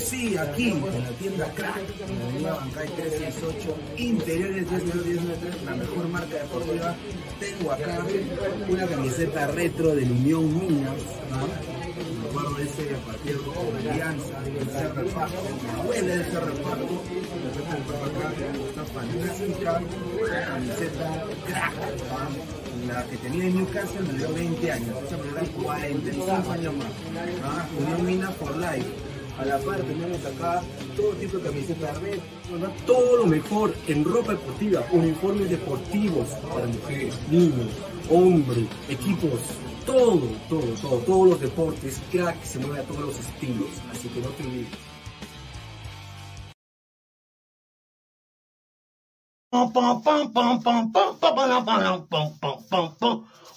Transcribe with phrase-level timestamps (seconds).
[0.00, 6.08] Sí, aquí, en la tienda Crack, en la avenida Bancay 368, interiores 393, la mejor
[6.08, 6.96] marca deportiva.
[7.38, 8.06] Tengo acá
[8.68, 10.06] una camiseta retro de
[41.80, 44.68] deportes, crack se mueve a todos los estilos, así que no te olvides.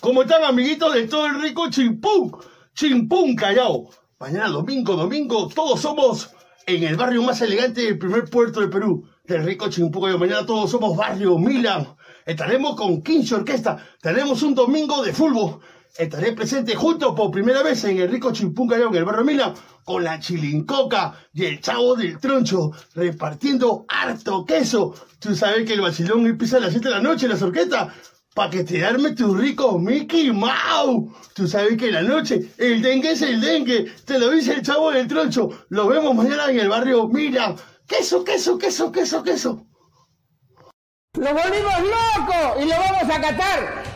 [0.02, 2.36] ¿Cómo están amiguitos de todo el rico Chimpún?
[2.74, 3.90] Chimpún Callao.
[4.20, 6.32] Mañana domingo, domingo, todos somos
[6.66, 10.20] en el barrio más elegante del primer puerto de Perú, del rico Chimpún Callao.
[10.20, 11.96] Mañana todos somos barrio Milan.
[12.26, 13.78] Estaremos con 15 orquesta.
[14.02, 15.60] Tenemos un domingo de fútbol
[15.98, 20.04] estaré presente junto por primera vez en el rico Chimpún en el barrio Mila con
[20.04, 24.96] la chilincoca y el chavo del troncho repartiendo harto queso.
[25.20, 27.94] Tú sabes que el vacilón empieza a las 7 de la noche en la sorqueta
[28.34, 31.12] para que te arme tu rico Mickey Mouse.
[31.36, 33.92] Tú sabes que en la noche el dengue es el dengue.
[34.06, 35.50] Te lo dice el chavo del troncho.
[35.70, 37.56] Lo vemos mañana en el barrio Mila.
[37.88, 39.68] Queso, queso, queso, queso, queso.
[41.16, 42.60] ¡Lo volvimos loco!
[42.60, 43.93] ¡Y lo vamos a catar!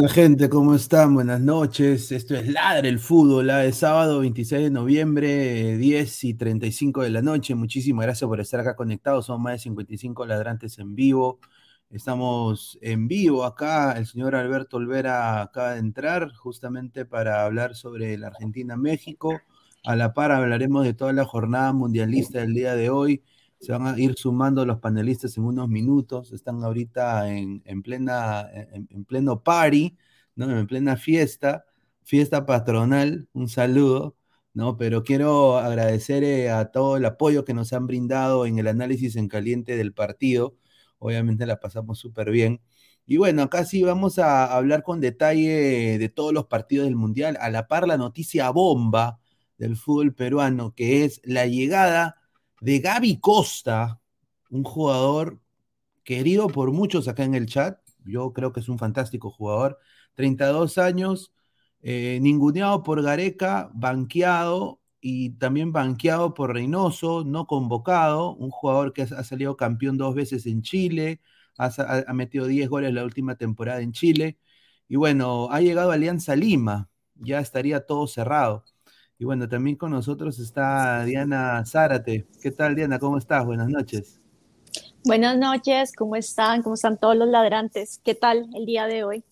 [0.00, 0.48] Tal gente?
[0.48, 1.14] ¿Cómo están?
[1.14, 2.12] Buenas noches.
[2.12, 7.10] Esto es Ladre el Fútbol, la de sábado 26 de noviembre, 10 y 35 de
[7.10, 7.56] la noche.
[7.56, 9.26] Muchísimas gracias por estar acá conectados.
[9.26, 11.40] Son más de 55 ladrantes en vivo.
[11.90, 13.94] Estamos en vivo acá.
[13.98, 19.40] El señor Alberto Olvera acaba de entrar justamente para hablar sobre la Argentina-México.
[19.82, 23.24] A la par hablaremos de toda la jornada mundialista del día de hoy
[23.60, 26.32] se van a ir sumando los panelistas en unos minutos.
[26.32, 29.96] Están ahorita en, plena, en, pleno party,
[30.36, 30.58] ¿no?
[30.58, 31.64] En plena fiesta,
[32.02, 33.28] fiesta patronal.
[33.32, 34.16] Un saludo,
[34.54, 34.76] ¿no?
[34.76, 39.16] Pero quiero agradecer eh, a todo el apoyo que nos han brindado en el análisis
[39.16, 40.56] en caliente del partido.
[40.98, 42.60] Obviamente la pasamos súper bien.
[43.06, 47.38] Y bueno, acá sí vamos a hablar con detalle de todos los partidos del Mundial.
[47.40, 49.20] A la par, la noticia bomba
[49.56, 52.16] del fútbol peruano, que es la llegada
[52.60, 54.00] de Gaby Costa,
[54.50, 55.40] un jugador
[56.04, 57.78] querido por muchos acá en el chat.
[58.04, 59.78] Yo creo que es un fantástico jugador.
[60.14, 61.32] 32 años,
[61.82, 68.34] eh, ninguneado por Gareca, banqueado y también banqueado por Reynoso, no convocado.
[68.34, 71.20] Un jugador que ha salido campeón dos veces en Chile,
[71.58, 74.38] ha, metido 10 goles la última temporada en Chile.
[74.88, 78.64] Y bueno, ha llegado Alianza Lima, ya estaría todo cerrado.
[79.20, 82.28] Y bueno, también con nosotros está Diana Zárate.
[82.40, 83.00] ¿Qué tal, Diana?
[83.00, 83.44] ¿Cómo estás?
[83.44, 84.20] Buenas noches.
[85.04, 86.62] Buenas noches, ¿cómo están?
[86.62, 88.00] ¿Cómo están todos los ladrantes?
[88.04, 89.24] ¿Qué tal el día de hoy?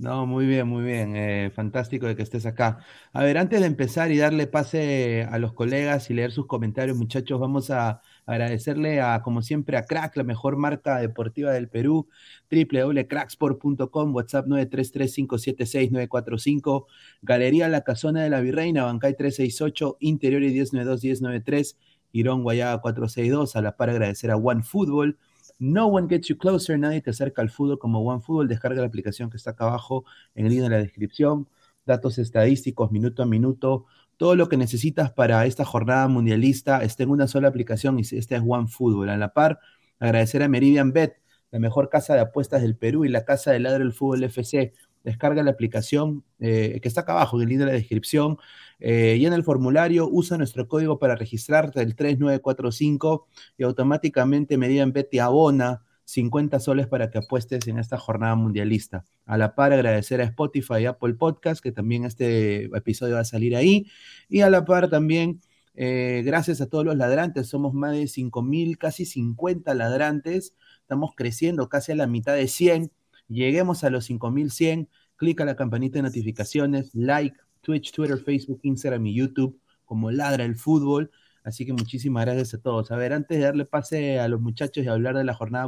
[0.00, 1.14] No, muy bien, muy bien.
[1.14, 2.78] Eh, fantástico de que estés acá.
[3.12, 6.96] A ver, antes de empezar y darle pase a los colegas y leer sus comentarios,
[6.96, 12.06] muchachos, vamos a agradecerle a, como siempre, a Crack, la mejor marca deportiva del Perú,
[12.50, 16.86] www.cracksport.com, WhatsApp 933-576-945,
[17.22, 21.76] Galería La Casona de la Virreina, Bancay 368, Interiores 1092-1093,
[22.12, 25.16] Irón Guayaba 462, a la par agradecer a OneFootball,
[25.58, 28.46] no one gets you closer, nadie te acerca al fútbol como OneFootball.
[28.46, 30.04] Descarga la aplicación que está acá abajo
[30.36, 31.48] en el link de la descripción.
[31.84, 33.86] Datos estadísticos, minuto a minuto,
[34.18, 38.34] Todo lo que necesitas para esta jornada mundialista está en una sola aplicación y esta
[38.36, 39.10] es OneFootball.
[39.10, 39.60] A la par,
[40.00, 41.22] agradecer a Meridian Bet,
[41.52, 44.74] la mejor casa de apuestas del Perú y la casa de ladro del fútbol FC.
[45.04, 48.38] Descarga la aplicación eh, que está acá abajo, en el link de la descripción.
[48.80, 55.10] Eh, en el formulario usa nuestro código para registrarte el 3945 y automáticamente Meridian Bet
[55.10, 59.04] te abona 50 soles para que apuestes en esta jornada mundialista.
[59.26, 63.24] A la par, agradecer a Spotify y Apple Podcast, que también este episodio va a
[63.26, 63.86] salir ahí.
[64.26, 65.42] Y a la par también,
[65.74, 70.56] eh, gracias a todos los ladrantes, somos más de 5 mil, casi 50 ladrantes.
[70.80, 72.90] Estamos creciendo casi a la mitad de 100.
[73.28, 74.88] Lleguemos a los 5100.
[75.16, 80.56] Clica la campanita de notificaciones, like, Twitch, Twitter, Facebook, Instagram y YouTube como Ladra el
[80.56, 81.10] Fútbol.
[81.48, 82.90] Así que muchísimas gracias a todos.
[82.90, 85.66] A ver, antes de darle pase a los muchachos y hablar de la jornada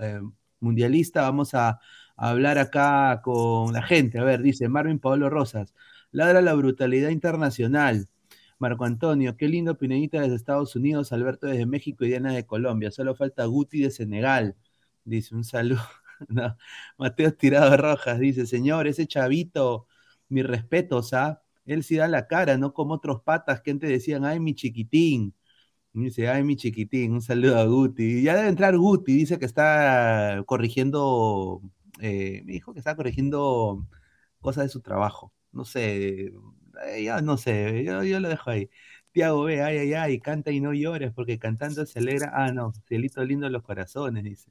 [0.00, 0.20] eh,
[0.60, 1.78] mundialista, vamos a,
[2.16, 4.18] hablar acá con la gente.
[4.18, 5.72] A ver, dice Marvin Pablo Rosas,
[6.10, 8.08] ladra la brutalidad internacional.
[8.58, 12.90] Marco Antonio, qué lindo Pinedita desde Estados Unidos, Alberto desde México y Diana de Colombia.
[12.90, 14.56] Solo falta Guti de Senegal.
[15.04, 15.80] Dice un saludo.
[16.98, 19.86] Mateo Tirado Rojas dice, señor, ese chavito,
[20.28, 21.40] mi respeto, ¿ah?
[21.68, 25.34] Él sí da la cara, no como otros patas que antes decían, ay, mi chiquitín.
[25.92, 28.22] dice, ay, mi chiquitín, un saludo a Guti.
[28.22, 31.62] Ya debe entrar Guti, dice que está corrigiendo,
[32.00, 33.86] eh, me dijo que está corrigiendo
[34.40, 35.32] cosas de su trabajo.
[35.52, 36.32] No sé,
[36.86, 38.70] eh, no sé, yo, lo dejo ahí.
[39.12, 42.30] Tiago ve, ay, ay, ay, canta y no llores, porque cantando se alegra.
[42.34, 44.50] Ah, no, cielito lindo en los corazones, dice.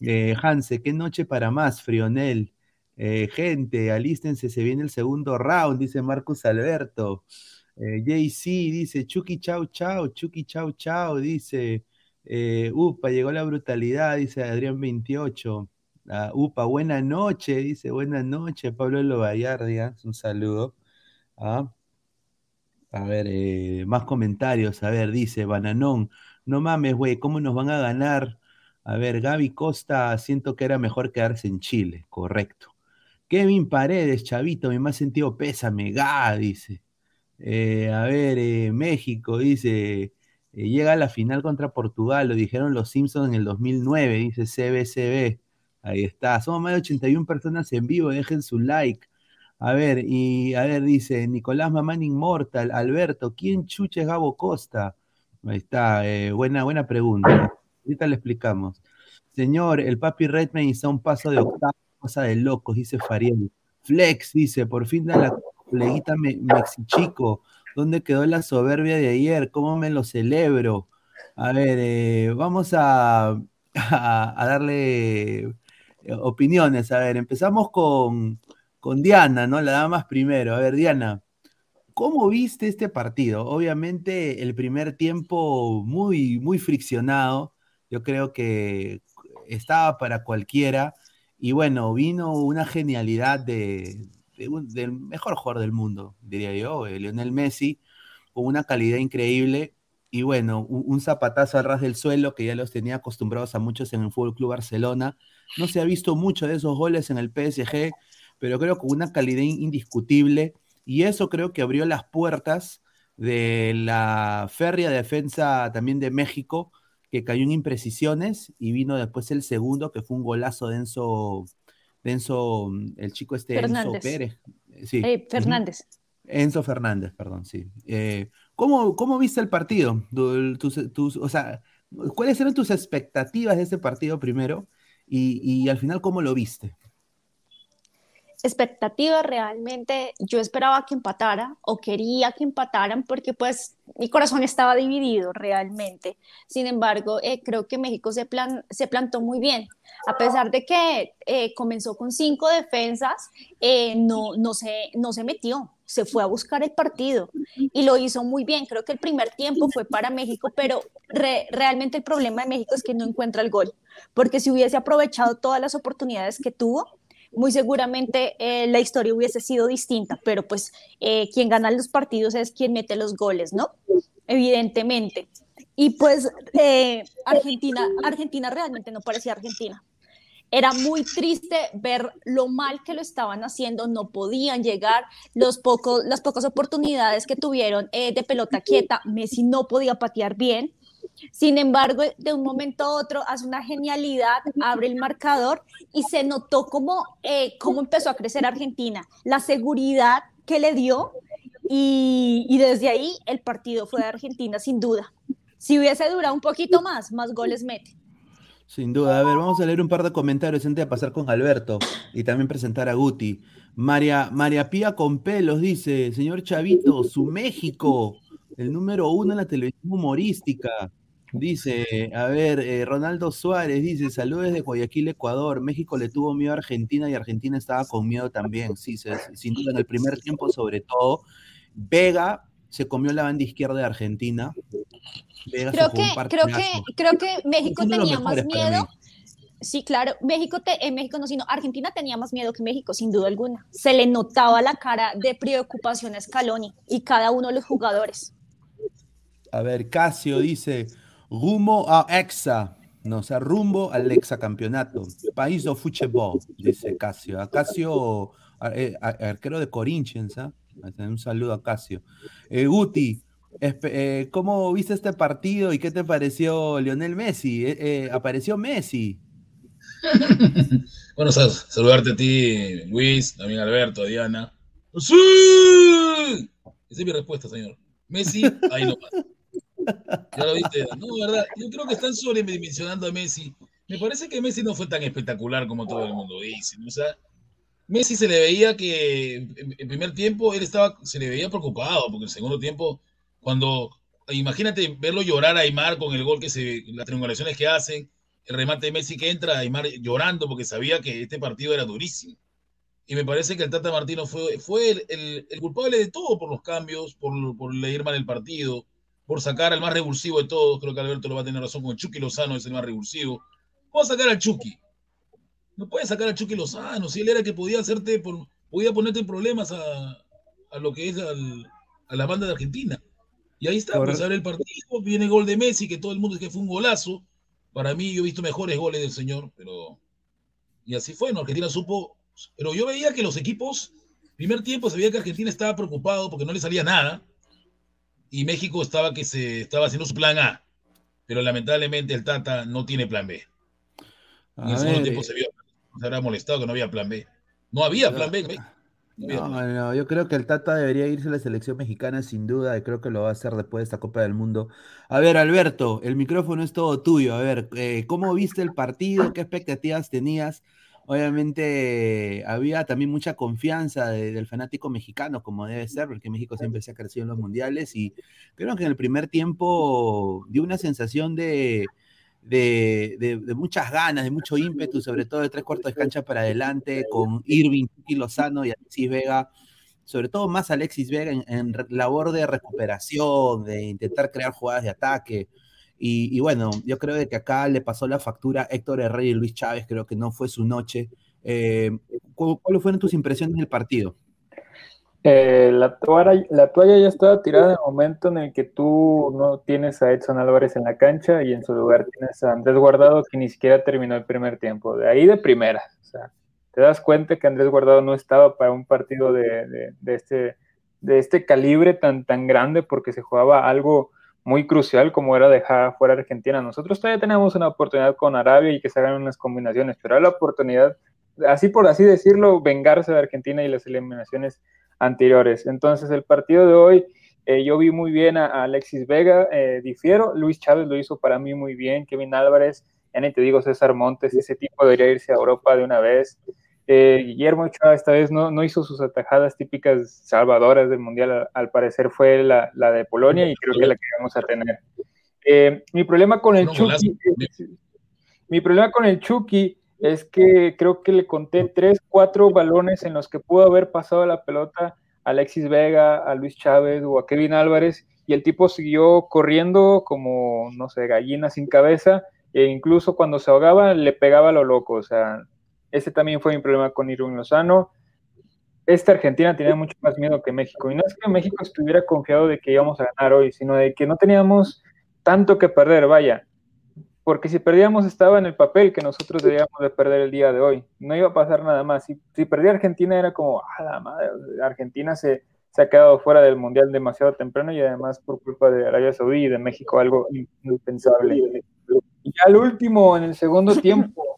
[0.00, 2.52] Eh, Hanse, qué noche para más, Frionel.
[2.96, 7.24] Eh, gente, alístense, se viene el segundo round, dice Marcus Alberto.
[7.76, 11.84] Eh, JC dice, Chucky chau chau, Chucky chau chau, dice.
[12.24, 15.68] Eh, upa, llegó la brutalidad, dice Adrián 28.
[16.08, 20.74] Ah, upa, buena noche, dice, buena noche, Pablo Lobayardia, un saludo.
[21.36, 21.72] Ah.
[22.90, 26.10] A ver, más comentarios, a ver, dice Bananón,
[26.44, 28.38] no mames, güey, ¿cómo nos van a ganar?
[28.84, 32.71] A ver, Gaby Costa, siento que era mejor quedarse en Chile, correcto.
[33.32, 36.82] Kevin Paredes, chavito, mi más sentido pésame, ga, dice.
[37.38, 40.12] Eh, a ver, eh, México, dice, eh,
[40.52, 45.40] llega a la final contra Portugal, lo dijeron los Simpsons en el 2009, dice CBCB.
[45.82, 49.08] Ahí está, somos más de 81 personas en vivo, dejen su like.
[49.58, 54.96] A ver, y a ver, dice Nicolás Mamán Inmortal, Alberto, ¿quién chucha es Gabo Costa?
[55.46, 56.02] Ahí está,
[56.34, 57.50] buena, buena pregunta.
[57.86, 58.82] Ahorita le explicamos.
[59.32, 61.72] Señor, el papi Redman hizo un paso de octavo
[62.02, 63.52] cosa de locos, dice Fariel.
[63.84, 65.36] Flex dice, por fin da la
[65.70, 67.42] coleguita Mexichico.
[67.76, 69.50] ¿Dónde quedó la soberbia de ayer?
[69.50, 70.88] ¿Cómo me lo celebro?
[71.36, 73.40] A ver, eh, vamos a,
[73.74, 75.54] a, darle eh,
[76.20, 76.92] opiniones.
[76.92, 78.40] A ver, empezamos con,
[78.80, 79.60] con Diana, ¿no?
[79.62, 80.54] La dama primero.
[80.54, 81.22] A ver, Diana,
[81.94, 83.46] ¿cómo viste este partido?
[83.46, 87.54] Obviamente el primer tiempo muy, muy friccionado.
[87.90, 89.02] Yo creo que
[89.48, 90.94] estaba para cualquiera.
[91.44, 97.32] Y bueno, vino una genialidad de, del mejor jugador del mundo, diría yo, eh, Lionel
[97.32, 97.80] Messi,
[98.32, 99.74] con una calidad increíble.
[100.08, 103.92] Y bueno, un, zapatazo al ras del suelo que ya los tenía acostumbrados a muchos
[103.92, 105.18] en el Fútbol Club Barcelona.
[105.58, 107.90] No se ha visto mucho de esos goles en el PSG,
[108.38, 110.54] pero creo que con una calidad indiscutible.
[110.84, 112.82] Y eso creo que abrió las puertas
[113.16, 116.72] de la férrea defensa también de México,
[117.12, 121.44] que cayó en imprecisiones y vino después el segundo, que fue un golazo de Enzo,
[122.96, 124.40] el chico este Enzo Pérez.
[124.86, 125.02] Sí.
[125.04, 125.86] Eh, Fernández.
[126.24, 127.66] Enzo Fernández, perdón, sí.
[127.86, 130.02] Eh, ¿cómo, viste el partido?
[130.16, 131.62] o sea,
[132.14, 134.66] ¿cuáles eran tus expectativas de ese partido primero?
[135.06, 136.74] Y, y al final, ¿cómo lo viste?
[138.42, 144.74] Expectativa realmente yo esperaba que empatara o quería que empataran porque pues mi corazón estaba
[144.74, 146.18] dividido realmente.
[146.48, 149.68] Sin embargo, eh, creo que México se, plan, se plantó muy bien.
[150.06, 153.30] A pesar de que eh, comenzó con cinco defensas,
[153.60, 157.96] eh, no, no, se, no se metió, se fue a buscar el partido y lo
[157.96, 158.66] hizo muy bien.
[158.66, 162.82] Creo que el primer tiempo fue para México, pero realmente el problema de México es
[162.82, 163.74] que no encuentra el gol,
[164.14, 166.88] porque si hubiese aprovechado todas las oportunidades que tuvo,
[167.32, 172.34] muy seguramente eh, la historia hubiese sido distinta, pero pues eh, quien gana los partidos
[172.34, 173.70] es quien mete los goles, ¿no?
[174.26, 175.28] Evidentemente.
[175.74, 179.82] Y pues eh, Argentina, Argentina realmente no parecía Argentina.
[180.50, 186.04] Era muy triste ver lo mal que lo estaban haciendo, no podían llegar, los pocos,
[186.04, 190.74] las pocas oportunidades que tuvieron de pelota quieta, Messi no podía patear bien,
[191.30, 195.62] sin embargo, de un momento a otro hace una genialidad, abre el marcador
[195.92, 201.12] y se notó cómo, eh, cómo empezó a crecer Argentina, la seguridad que le dio
[201.68, 205.12] y, y desde ahí el partido fue de Argentina sin duda.
[205.58, 207.96] Si hubiese durado un poquito más, más goles mete.
[208.74, 209.20] Sin duda.
[209.20, 211.78] A ver, vamos a leer un par de comentarios antes de pasar con Alberto
[212.14, 213.42] y también presentar a Guti.
[213.74, 218.21] María, María Pía con pelos dice, señor Chavito, su México,
[218.56, 220.70] el número uno en la televisión humorística.
[221.32, 225.62] Dice, a ver, eh, Ronaldo Suárez dice, saludos desde Guayaquil, Ecuador.
[225.62, 228.76] México le tuvo miedo a Argentina y Argentina estaba con miedo también.
[228.76, 231.22] Sí, sin duda en el primer tiempo sobre todo.
[231.74, 234.54] Vega se comió la banda izquierda de Argentina.
[235.50, 238.88] creo que, creo que, creo que México tenía más miedo.
[239.62, 243.12] Sí, claro, México, te, en México no, sino Argentina tenía más miedo que México, sin
[243.12, 243.64] duda alguna.
[243.70, 248.34] Se le notaba la cara de preocupación a Scaloni y cada uno de los jugadores.
[249.52, 250.88] A ver, Casio dice,
[251.30, 254.08] rumbo a Exa, no, o sea, rumbo al
[254.40, 255.02] campeonato.
[255.34, 257.40] País de fútbol, dice Casio.
[257.40, 258.30] A Casio,
[258.74, 260.52] eh, arquero de Corinthians, ¿ah?
[260.98, 262.02] Un saludo a Casio.
[262.48, 263.22] Eh, Guti,
[263.60, 267.66] eh, ¿cómo viste este partido y qué te pareció Lionel Messi?
[268.10, 269.18] apareció Messi.
[271.16, 274.52] bueno, saludarte a ti, Luis, también Alberto, Diana.
[274.96, 275.14] ¡Sí!
[276.88, 277.76] Esa es mi respuesta, señor.
[278.08, 279.10] Messi, ahí nomás.
[280.36, 280.86] Ya lo viste.
[280.98, 283.54] No, verdad, yo creo que están sobredimensionando a Messi.
[283.88, 286.76] Me parece que Messi no fue tan espectacular como todo el mundo dice.
[286.86, 287.16] O sea,
[287.88, 292.16] Messi se le veía que en primer tiempo él estaba, se le veía preocupado, porque
[292.16, 293.02] en el segundo tiempo,
[293.40, 293.90] cuando,
[294.28, 298.10] imagínate verlo llorar a Aymar con el gol que se, las triangulaciones que hacen,
[298.46, 302.36] el remate de Messi que entra, Aymar llorando porque sabía que este partido era durísimo.
[303.06, 306.48] Y me parece que el Tata Martino fue, fue el, el, culpable de todo por
[306.48, 308.86] los cambios, por, por leer mal el partido,
[309.26, 310.80] por sacar al más revulsivo de todos.
[310.80, 312.84] Creo que Alberto lo va a tener razón con el Chucky Lozano, es el más
[312.84, 313.42] revulsivo.
[313.92, 314.78] Vamos a sacar al Chucky.
[315.76, 319.24] No puede sacar a Chucky Lozano, si él era que podía hacerte, por, podía ponerte
[319.24, 320.22] problemas a,
[320.70, 323.02] a lo que es a la banda de Argentina.
[323.58, 324.66] Y ahí está, pues abre el partido,
[325.02, 327.22] viene el gol de Messi, que todo el mundo dice que fue un golazo.
[327.72, 330.00] Para mí, yo he visto mejores goles del señor, pero.
[330.84, 331.40] Y así fue, ¿no?
[331.40, 332.16] Argentina supo.
[332.56, 333.94] Pero yo veía que los equipos,
[334.36, 337.22] primer tiempo se veía que Argentina estaba preocupado porque no le salía nada.
[338.32, 340.62] Y México estaba que se estaba haciendo su plan A.
[341.26, 343.44] Pero lamentablemente el Tata no tiene plan B.
[344.56, 345.46] En el segundo tiempo se vio
[346.00, 347.26] se habrá molestado que no había plan B.
[347.70, 348.58] No había plan B.
[349.18, 352.76] No, no, yo creo que el Tata debería irse a la selección mexicana sin duda
[352.76, 354.68] y creo que lo va a hacer después de esta Copa del Mundo.
[355.10, 357.34] A ver, Alberto, el micrófono es todo tuyo.
[357.34, 359.34] A ver, eh, ¿cómo viste el partido?
[359.34, 360.62] ¿Qué expectativas tenías?
[361.12, 366.92] Obviamente había también mucha confianza del fanático mexicano, como debe ser, porque México siempre se
[366.92, 368.14] ha crecido en los mundiales y
[368.54, 371.84] creo que en el primer tiempo dio una sensación de,
[372.40, 377.04] de, muchas ganas, de mucho ímpetu, sobre todo de tres cuartos de cancha para adelante,
[377.10, 379.50] con Irving, y Lozano y Alexis Vega,
[380.04, 385.48] sobre todo más Alexis Vega en, labor de recuperación, de intentar crear jugadas de ataque.
[386.04, 389.86] Y, bueno, yo creo que acá le pasó la factura Héctor Herrera y Luis Chávez,
[389.86, 391.08] creo que no fue su noche.
[391.44, 391.96] Eh,
[392.34, 394.16] ¿Cuáles fueron tus impresiones del partido?
[395.22, 399.32] Eh, la, toalla, la toalla ya estaba tirada en el momento en el que tú
[399.38, 402.74] no tienes a Edson Álvarez en la cancha y en su lugar tienes a Andrés
[402.76, 404.96] Guardado que ni siquiera terminó el primer tiempo.
[404.96, 405.82] De ahí de primera.
[406.00, 406.32] O sea,
[406.72, 410.56] te das cuenta que Andrés Guardado no estaba para un partido de, este,
[411.00, 414.10] de este calibre tan, tan grande porque se jugaba algo
[414.44, 416.60] muy crucial como era dejar fuera Argentina.
[416.60, 420.22] Nosotros todavía tenemos una oportunidad con Arabia y que se hagan unas combinaciones, pero era
[420.22, 420.96] la oportunidad,
[421.46, 424.60] así por así decirlo, vengarse de Argentina y las eliminaciones
[424.98, 425.66] anteriores.
[425.66, 427.06] Entonces, el partido de hoy,
[427.46, 431.38] eh, yo vi muy bien a, Alexis Vega, eh, difiero, Luis Chávez lo hizo para
[431.38, 435.32] mí muy bien, Kevin Álvarez, ya ni te digo César Montes, ese tipo debería irse
[435.32, 436.38] a Europa de una vez.
[436.86, 441.70] Eh, Guillermo Ochoa esta vez no, no, hizo sus atajadas típicas salvadoras del Mundial, al,
[441.70, 444.78] parecer fue la, la, de Polonia y creo que la que vamos a tener.
[445.92, 447.16] mi problema con el Chucky,
[448.48, 453.14] mi problema con el Chucky es que creo que le conté tres, cuatro balones en
[453.14, 457.26] los que pudo haber pasado la pelota a Alexis Vega, a Luis Chávez o a
[457.26, 463.14] Kevin Álvarez, y el tipo siguió corriendo como, no sé, gallina sin cabeza, e incluso
[463.14, 465.44] cuando se ahogaba le pegaba a lo loco, o sea,
[465.92, 467.90] ese también fue mi problema con Irwin Lozano.
[468.84, 472.48] Esta Argentina tenía mucho más miedo que México, y no es que México estuviera confiado
[472.48, 474.82] de que íbamos a ganar hoy, sino de que no teníamos
[475.22, 476.44] tanto que perder, vaya,
[477.24, 480.60] porque si perdíamos estaba en el papel que nosotros debíamos de perder el día de
[480.60, 480.84] hoy.
[480.98, 482.04] No iba a pasar nada más.
[482.04, 484.28] Si, si perdía Argentina era como, ah, la madre,
[484.60, 488.88] Argentina se, se, ha quedado fuera del Mundial demasiado temprano y además por culpa de
[488.88, 490.26] Arabia Saudí y de México algo
[490.64, 491.62] impensable.
[492.24, 494.31] Y al último, en el segundo tiempo,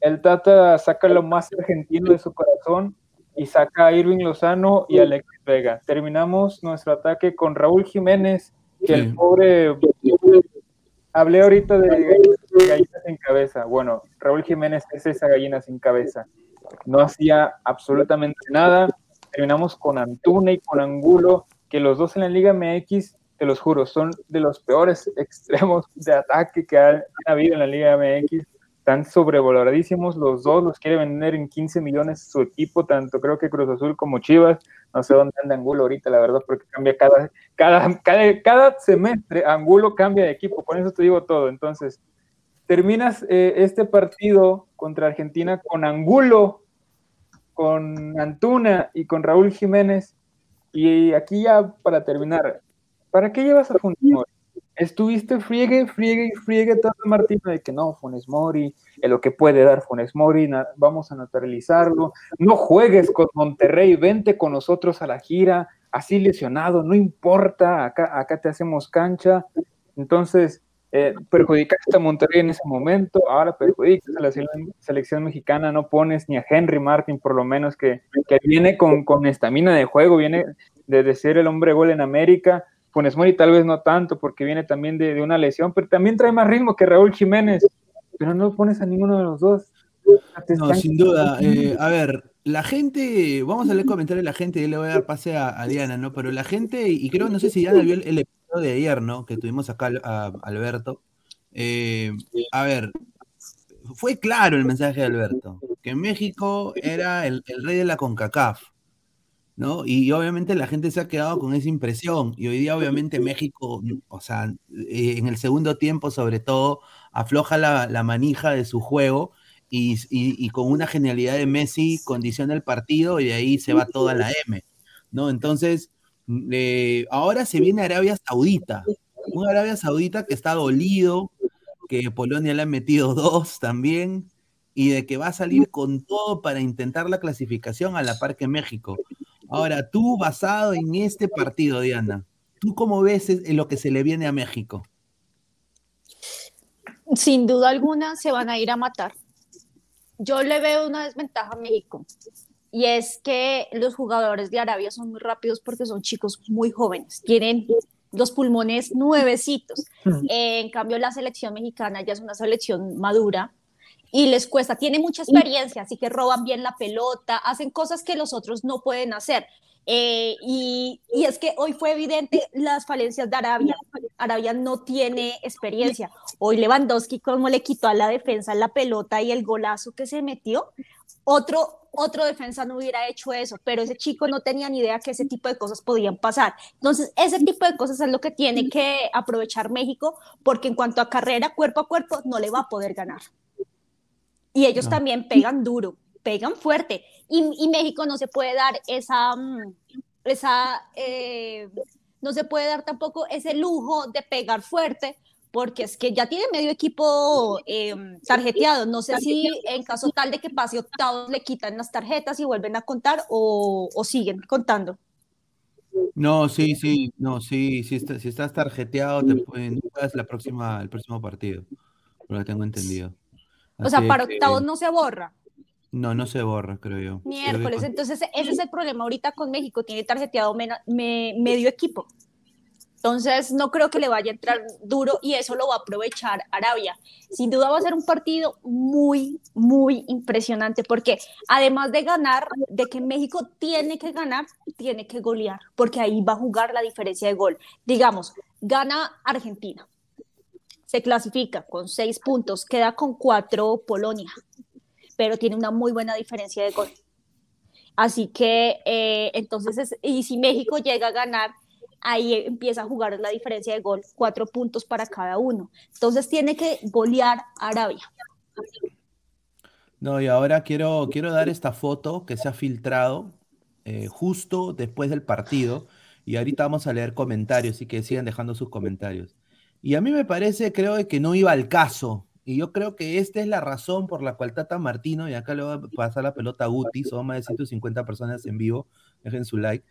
[0.00, 2.94] el Tata saca lo más argentino de su corazón
[3.34, 5.80] y saca a Irving Lozano y Alexis Vega.
[5.84, 8.52] Terminamos nuestro ataque con Raúl Jiménez,
[8.84, 9.76] que el pobre...
[11.12, 11.88] Hablé ahorita de
[12.68, 13.64] gallinas sin cabeza.
[13.64, 16.26] Bueno, Raúl Jiménez es esa gallina sin cabeza.
[16.84, 18.88] No hacía absolutamente nada.
[19.32, 23.60] Terminamos con Antuna y con Angulo, que los dos en la Liga MX, te los
[23.60, 28.46] juro, son de los peores extremos de ataque que ha, habido en la Liga MX
[28.86, 33.50] están sobrevaloradísimos, los dos los quiere vender en 15 millones su equipo, tanto creo que
[33.50, 34.60] Cruz Azul como Chivas,
[34.94, 39.96] no sé dónde anda Angulo ahorita, la verdad, porque cambia cada, cada, cada, semestre, Angulo
[39.96, 42.00] cambia de equipo, con eso te digo todo, entonces,
[42.66, 46.62] terminas eh, este partido contra Argentina con Angulo,
[47.54, 50.14] con Antuna y con Raúl Jiménez,
[50.70, 52.60] y aquí ya para terminar,
[53.10, 53.98] ¿para qué llevas a Funes
[54.76, 59.30] estuviste friegue, friegue y friegue todo Martino de que no, Funes Mori, en lo que
[59.30, 65.06] puede dar Funes Mori, vamos a naturalizarlo, no juegues con Monterrey, vente con nosotros a
[65.06, 69.46] la gira, así lesionado, no importa, acá, te hacemos cancha,
[69.96, 70.62] entonces
[70.92, 74.30] eh, perjudicaste a Monterrey en ese momento, ahora perjudicas a la
[74.78, 78.02] selección mexicana, no pones ni a Henry Martin, por lo menos que,
[78.42, 80.44] viene con estamina de juego, viene
[80.86, 82.64] de, de ser el hombre gol en América,
[82.96, 86.32] Funes Mori tal vez no tanto porque viene también de, una lesión, pero también trae
[86.32, 87.62] más ritmo que Raúl Jiménez,
[88.18, 89.70] pero no pones a ninguno de los dos.
[90.56, 91.36] No, sin duda.
[91.42, 94.86] Eh, a ver, la gente, vamos a leer comentarios de la gente y le voy
[94.86, 96.14] a dar pase a, Diana, ¿no?
[96.14, 99.26] Pero la gente, y creo, no sé si Diana vio el, episodio de ayer, ¿no?
[99.26, 101.02] Que tuvimos acá a, Alberto.
[101.52, 102.12] Eh,
[102.50, 102.92] a ver,
[103.94, 108.62] fue claro el mensaje de Alberto, que México era el, el rey de la CONCACAF.
[109.56, 109.86] ¿No?
[109.86, 112.34] Y obviamente la gente se ha quedado con esa impresión.
[112.36, 116.80] Y hoy día, obviamente, México, o sea, eh, en el segundo tiempo, sobre todo,
[117.12, 119.32] afloja la, manija de su juego
[119.70, 124.14] y, con una genialidad de Messi condiciona el partido y de ahí se va toda
[124.14, 124.62] la M,
[125.10, 125.30] ¿no?
[125.30, 125.90] Entonces,
[126.26, 128.84] mm, eh, ahora se viene Arabia Saudita,
[129.32, 131.32] un Arabia Saudita que está dolido,
[131.88, 134.30] que Polonia le ha metido dos también,
[134.74, 138.36] y de que va a salir con todo para intentar la clasificación a la par
[138.36, 138.98] que México.
[139.48, 142.24] Ahora, tú basado en este partido, Diana,
[142.60, 144.82] ¿tú cómo ves lo que se le viene a México?
[147.14, 149.14] Sin duda alguna se van a ir a matar.
[150.18, 152.04] Yo le veo una desventaja a México
[152.72, 157.22] y es que los jugadores de Arabia son muy rápidos porque son chicos muy jóvenes,
[157.24, 157.66] tienen
[158.12, 159.84] los pulmones nuevecitos.
[160.04, 163.54] en cambio, la selección mexicana ya es una selección madura,
[164.12, 168.16] y les cuesta, tiene mucha experiencia, así que roban bien la pelota, hacen cosas que
[168.16, 169.46] los otros no pueden hacer.
[169.88, 173.76] Eh, y, y, es que hoy fue evidente las falencias de Arabia.
[174.18, 176.10] Arabia no tiene experiencia.
[176.40, 180.22] Hoy Lewandowski, como le quitó a la defensa la pelota y el golazo que se
[180.22, 180.72] metió,
[181.22, 185.12] otro, otro defensa no hubiera hecho eso, pero ese chico no tenía ni idea que
[185.12, 186.54] ese tipo de cosas podían pasar.
[186.74, 191.00] Entonces, ese tipo de cosas es lo que tiene que aprovechar México, porque en cuanto
[191.00, 193.22] a carrera cuerpo a cuerpo, no le va a poder ganar.
[194.56, 197.04] Y ellos también pegan duro, pegan fuerte.
[197.28, 199.74] Y, México no se puede dar esa, mm,
[200.24, 201.68] esa eh,
[202.22, 205.18] no se puede dar tampoco ese lujo de pegar fuerte,
[205.50, 208.86] porque es que ya tiene medio equipo em, tarjeteado.
[208.86, 212.46] No sé si en caso tal de que pase octavos le quitan las tarjetas y
[212.46, 214.96] vuelven a contar o, siguen contando.
[216.14, 219.82] No, sí, sí, no, sí, si estás tarjeteado, te pueden,
[220.14, 221.62] la próxima, el próximo partido,
[222.26, 223.12] por lo que tengo entendido.
[223.78, 225.32] O sea, para octavos no se borra.
[225.92, 227.20] No, no se borra, creo yo.
[227.24, 230.54] Miércoles, entonces ese es el problema ahorita con México, tiene tarjeteado
[230.86, 232.06] medio equipo.
[232.96, 236.42] Entonces no creo que le vaya a entrar duro y eso lo va a aprovechar
[236.50, 236.98] Arabia.
[237.30, 242.86] Sin duda va a ser un partido muy, muy impresionante porque además de ganar, de
[242.86, 247.28] que México tiene que ganar, tiene que golear, porque ahí va a jugar la diferencia
[247.28, 247.58] de gol.
[247.84, 249.86] Digamos, gana Argentina,
[250.86, 254.30] se clasifica con seis puntos, queda con cuatro Polonia,
[255.16, 256.88] pero tiene una muy buena diferencia de gol.
[257.96, 261.50] Así que eh, entonces, y si México llega a ganar,
[262.00, 265.70] ahí empieza a jugar la diferencia de gol, cuatro puntos para cada uno.
[265.92, 268.12] Entonces tiene que golear Arabia.
[269.98, 273.32] No, y ahora quiero, quiero dar esta foto que se ha filtrado
[273.84, 275.86] eh, justo después del partido.
[276.24, 279.36] Y ahorita vamos a leer comentarios, y que sigan dejando sus comentarios.
[279.86, 282.26] Y a mí me parece, creo que no iba al caso.
[282.44, 285.54] Y yo creo que esta es la razón por la cual Tata Martino, y acá
[285.54, 288.88] le voy a pasar la pelota a Guti, son más de 150 personas en vivo,
[289.22, 289.84] dejen su like.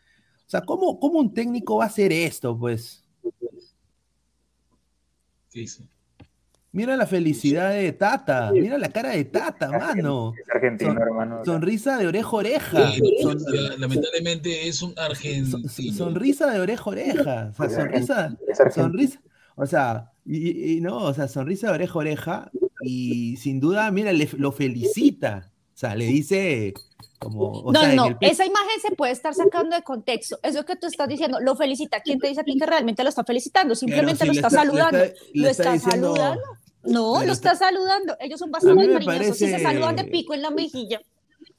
[0.46, 3.06] O sea, ¿cómo, cómo un técnico va a hacer esto, pues?
[5.50, 5.66] ¿Qué
[6.74, 10.34] Mira la felicidad de Tata, mira la cara de Tata, mano.
[10.38, 11.46] Es argentino, Son- hermano.
[11.46, 12.92] Sonrisa de oreja oreja.
[12.92, 13.38] Sí, Son-
[13.80, 15.94] lamentablemente es un son- argentino.
[15.96, 17.52] sonrisa de oreja oreja.
[17.52, 18.86] O sea, Es sonrisa, argentino, es argentino.
[18.88, 19.22] sonrisa.
[19.56, 22.52] O sea, y, y no, o sea, sonrisa de oreja a oreja.
[22.82, 25.52] Y sin duda, mira, le- lo felicita.
[25.74, 26.74] O sea, le dice
[27.20, 27.50] como.
[27.52, 30.40] O no, sea, en no, el esa imagen se puede estar sacando de contexto.
[30.44, 32.02] Eso que tú estás diciendo, lo felicita.
[32.02, 33.76] ¿Quién te dice a ti que realmente lo está felicitando?
[33.76, 34.98] Simplemente si lo está, le saludando.
[35.00, 36.42] le lo está, diciendo- saludando.
[36.84, 38.16] No, pero lo está- está saludando.
[38.20, 41.02] Ellos son bastante cariñosos y se parece- saludan de pico en la mejilla.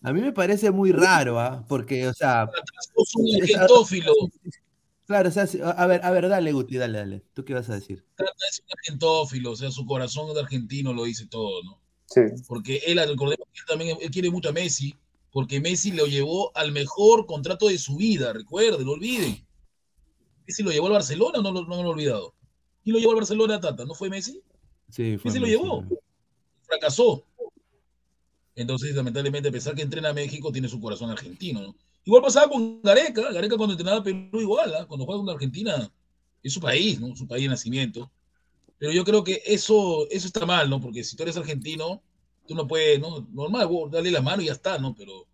[0.02, 1.64] A mí me parece muy raro, ¿ah?
[1.68, 2.48] Porque, o sea,
[3.16, 4.12] un es- argentófilo.
[5.06, 5.44] Claro, o sea,
[5.76, 7.22] a ver, a ver, dale, Guti, dale, dale.
[7.34, 8.04] ¿Tú qué vas a decir?
[8.16, 11.80] Tata es un argentófilo, o sea, su corazón de argentino lo dice todo, ¿no?
[12.06, 12.20] Sí.
[12.46, 14.94] Porque él, recordemos que él también él quiere mucho a Messi,
[15.32, 19.44] porque Messi lo llevó al mejor contrato de su vida, recuerden, no olviden.
[20.46, 22.34] Messi lo llevó al Barcelona, no, lo- no me lo he olvidado.
[22.84, 23.84] ¿Quién lo llevó al Barcelona, Tata?
[23.84, 24.40] ¿No fue Messi?
[24.90, 25.82] Sí, fue Messi lo Messi, llevó.
[25.82, 25.88] ¿no?
[26.62, 27.24] Fracasó.
[28.54, 31.74] Entonces, lamentablemente, a pesar que entrena a México, tiene su corazón argentino, ¿no?
[32.06, 34.86] Igual pasaba con Gareca, Gareca cuando entrenaba a Perú igual, ¿ah?
[34.86, 35.92] cuando juega con Argentina,
[36.42, 37.16] es su país, ¿no?
[37.16, 38.10] Su país de nacimiento.
[38.78, 40.80] Pero yo creo que eso, eso está mal, ¿no?
[40.80, 42.02] Porque si tú eres argentino,
[42.46, 43.26] tú no puedes, ¿no?
[43.32, 44.94] Normal, vos, dale la mano y ya está, ¿no?
[44.94, 45.26] Pero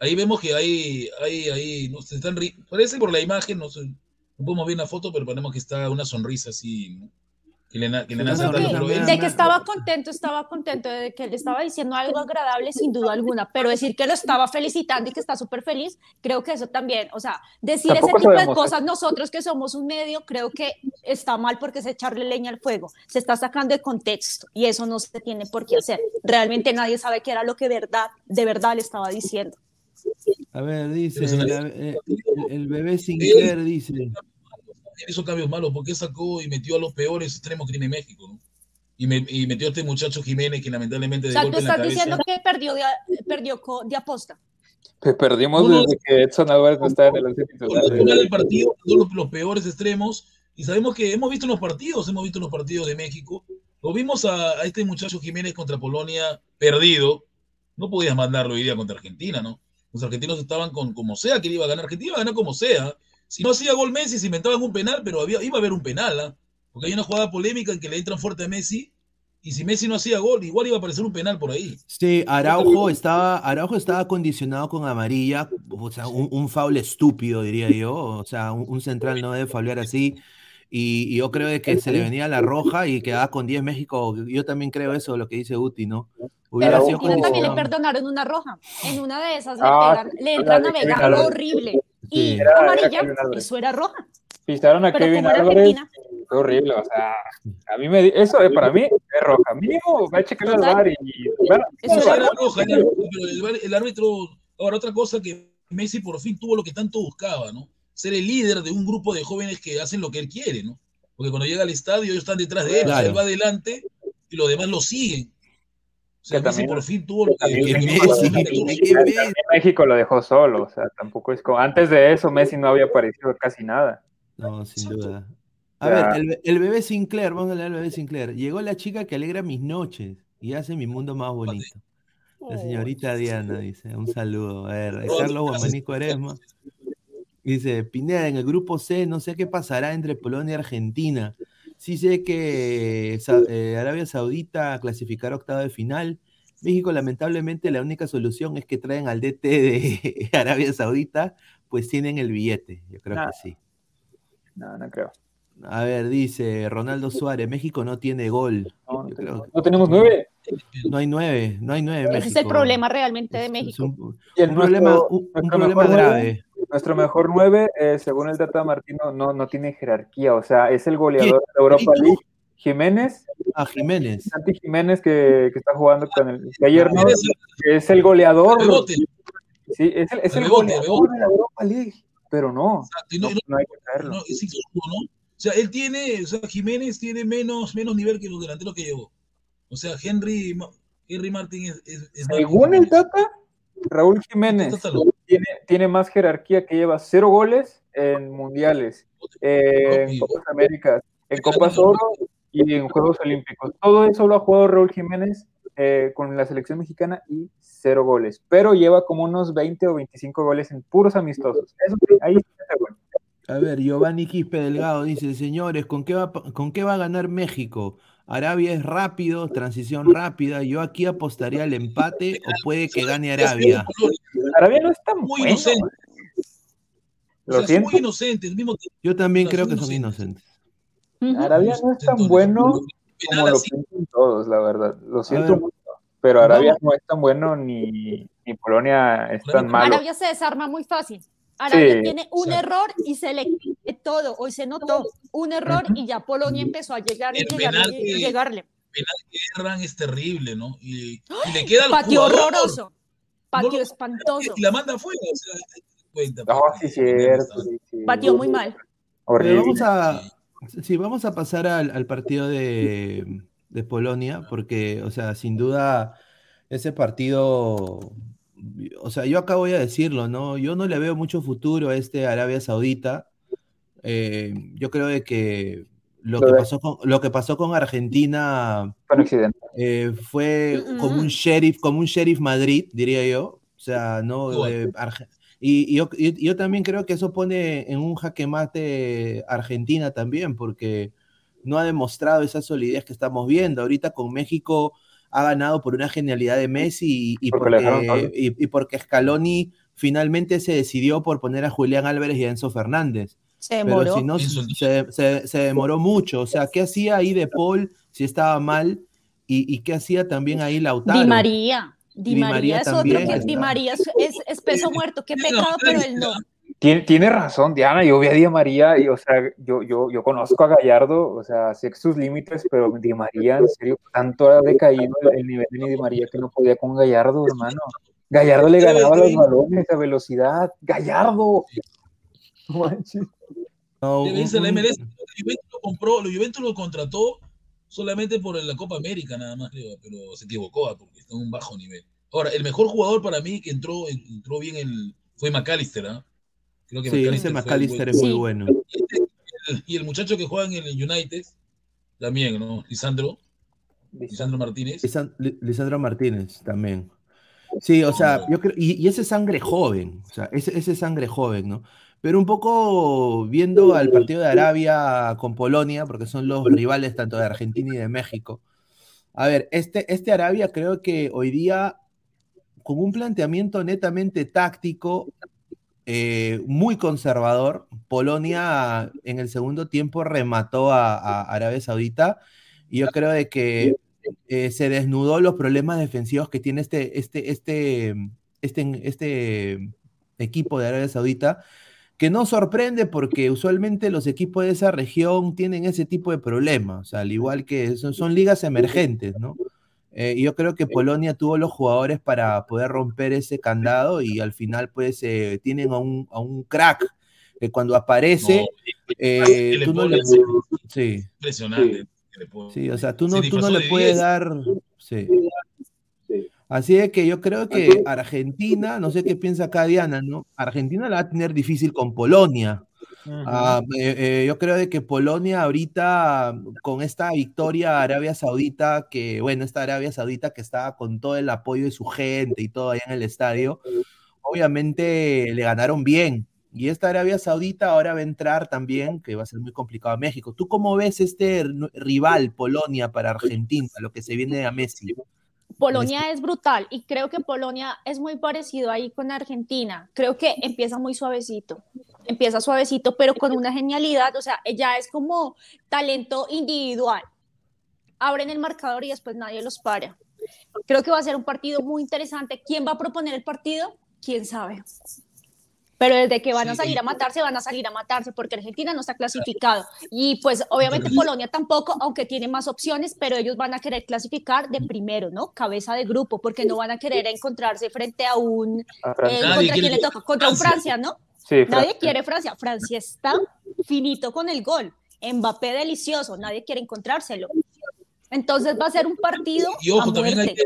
[0.00, 3.70] ahí vemos que hay, hay, hay, no se están, ri- parece por la imagen, no
[3.70, 7.10] sé, no podemos ver la foto, pero ponemos que está una sonrisa así, ¿no?
[7.68, 9.18] Que le, na- que le Una nace a sonrisa, Tata, pero me él- da- De
[9.18, 13.50] que estaba contento, estaba contento, de que le estaba diciendo algo agradable, sin duda alguna,
[13.52, 17.08] pero decir que lo estaba felicitando y que está súper feliz, creo que eso también,
[17.12, 18.54] o sea, decir Tampoco ese tipo de ¿eh?
[18.54, 22.60] cosas nosotros que somos un medio, creo que está mal porque es echarle leña al
[22.60, 26.00] fuego, se está sacando de contexto y eso no se tiene por qué hacer.
[26.22, 29.56] Realmente nadie sabe qué era lo que verdad, de verdad le estaba diciendo.
[30.52, 34.12] A ver, dice, eh, el, el bebé Sinclair dice.
[35.08, 38.40] Hizo cambios malos porque sacó y metió a los peores extremos que tiene México, ¿no?
[38.98, 41.70] Y, me- y metió a este muchacho Jiménez que lamentablemente O tú golpe en la
[41.70, 41.94] estás cabeza.
[41.94, 42.82] diciendo que perdió de,
[43.28, 44.38] perdió co- de aposta.
[45.02, 45.80] Que perdimos No, no.
[45.82, 47.34] desde que Edson Álvarez no estaba en el
[47.98, 50.28] final del partido, los, los peores extremos.
[50.54, 53.44] Y sabemos que hemos visto los partidos, hemos visto los partidos de México.
[53.82, 57.26] Lo vimos a, a este muchacho Jiménez contra Polonia perdido.
[57.76, 59.60] No podías mandarlo hoy día contra Argentina, ¿no?
[59.92, 61.84] Los argentinos estaban con como sea que iba a ganar.
[61.84, 62.96] Argentina iba a ganar como sea.
[63.28, 65.82] Si no hacía gol Messi, se inventaban un penal, pero había, iba a haber un
[65.82, 66.36] penal, ¿ah?
[66.72, 68.92] Porque hay una jugada polémica en que le entran fuerte a Messi.
[69.42, 71.76] Y si Messi no hacía gol, igual iba a aparecer un penal por ahí.
[71.86, 77.70] Sí, Araujo estaba, Araujo estaba condicionado con amarilla, o sea, un, un foul estúpido, diría
[77.70, 77.94] yo.
[77.94, 80.16] O sea, un, un central no debe faulear así.
[80.68, 83.62] Y, y yo creo de que se le venía la roja y quedaba con 10
[83.62, 84.16] México.
[84.26, 86.08] Yo también creo eso, lo que dice Uti, ¿no?
[86.50, 88.58] Hubiera sido Argentina también le perdonaron una roja.
[88.84, 91.80] En una de esas le, Ah, pegan, le entran a Vega horrible.
[92.10, 92.34] Y Sí.
[92.40, 93.44] Era- era amarilla, Álvarez.
[93.44, 94.06] eso era roja.
[94.44, 95.76] Pisaron a Pero Kevin era Álvarez.
[96.28, 97.12] Fue horrible, o sea,
[97.72, 99.54] a mí me di- eso eh, para mí es roja.
[99.54, 100.96] Mínimo, va a checar el bar y
[101.48, 102.62] bueno, Eso era era roja.
[102.62, 102.90] era pero
[103.30, 104.06] el, bar- el árbitro.
[104.58, 107.68] Ahora, otra cosa que Messi por fin tuvo lo que tanto buscaba, ¿no?
[107.94, 110.78] Ser el líder de un grupo de jóvenes que hacen lo que él quiere, ¿no?
[111.16, 113.08] Porque cuando llega al estadio, ellos están detrás de él, o sea, Claro.
[113.08, 113.84] él va adelante
[114.30, 115.30] y los demás lo siguen.
[116.26, 119.32] O sea, Que Messi también- por fin tuvo lo que.
[119.52, 122.86] México lo dejó solo, o sea, tampoco es como antes de eso Messi no había
[122.86, 124.02] aparecido casi nada.
[124.36, 125.06] No, sin Exacto.
[125.08, 125.26] duda.
[125.78, 125.94] A Ya.
[126.08, 128.34] ver, el, be- el bebé Sinclair, vamos a leer al bebé Sinclair.
[128.34, 131.78] Llegó la chica que alegra mis noches y hace mi mundo más bonito.
[132.40, 134.66] La señorita Diana dice, un saludo.
[134.66, 135.42] A ver, No, Carlos.
[135.50, 136.34] Guamaní Cuaresma.
[137.44, 141.34] Dice, Pineda, en el grupo C no sé qué pasará entre Polonia y Argentina.
[141.86, 146.18] Sí sé que Sa- eh, Arabia Saudita clasificará octavo de final.
[146.60, 151.36] México, lamentablemente, la única solución es que traen al DT de Arabia Saudita,
[151.68, 152.82] pues tienen el billete.
[152.90, 153.26] Yo creo Nah.
[153.26, 153.56] que sí.
[154.56, 155.12] No, no creo.
[155.62, 158.74] A ver, dice Ronaldo Suárez, México no tiene gol.
[158.88, 160.26] No, no Yo tenemos- creo no tenemos nueve.
[160.90, 162.18] No hay nueve, no hay nueve.
[162.18, 163.84] Ese es el problema realmente de Es- es México.
[163.84, 166.42] un, problema, un, un grave.
[166.70, 170.86] Nuestro mejor nueve, eh, según el Tata Martino, no, no tiene jerarquía, o sea, es
[170.86, 171.92] el goleador de Europa.
[171.96, 172.16] League.
[172.58, 174.24] Jiménez, A Jiménez.
[174.24, 177.22] Santi Jiménez que, que está jugando con el que ayer no, Eres
[177.62, 178.58] que es el goleador.
[179.70, 181.92] Sí, es el, es El goleador de la Europa League,
[182.30, 184.18] pero no, exacto, no- hay que es ¿no?
[184.18, 188.84] O sea, él tiene, o sea, Jiménez tiene menos, menos nivel que los delanteros que
[188.84, 189.12] llevó.
[189.68, 190.56] O sea, Henry,
[191.08, 192.88] Henry Martin es, es, Según el.
[192.88, 193.30] Tata,
[193.90, 199.06] Raúl Jiménez Tata lo- tiene, tiene más jerarquía que lleva cero goles en mundiales,
[199.40, 201.98] eh, en Copa- Copas Américas, en Copas Oro
[202.52, 203.72] y en Juegos Olímpicos.
[203.80, 208.42] Todo eso lo ha jugado Raúl Jiménez eh, con la selección mexicana y cero goles,
[208.48, 211.74] pero lleva como unos 20 o 25 goles en puros amistosos.
[211.86, 212.96] Eso sí, ahí está bueno.
[213.48, 217.28] A ver, Giovanni Quispe Delgado dice, señores, ¿con qué, va, ¿con qué va a ganar
[217.28, 217.98] México?
[218.26, 220.62] Arabia es rápido, transición rápida.
[220.62, 223.84] Yo aquí apostaría al empate o puede que gane Arabia.
[224.56, 225.46] Arabia no está Muy bueno.
[225.46, 225.82] inocente.
[227.48, 227.90] O Lo sea, son siento.
[227.90, 228.50] muy inocentes.
[228.50, 228.96] al mismo tiempo.
[229.02, 230.42] Yo también creo que son inocentes.
[231.20, 231.44] inocentes.
[231.44, 232.62] Arabia no es tan bueno
[233.30, 234.96] como lo piensan todos, la verdad.
[235.08, 235.60] Lo siento ver.
[235.60, 235.76] mucho.
[236.20, 239.94] Pero Arabia no es tan bueno ni, ni Polonia es tan malo.
[239.94, 241.22] Arabia se desarma muy fácil.
[241.58, 242.66] Arabia Sí, tiene un exacto.
[242.66, 244.34] error y se le quite todo.
[244.38, 247.94] Hoy se notó un error y ya Polonia empezó a llegar y El llegarle, penal
[247.94, 248.64] y que- llegarle.
[248.92, 250.76] penal que erran es terrible, ¿no?
[250.80, 252.40] Y, y le queda al Patio jugador.
[252.54, 252.92] horroroso.
[253.50, 254.52] Patio No lo- espantoso.
[254.56, 255.18] Y la manda afuera.
[255.32, 255.54] O sea,
[256.12, 257.62] cuenta, No, sí, cierto.
[257.62, 257.98] sí, sí.
[258.04, 258.72] Patio muy mal.
[258.74, 258.84] Pero
[259.24, 259.60] Horrible.
[259.60, 260.22] vamos a,
[260.82, 266.18] sí, vamos a pasar al, al partido de, de Polonia, porque, o sea, sin duda,
[266.70, 268.12] ese partido,
[269.00, 270.58] o sea, yo acá voy a decirlo, ¿no?
[270.58, 273.28] Yo no le veo mucho futuro a este Arabia Saudita.
[274.02, 275.86] Eh, yo creo de que
[276.22, 278.94] lo Lo que de- pasó con, lo que pasó con Argentina
[279.76, 283.60] eh, fue Mm, como un sheriff, como un sheriff Madrid, diría yo.
[283.76, 284.50] O sea, no
[284.94, 285.28] Arge-
[285.60, 290.10] y, y yo, y- yo también creo que eso pone en un jaque mate Argentina
[290.12, 291.12] también, porque
[291.64, 293.82] no ha demostrado esa solidez que estamos viendo.
[293.82, 294.92] Ahorita con México
[295.38, 298.32] ha ganado por una genialidad de Messi y, y Porque le dejaron porque, solo.
[298.34, 302.70] y- y porque Scaloni finalmente se decidió por poner a Julián Álvarez y a Enzo
[302.70, 303.36] Fernández.
[303.58, 304.14] Se Pero demoró.
[304.16, 306.40] si no, Eso- se, se- se demoró mucho.
[306.40, 309.00] O sea, ¿qué hacía ahí De Paul si estaba mal?
[309.46, 311.20] ¿Y, y qué hacía también ahí Lautaro?
[311.20, 311.96] Di María.
[312.14, 313.40] Di, Di María, María es otro que.
[313.44, 315.22] Di María es, es- es peso muerto.
[315.26, 316.32] Qué pecado, pero él no.
[316.78, 318.04] Tiene, tiene razón, Diana.
[318.04, 321.42] Yo vi a Di María y, o sea, yo, yo, yo conozco a Gallardo, o
[321.42, 325.88] sea, sé sus límites, pero Di María, en serio, tanto ha decaído el nivel de
[325.88, 327.80] Di María que no podía con Gallardo, hermano.
[328.28, 330.72] Gallardo le ganaba los balones a velocidad.
[330.80, 331.64] Gallardo.
[332.68, 333.22] No manches.
[334.00, 334.98] La MLS.
[335.38, 337.38] Juventus lo compró, la Juventus lo contrató
[337.88, 341.42] solamente por la Copa América, nada más, creo, pero se equivocó ah, porque está en
[341.42, 342.04] un bajo nivel.
[342.32, 346.24] Ahora, el mejor jugador para mí que entró, entró bien el, fue McAllister, ¿ah?
[346.88, 348.66] Creo que Sí, ese McAllister es muy bueno.
[349.66, 351.44] Y el, y el muchacho que juega en el United,
[352.18, 352.84] también, ¿no?
[352.88, 353.38] Lisandro,
[354.12, 355.02] Lisandro Martínez.
[355.02, 357.10] Lisan- Li- Lisandro Martínez también.
[357.80, 361.26] Sí, o sea, yo creo, y, y ese sangre joven, o sea, ese, ese sangre
[361.26, 361.82] joven, ¿no?
[362.20, 367.36] Pero un poco viendo al partido de Arabia con Polonia, porque son los rivales tanto
[367.36, 368.62] de Argentina y de México.
[369.34, 371.96] A ver, este, este Arabia creo que hoy día,
[372.82, 375.28] con un planteamiento netamente táctico,
[376.06, 382.38] eh, muy conservador, Polonia en el segundo tiempo remató a, Arabia Saudita
[382.88, 383.96] y yo creo de que
[384.46, 388.14] eh, se desnudó los problemas defensivos que tiene este, este, este,
[388.62, 389.90] este, este
[390.38, 391.64] equipo de Arabia Saudita,
[392.16, 397.00] que no sorprende porque usualmente los equipos de esa región tienen ese tipo de problemas,
[397.00, 399.56] o sea, al igual que son, son ligas emergentes, ¿no?
[400.18, 404.54] Eh, yo creo que Polonia tuvo los jugadores para poder romper ese candado y al
[404.54, 407.04] final pues eh, tienen a un, a un crack
[407.60, 409.42] que cuando aparece, No, eh,
[409.72, 410.18] que le tú no le...
[410.88, 412.06] Sí, Impresionante.
[412.50, 412.72] pone.
[412.72, 414.18] sí, o sea, tú Se no, tú no le de puedes 10.
[414.18, 414.52] dar...
[414.96, 415.28] Sí.
[416.66, 420.46] Así es que yo creo que Argentina, no sé qué piensa acá Diana, ¿no?
[420.56, 422.85] Argentina la va a tener difícil con Polonia.
[423.28, 429.08] Ah, eh, eh, yo creo de que Polonia ahorita, con esta victoria a Arabia Saudita,
[429.10, 432.68] que bueno, esta Arabia Saudita que estaba con todo el apoyo de su gente y
[432.68, 433.80] todo allá en el estadio,
[434.42, 436.46] obviamente le ganaron bien.
[436.72, 440.14] Y esta Arabia Saudita ahora va a entrar también, que va a ser muy complicado
[440.14, 440.52] a México.
[440.52, 441.64] ¿Tú cómo ves este
[441.94, 445.14] rival Polonia para Argentina, lo que se viene a Messi?
[445.78, 450.10] Polonia es brutal y creo que Polonia es muy parecido ahí con Argentina.
[450.14, 451.82] Creo que empieza muy suavecito,
[452.24, 455.56] empieza suavecito, pero con una genialidad, o sea, ya es como
[455.88, 457.22] talento individual.
[458.18, 460.16] Abren el marcador y después nadie los para.
[460.86, 462.62] Creo que va a ser un partido muy interesante.
[462.64, 463.96] ¿Quién va a proponer el partido?
[464.22, 464.82] ¿Quién sabe?
[465.98, 468.56] Pero desde que van a salir y- a matarse, van a salir a matarse porque
[468.56, 469.86] Argentina no está clasificado.
[470.10, 474.68] Y pues obviamente Polonia tampoco, aunque tiene más opciones, pero ellos van a querer clasificar
[474.68, 475.52] de primero, ¿no?
[475.52, 478.84] Cabeza de grupo, porque no van a querer encontrarse frente a un...
[479.02, 480.20] A eh, ¿Contra quién le toca?
[480.20, 480.94] Contra un Francia.
[480.94, 481.18] Francia, ¿no?
[481.48, 482.56] Sí, Nadie quiere Francia.
[482.56, 483.34] Francia está
[483.86, 484.92] finito con el gol.
[485.22, 487.48] Mbappé delicioso, nadie quiere encontrárselo.
[488.30, 490.62] Entonces va a ser un partido Y ojo, a también hay muerte.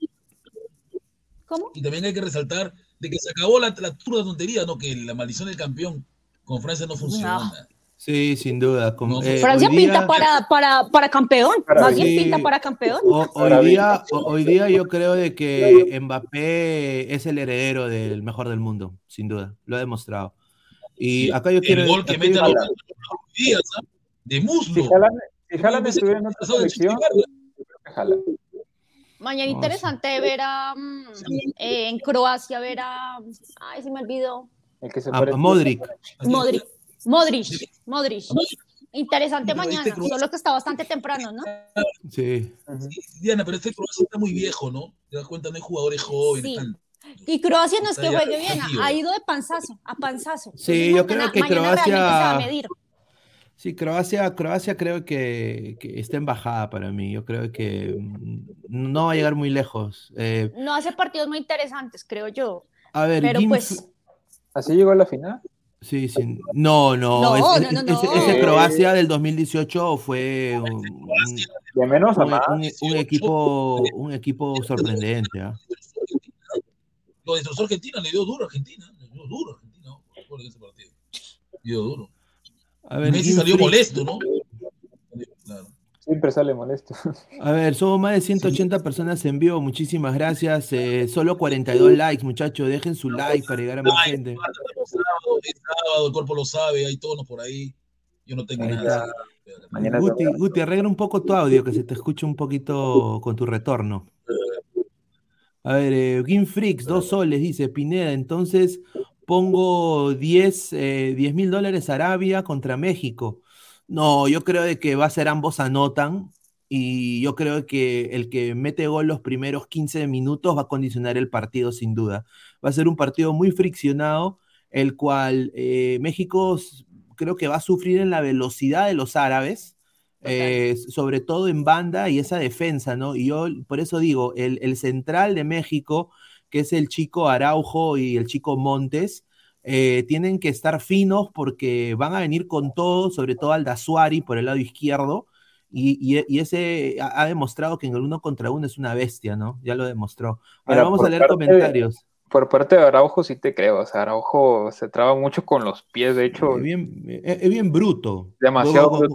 [0.00, 0.06] que,
[1.46, 1.70] ¿Cómo?
[1.74, 2.74] y también hay que resaltar
[3.04, 4.76] de que se acabó la, la turda tontería, ¿no?
[4.78, 6.04] Que la maldición del campeón
[6.44, 7.44] con Francia no funcionó.
[7.44, 7.52] No.
[7.96, 8.94] Sí, sin duda.
[8.96, 12.18] Con- No, eh, Francia día- pinta para, para, para campeón, Para más bien Sí.
[12.18, 12.98] pinta para campeón.
[13.04, 18.22] O- hoy, día, ho- hoy día yo creo de que Mbappé es el heredero del
[18.22, 20.34] mejor del mundo, sin duda, lo ha demostrado.
[20.98, 21.86] Y Sí, acá yo el quiero...
[21.86, 22.54] gol que mete a los
[23.36, 23.82] días, ¿ah?
[24.24, 24.82] de muslo.
[24.82, 25.10] Si jalan,
[25.50, 26.96] Si Haaland estuviera en otra selección.
[29.24, 31.06] Mañana No, interesante ver a mm,
[31.58, 33.18] eh, en Croacia ver a
[33.60, 34.48] ay se me olvidó
[34.80, 35.80] El que se A, parece- a Modric.
[36.24, 36.64] Modric
[37.06, 38.24] Modric Modric
[38.92, 41.42] interesante Pero este mañana Croacia- solo que está bastante temprano no
[42.10, 42.52] Sí.
[43.20, 44.94] Diana, pero este Croacia está muy viejo, ¿no?
[45.10, 46.52] Te das cuenta, no hay jugadores jóvenes.
[46.54, 47.24] Sí.
[47.26, 50.94] y Croacia no es que juegue bien ha ido de panzazo a panzazo Sí, Entonces,
[50.96, 52.66] yo creo mañana- que mañana realmente se va a Croacia- medir.
[53.56, 57.12] Sí, Croacia, Croacia creo que, que está en bajada para mí.
[57.12, 60.12] Yo creo que mm, no va a llegar muy lejos.
[60.16, 63.88] Eh, no hace partidos muy interesantes creo yo a ver, pero Jim pues
[64.54, 65.40] ¿Así llegó a la final?
[65.80, 66.38] Sí, sí.
[66.52, 67.20] No, no.
[67.20, 68.14] No, ese, no, no, ese- no.
[68.14, 70.82] ese Croacia del 2018 fue un,
[71.74, 72.40] De menos a un- más.
[72.48, 75.40] un- un equipo, un equipo sorprendente.
[75.40, 75.54] ¿ah?
[77.24, 78.90] Lo destrozó Argentina, le dio duro a Argentina.
[79.00, 79.90] Le dio duro a Argentina
[80.28, 80.90] por ese partido.
[81.62, 82.10] Le dio duro.
[82.88, 84.18] A ver, Messi salió molesto, ¿no?
[85.44, 85.66] Claro.
[86.00, 86.94] Siempre sale molesto.
[87.40, 89.60] A ver, somos más de 180 personas en vivo.
[89.60, 90.72] Muchísimas gracias.
[90.72, 92.68] Eh, solo 42 likes, muchachos.
[92.68, 94.32] Dejen su like para llegar a más Ay, gente.
[94.32, 97.74] estamos sábado, es sábado, el cuerpo lo sabe, hay tonos por ahí.
[98.26, 99.06] Yo no tengo Ahí nada.
[99.70, 103.36] Mañana Guti, Guti, arregla un poco tu audio, que se te escuche un poquito con
[103.36, 104.06] tu retorno.
[105.62, 108.12] A ver, eh, Game Freaks, dos soles, dice Pineda.
[108.12, 108.80] Entonces
[109.26, 110.72] pongo 10
[111.34, 113.40] mil dólares Arabia contra México.
[113.86, 116.30] No, yo creo de que va a ser ambos anotan.
[116.68, 121.16] Y yo creo que el que mete gol los primeros 15 minutos va a condicionar
[121.16, 122.24] el partido sin duda.
[122.64, 124.38] Va a ser un partido muy friccionado,
[124.70, 126.58] el cual eh, México
[127.16, 129.76] creo que va a sufrir en la velocidad de los árabes,
[130.22, 133.14] eh, sobre todo en banda y esa defensa, ¿no?
[133.14, 136.10] Y yo por eso digo, el, el central de México,
[136.54, 139.24] que es el chico Araujo y el chico Montes,
[139.64, 144.20] eh, tienen que estar finos porque van a venir con todo, sobre todo al Dasuari
[144.20, 145.26] por el lado izquierdo.
[145.72, 149.34] Y, y- y ese ha, demostrado que en el uno contra uno es una bestia,
[149.34, 149.58] ¿no?
[149.64, 150.38] Ya lo demostró.
[150.64, 152.06] Ahora Mira, vamos a leer parte- comentarios.
[152.34, 153.78] Por parte de Araujo sí te creo.
[153.78, 156.16] O sea, Araujo se traba mucho con los pies.
[156.16, 158.30] De hecho, Es bien, es, bien bruto.
[158.40, 159.06] Demasiado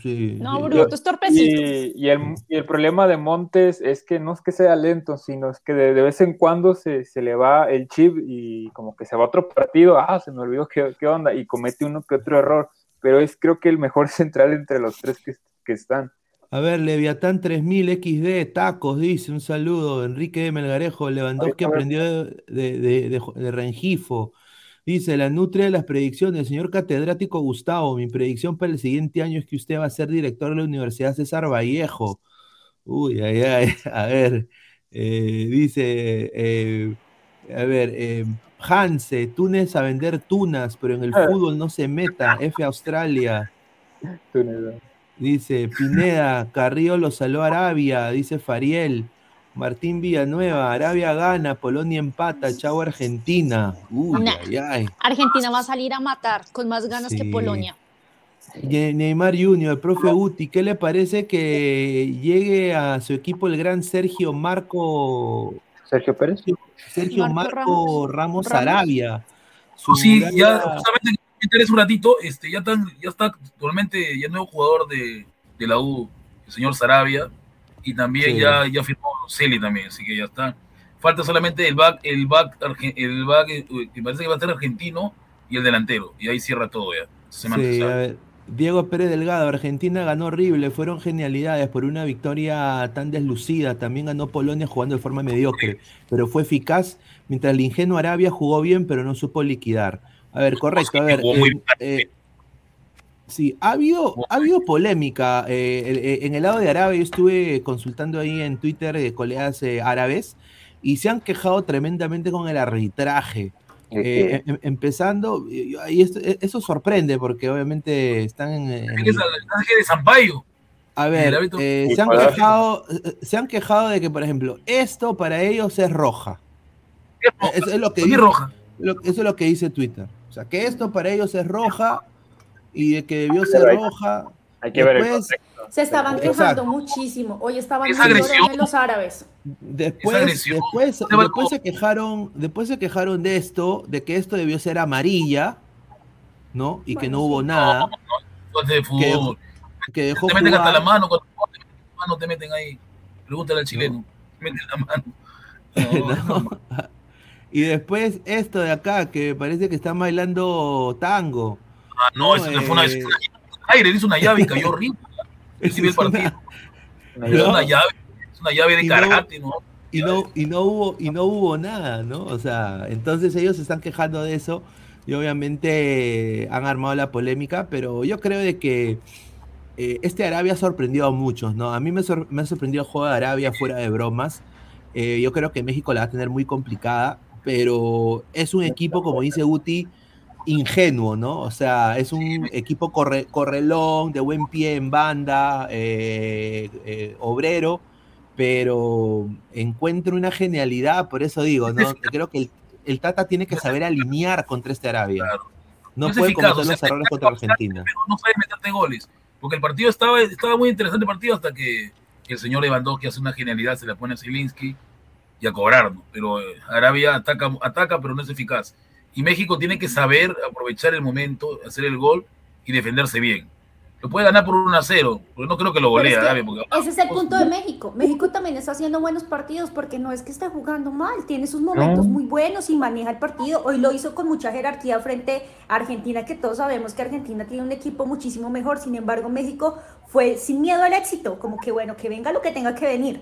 [0.00, 4.20] Sí, no bruto es torpecito Y, y el, y el problema de Montes es que
[4.20, 7.20] no es que sea lento, sino es que de, de vez en cuando se, se
[7.20, 10.42] le va el chip y como que se va a otro partido, ah, se me
[10.42, 12.70] olvidó qué, qué onda, y comete uno que otro error,
[13.00, 16.12] pero es creo que el mejor central entre los tres que, que están.
[16.50, 20.04] A ver, Leviatán 3000 XD, tacos, dice, un saludo.
[20.04, 24.32] Enrique de Melgarejo, Lewandowski aprendió de, de, de- de- Rengifo.
[24.86, 29.38] Dice, la nutria de las predicciones, señor catedrático Gustavo, mi predicción para el siguiente año
[29.38, 32.20] es que usted va a ser director de la Universidad César Vallejo.
[32.86, 34.48] Uy, ay, ay, a ver,
[34.90, 36.94] eh, dice, eh,
[37.54, 38.24] a ver, eh,
[38.58, 41.26] Hanse, Túnez a vender tunas, pero en el Ah.
[41.30, 43.52] fútbol no se meta, F Australia.
[44.32, 44.80] Túnez.
[45.18, 49.04] Dice Pineda, Carrillo lo saló a Arabia, dice Fariel.
[49.54, 53.74] Martín Villanueva, Arabia gana, Polonia empata, chau Argentina.
[53.90, 54.32] Uy, Nah.
[54.46, 54.88] ay, ay.
[55.00, 57.24] Argentina va a salir a matar con más ganas que.
[57.24, 57.74] Polonia
[58.62, 63.56] Ne- Neymar Junior, el profe Guti, ¿qué le parece que llegue a su equipo el
[63.58, 65.54] gran Sergio Marco,
[65.90, 66.40] Sergio Pérez.
[66.92, 68.52] Sergio Marco Marco Ramos, Ramos.
[68.52, 69.24] Arabia?
[69.76, 71.17] Su Sí, ya, justamente
[71.70, 75.26] un ratito, este, ya, están, ya está actualmente ya nuevo jugador de,
[75.58, 76.08] de la U,
[76.46, 77.30] el señor Sarabia,
[77.82, 78.40] y también Sí.
[78.40, 80.56] ya, ya firmó Celi también, así que ya está.
[81.00, 82.56] Falta solamente el back, el back,
[82.96, 85.14] el back eh, que parece que va a ser argentino
[85.48, 87.08] y el delantero, y ahí cierra todo ya.
[87.30, 87.46] Sí,
[87.82, 88.16] a ver,
[88.48, 93.78] Diego Pérez Delgado, Argentina ganó horrible, fueron genialidades por una victoria tan deslucida.
[93.78, 95.78] También ganó Polonia jugando de forma mediocre,
[96.08, 100.00] pero fue eficaz, mientras el ingenuo Arabia jugó bien, pero no supo liquidar.
[100.32, 101.20] A ver, correcto, a ver.
[101.24, 102.08] Eh, eh,
[103.26, 105.44] sí, ha habido, ha habido polémica.
[105.48, 109.80] eh, en el lado de Arabia, yo estuve consultando ahí en Twitter de colegas eh,
[109.82, 110.36] árabes
[110.82, 113.52] y se han quejado tremendamente con el arbitraje.
[113.90, 119.04] Eh, em- empezando, y, y esto- e- eso sorprende porque obviamente están en, en el
[119.04, 120.44] mensaje de Sampaio.
[120.94, 122.84] a ver, eh, se, han quejado,
[123.22, 126.38] se han quejado de que, por ejemplo, esto para ellos es roja.
[127.20, 128.52] Es roja, Eso es lo que dice, roja.
[128.78, 130.06] lo- eso es lo que dice Twitter.
[130.38, 132.02] Sea, que esto para ellos es roja
[132.72, 134.26] y de que debió ser hay- roja.
[134.60, 135.66] Hay que ver el Después, contexto.
[135.72, 136.32] Se estaban Exacto.
[136.38, 137.38] quejando muchísimo.
[137.40, 138.36] Hoy estaban Es muy agresión.
[138.38, 139.26] llorones los árabes.
[139.44, 144.78] Después, después, después se quejaron, después se quejaron de esto, de que esto debió ser
[144.78, 145.58] amarilla,
[146.54, 146.82] ¿no?
[146.86, 147.88] Y que Bueno, no hubo nada,
[148.46, 149.38] Entonces, de fútbol.
[149.92, 150.74] que dejó Te meten hasta jugar.
[150.74, 152.78] la mano, cuando te meten la mano te meten ahí.
[153.26, 154.04] Pregúntale al chileno.
[154.38, 155.04] Te meten la mano.
[157.50, 161.58] Y después esto de acá, que parece que están bailando tango.
[161.96, 163.16] Ah, no, eso No, fue una, eh, fue una-
[163.68, 164.98] aire, hizo una llave y cayó horrible.
[165.60, 166.32] Yo sí vi el Es una-.
[167.26, 167.32] Es
[167.68, 167.84] llave,
[168.32, 169.52] es una llave de Y karate, ¿no?
[169.90, 172.24] y no, y no hubo, y no hubo nada, ¿no?
[172.24, 174.62] O sea, entonces ellos se están quejando de eso
[175.06, 178.98] y obviamente han armado la polémica, pero yo creo de que
[179.78, 181.72] eh, este Arabia ha sorprendido a muchos, ¿no?
[181.72, 184.42] A mí me, me ha sorprendido el juego de Arabia fuera de bromas.
[184.94, 187.18] Eh, yo creo que México la va a tener muy complicada,
[187.48, 189.88] pero es un equipo, como dice Guti,
[190.44, 191.40] ingenuo, ¿no?
[191.40, 197.80] O sea, es un equipo corre- correlón, de buen pie en banda, eh, eh, obrero,
[198.36, 201.94] pero encuentro una genialidad, por eso digo, ¿no?
[201.94, 202.50] Creo que el,
[202.84, 205.24] el Tata tiene que saber alinear contra este Arabia.
[205.96, 207.82] No es puede eficaz, cometer o sea, los errores contra Argentina.
[207.82, 209.08] pero no sabe meterte goles.
[209.40, 211.92] Porque el partido estaba, estaba muy interesante el partido hasta que
[212.28, 214.76] el señor Lewandowski hace una genialidad, se la pone a Zielinski
[215.40, 216.02] y a cobrar, ¿no?
[216.12, 218.74] Pero eh, Arabia ataca, ataca, pero no es eficaz.
[219.14, 222.24] Y México tiene que saber aprovechar el momento, hacer el gol
[222.64, 223.48] y defenderse bien.
[224.00, 226.20] Lo puede ganar por 1 a 0, porque no creo que lo golee es que
[226.20, 226.44] Arabia.
[226.44, 227.92] Porque ese es el punto de México.
[227.96, 231.60] México también está haciendo buenos partidos porque no es que esté jugando mal, tiene sus
[231.60, 232.12] momentos No.
[232.12, 233.60] muy buenos y maneja el partido.
[233.64, 237.64] Hoy lo hizo con mucha jerarquía frente a Argentina, que todos sabemos que Argentina tiene
[237.64, 238.78] un equipo muchísimo mejor.
[238.78, 242.52] Sin embargo, México fue sin miedo al éxito, como que bueno, que venga lo que
[242.52, 243.20] tenga que venir.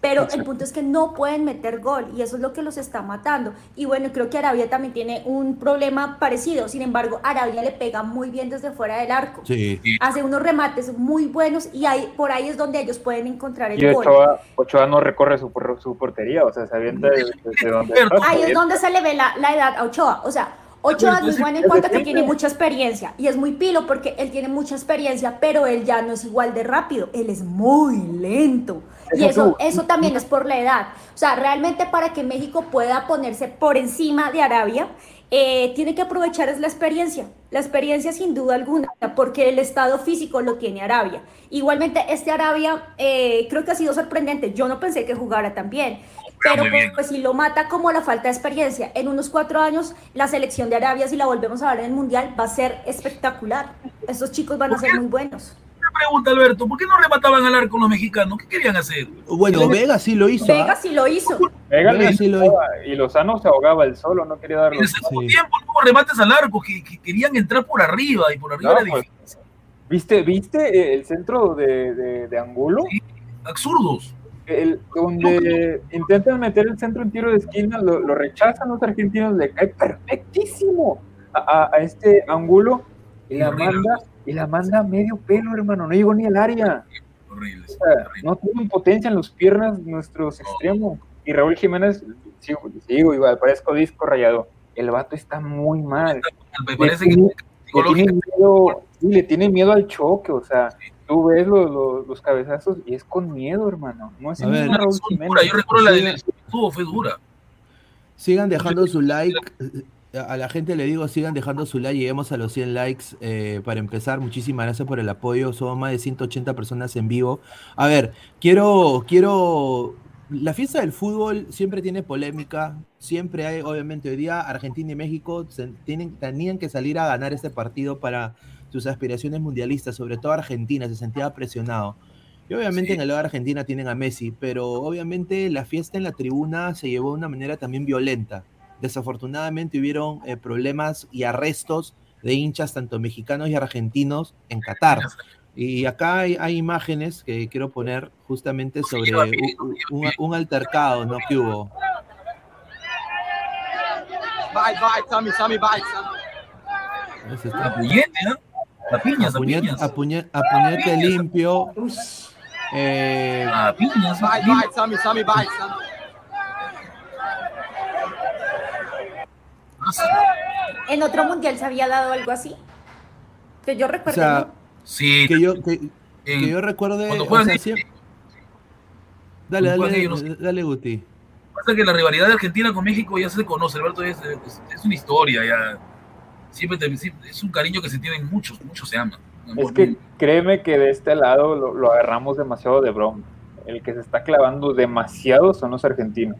[0.00, 2.76] Pero el punto es que no pueden meter gol y eso es lo que los
[2.76, 3.54] está matando.
[3.74, 6.68] Y bueno, creo que Arabia también tiene un problema parecido.
[6.68, 9.40] Sin embargo, Arabia le pega muy bien desde fuera del arco.
[9.44, 9.80] Sí.
[10.00, 13.82] Hace unos remates muy buenos y ahí, por ahí es donde ellos pueden encontrar el
[13.82, 14.06] Y gol.
[14.06, 18.16] Ochoa, Ochoa no recorre su, su portería, o sea, se avienta desde, desde donde está.
[18.22, 20.22] Ahí es donde se le ve la, la edad a Ochoa.
[20.24, 23.14] O sea, Ochoa es muy bueno en cuanto a que tiene mucha experiencia.
[23.18, 26.54] Y es muy pilo porque él tiene mucha experiencia, pero él ya no es igual
[26.54, 27.08] de rápido.
[27.12, 28.82] Él es muy lento.
[29.14, 30.88] Y Eso eso, tú- eso también es por la edad.
[31.14, 34.88] O sea, realmente para que México pueda ponerse por encima de Arabia,
[35.30, 37.26] eh, tiene que aprovechar es la experiencia.
[37.50, 41.22] La experiencia sin duda alguna, porque el estado físico lo tiene Arabia.
[41.50, 44.52] Igualmente, este Arabia eh, creo que ha sido sorprendente.
[44.52, 46.00] Yo no pensé que jugara tan bien.
[46.42, 46.92] Pero muy bien.
[46.94, 50.68] pues si lo mata como la falta de experiencia, en unos cuatro años la selección
[50.70, 53.70] de Arabia, si la volvemos a ver en el Mundial, va a ser espectacular.
[54.06, 55.54] Estos chicos van a ser muy buenos.
[55.98, 58.38] Pregunta, Alberto, ¿por qué no remataban al arco los mexicanos?
[58.38, 59.06] ¿Qué querían hacer?
[59.26, 60.46] Bueno, Vega sí lo hizo.
[60.46, 60.76] Vega ¿ah?
[60.76, 61.38] sí lo hizo.
[61.68, 64.78] Vega Vega sí lo disparaba y Lozano se ahogaba él solo, no quería darlo.
[64.78, 68.38] En el segundo tiempo no remates al arco, que, que querían entrar por arriba y
[68.38, 69.38] por arriba No, era pues, difícil.
[69.88, 72.84] ¿Viste, ¿Viste eh, el centro de, de, de Angulo?
[73.44, 74.14] Absurdos.
[74.46, 79.34] El, donde intentan meter el centro en tiro de esquina, lo, lo rechazan los argentinos,
[79.34, 81.00] le cae perfectísimo
[81.32, 82.82] a, a- a este Angulo
[83.28, 86.84] y la manda y la manda a medio pelo, hermano, no llegó ni al área.
[87.30, 87.64] Horrible.
[87.64, 90.98] O sea, no tienen potencia en las piernas nuestros extremos.
[91.24, 92.04] Y Raúl Jiménez,
[92.40, 94.48] sigo, sigo igual, parezco disco rayado.
[94.74, 96.20] El vato está muy mal.
[96.66, 97.34] Me parece le que tiene,
[97.74, 100.68] le tiene miedo, sí, le tiene miedo al choque, o sea,
[101.06, 104.12] tú ves los, los, los cabezazos y es con miedo, hermano.
[104.18, 104.68] No es ver.
[104.68, 105.28] Raúl Jiménez.
[105.28, 105.42] dura.
[105.44, 106.14] Yo recuerdo la
[106.50, 107.18] tuvo, fue dura.
[108.16, 109.38] Sigan dejando su like.
[110.16, 111.98] A la gente le digo, sigan dejando su like.
[111.98, 114.20] Lleguemos a los 100 likes eh, para empezar.
[114.20, 115.52] Muchísimas gracias por el apoyo.
[115.52, 117.40] Somos más de 180 personas en vivo.
[117.76, 119.94] A ver, quiero, quiero.
[120.30, 122.76] La fiesta del fútbol siempre tiene polémica.
[122.98, 127.32] Siempre hay, obviamente, hoy día Argentina y México se- tienen, tenían que salir a ganar
[127.32, 128.34] este partido para
[128.70, 129.94] sus aspiraciones mundialistas.
[129.94, 131.96] Sobre todo Argentina se sentía presionado.
[132.48, 132.94] Y obviamente Sí.
[132.94, 136.74] en el lado de Argentina tienen a Messi, pero obviamente la fiesta en la tribuna
[136.74, 138.44] se llevó de una manera también violenta.
[138.80, 145.00] Desafortunadamente hubieron eh, problemas y arrestos de hinchas tanto mexicanos y argentinos en Qatar.
[145.54, 151.06] Y acá hay, hay imágenes que quiero poner justamente sobre u- u- un, un altercado
[151.06, 151.16] ¿no?
[151.28, 151.70] que hubo.
[154.52, 155.80] Vai, vai, Sammy, Sammy, vai,
[157.32, 158.34] Ese A puñete, ¿no?
[158.92, 159.82] A piñas, a piñas.
[159.82, 161.72] apuñe- apuñete limpio.
[162.74, 164.20] eh, A piñas.
[164.20, 165.46] Vai, vai, Sammy, Sammy, Sammy.
[170.88, 172.54] En otro mundial se había dado algo así.
[173.64, 174.20] Que yo o recuerdo.
[174.20, 174.54] sea, ¿no?
[174.84, 175.80] Sí, que yo, que,
[176.48, 177.08] yo recuerde.
[177.08, 177.74] cuando o sea,
[179.48, 180.34] Dale, dale, no sé.
[180.36, 181.02] dale, Guti.
[181.54, 184.84] pasa que la rivalidad de Argentina con México ya se conoce, Alberto, es, es- es
[184.84, 185.78] una historia ya.
[186.50, 189.18] Siempre te- siempre- es un cariño que se tienen muchos, muchos se aman.
[189.56, 193.22] Es que créeme que de este lado lo, lo agarramos demasiado de broma.
[193.66, 196.36] El que se está clavando demasiado son los argentinos.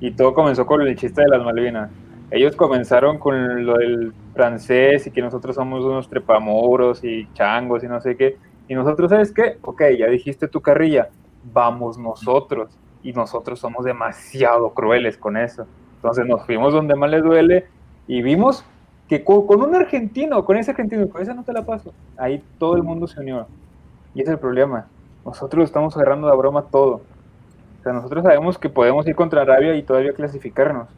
[0.00, 1.90] Y todo comenzó con el chiste de las Malvinas.
[2.32, 7.88] Ellos comenzaron con lo del francés y que nosotros somos unos trepamuros y changos y
[7.88, 8.38] no sé qué.
[8.68, 9.58] Y nosotros, ¿sabes qué?
[9.60, 11.10] Ok, ya dijiste tu carrilla,
[11.52, 12.70] vamos nosotros.
[13.02, 15.66] Y nosotros somos demasiado crueles con eso.
[15.96, 17.66] Entonces nos fuimos donde más les duele
[18.06, 18.64] y vimos
[19.08, 22.76] que con, un argentino, con ese argentino, con esa no te la paso, ahí todo
[22.76, 23.46] el mundo se unió.
[24.14, 24.86] Y ese es el problema.
[25.26, 27.02] Nosotros estamos agarrando la broma todo.
[27.78, 30.88] O sea, nosotros sabemos que podemos ir contra Arabia y todavía clasificarnos.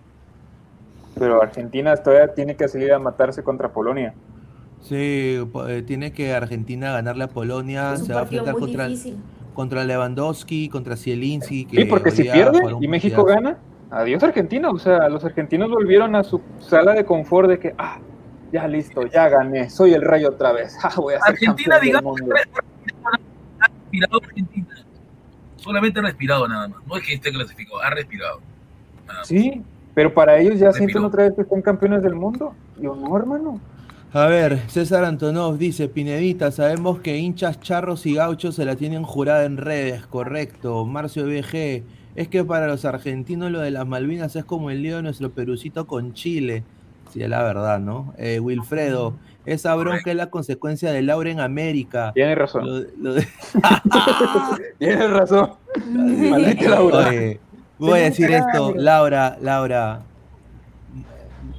[1.18, 4.14] Pero Argentina todavía tiene que salir a matarse contra Polonia.
[4.82, 5.38] Sí,
[5.68, 9.16] eh, tiene que Argentina ganarle a Polonia, Es un se va a enfrentar contra, difícil.
[9.54, 11.66] contra Lewandowski, contra Zielinski.
[11.70, 13.56] Sí, porque si pierde y México gana,
[13.90, 14.68] adiós Argentina.
[14.70, 17.98] O sea, los argentinos volvieron a su sala de confort de que, ah,
[18.52, 20.76] ya listo, ya gané, soy el rey otra vez.
[20.82, 22.34] Ah, voy a ser Argentina, del digamos, mundo.
[23.60, 24.66] ha respirado Argentina.
[25.56, 26.78] Solamente ha respirado nada más.
[26.86, 28.40] No es que esté clasificado, ha respirado.
[29.22, 29.62] Sí,
[29.94, 32.54] pero para ellos ya sienten otra vez que están campeones del mundo.
[32.80, 33.60] Yo no, hermano.
[34.12, 39.02] A ver, César Antonov dice, Pinedita, sabemos que hinchas charros y gauchos se la tienen
[39.02, 40.84] jurada en redes, correcto.
[40.86, 41.82] Marcio BG,
[42.14, 45.30] es que para los argentinos lo de las Malvinas es como el lío de nuestro
[45.30, 46.62] perucito con Chile.
[47.12, 48.14] Sí, es la verdad, ¿no?
[48.16, 49.14] Eh, Wilfredo,
[49.46, 52.12] esa bronca es la consecuencia de Laura en América.
[52.14, 52.66] Tienes razón.
[52.66, 53.26] Lo lo de-
[54.78, 55.50] Tienes razón.
[56.30, 57.08] Maldita Laura.
[57.08, 57.40] Oye,
[57.78, 60.02] voy a decir esto, Laura, Laura,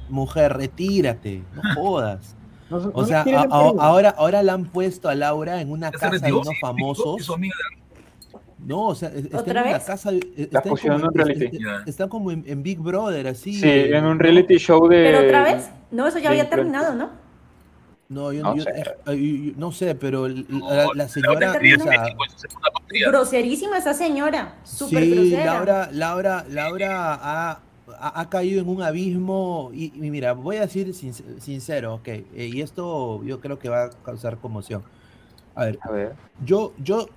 [0.08, 2.34] mujer, retírate, no jodas.
[2.70, 3.44] No, no O sea, a- a-
[3.78, 6.54] ahora, ahora la han puesto a Laura en una Ya se casa de unos sí,
[6.60, 7.30] famosos.
[8.58, 10.10] No, o sea, es- está ¿Otra en una casa.
[10.12, 11.56] eh, Están pusieron como, en es- reality.
[11.56, 11.82] es- Ya.
[11.86, 13.52] están como en, en Big Brother, así.
[13.54, 14.96] Sí, en un reality show de.
[15.04, 15.70] ¿Pero otra vez?
[15.92, 17.10] No, eso ya había terminado, ¿no?
[18.08, 18.70] No, yo, No yo- sé.
[18.70, 21.52] eh, eh, yo- no sé, pero l- No, la, la señora.
[21.58, 22.06] o sea.
[23.08, 24.54] Groserísima esa señora.
[24.64, 25.44] Súper Sí, grosera.
[25.54, 27.50] Laura, Laura, Laura ha,
[27.98, 32.08] ha- ha caído en un abismo y, y mira, voy a decir sin- sincero, ok,
[32.08, 34.82] eh, y esto yo creo que va a causar conmoción.
[35.54, 36.12] A ver, A ver.
[36.44, 37.08] yo, yo,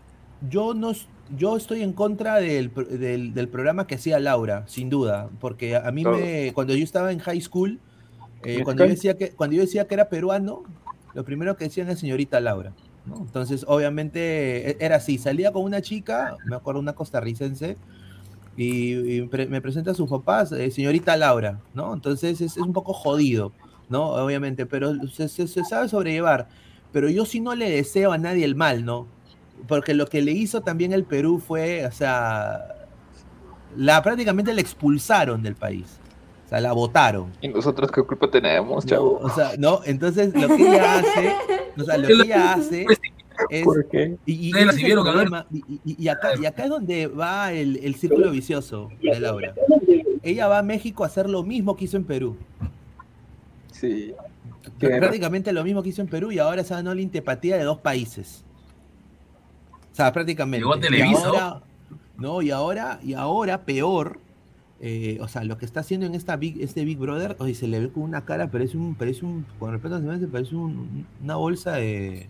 [0.50, 0.92] yo no,
[1.38, 5.92] yo estoy en contra del, del, del programa que hacía Laura, sin duda, porque a
[5.92, 6.18] mí Todo.
[6.18, 7.80] me, cuando yo estaba en high school,
[8.44, 10.64] eh, ¿Y cuando yo decía que, cuando yo decía que era peruano,
[11.14, 12.74] lo primero que decían es señorita Laura.
[13.06, 13.18] ¿no?
[13.18, 17.78] Entonces, obviamente, e- era así, salía con una chica, me acuerdo, una costarricense,
[18.56, 21.94] y, y pre- me presenta a sus papás, eh, señorita Laura, ¿no?
[21.94, 23.52] Entonces es, es un poco jodido,
[23.88, 24.10] ¿no?
[24.10, 26.48] Obviamente, pero se, se- se sabe sobrellevar.
[26.92, 29.08] Pero yo sí no le deseo a nadie el mal, ¿no?
[29.68, 32.76] Porque lo que le hizo también el Perú fue, o sea,
[33.78, 36.00] la prácticamente la expulsaron del país.
[36.50, 37.32] O sea, la votaron.
[37.42, 38.90] ¿Y nosotros qué culpa tenemos, ¿no?
[38.90, 39.20] chavo?
[39.22, 41.36] O sea, no, entonces lo que ella hace,
[41.78, 42.88] o sea, lo que ella hace
[43.52, 44.18] es ¿Por qué?
[44.26, 45.46] y, problema,
[46.10, 49.54] acá, y acá es donde va el, el círculo vicioso de Laura.
[50.24, 52.36] Ella va a México a hacer lo mismo que hizo en Perú.
[53.72, 54.14] Sí.
[54.80, 57.78] Prácticamente lo mismo que hizo en Perú y ahora se ganó la antipatía de dos
[57.78, 58.44] países.
[59.92, 60.62] O sea, prácticamente.
[60.66, 61.62] Llegó a Y Televisa, ahora-
[62.18, 64.20] no, y ahora, y ahora peor,
[64.82, 67.68] eh, o sea, lo que está haciendo en esta Big, este Big Brother, oye, se
[67.68, 71.36] le ve con una cara, parece un, parece un, con respeto demás, parece un- una
[71.36, 72.28] bolsa de.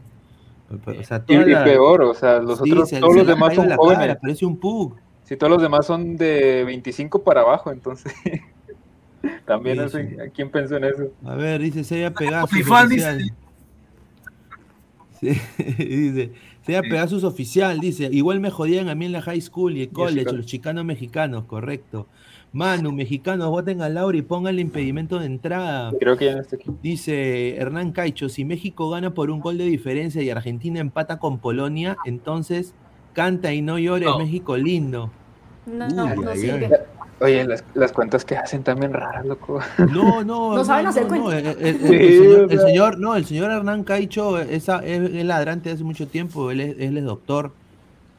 [0.71, 3.19] O sea, Y, toda y la- peor, o sea, los Sí, otros, se- todos se
[3.19, 3.99] los demás son la jóvenes.
[3.99, 4.95] cara, parece un pug.
[5.23, 8.11] Si todos los demás son de 25 para abajo, entonces.
[9.45, 10.19] También Sí, no sé, sí.
[10.19, 11.11] ¿a quién pensó en eso?
[11.25, 13.19] A ver, dice Seiya Pegasus oficial.
[15.19, 15.27] Sí,
[15.77, 16.31] dice,
[16.65, 19.89] Seiya Pegasus oficial, dice, igual me jodían a mí en la high school y el
[19.89, 22.07] college, los chicanos mexicanos, correcto.
[22.51, 25.91] Manu, mexicanos, voten a Laura y pónganle impedimento de entrada.
[25.99, 26.71] Creo que ya no está aquí.
[26.81, 31.37] Dice Hernán Caicho, si México gana por un gol de diferencia y Argentina empata con
[31.39, 32.73] Polonia, entonces
[33.13, 34.17] canta y no llores, No.
[34.19, 35.11] México lindo.
[35.67, 36.69] No, Uy, no, no sirve.
[37.21, 39.59] Oye, las, las cuentas que hacen también raras, loco.
[39.91, 41.55] No, no, No saben hacer no, cuentas.
[41.59, 45.25] el, el- el- Sí, el señor, el no, el señor Hernán Caicho esa, es, es
[45.25, 47.51] ladrante hace mucho tiempo, él es, él es doctor,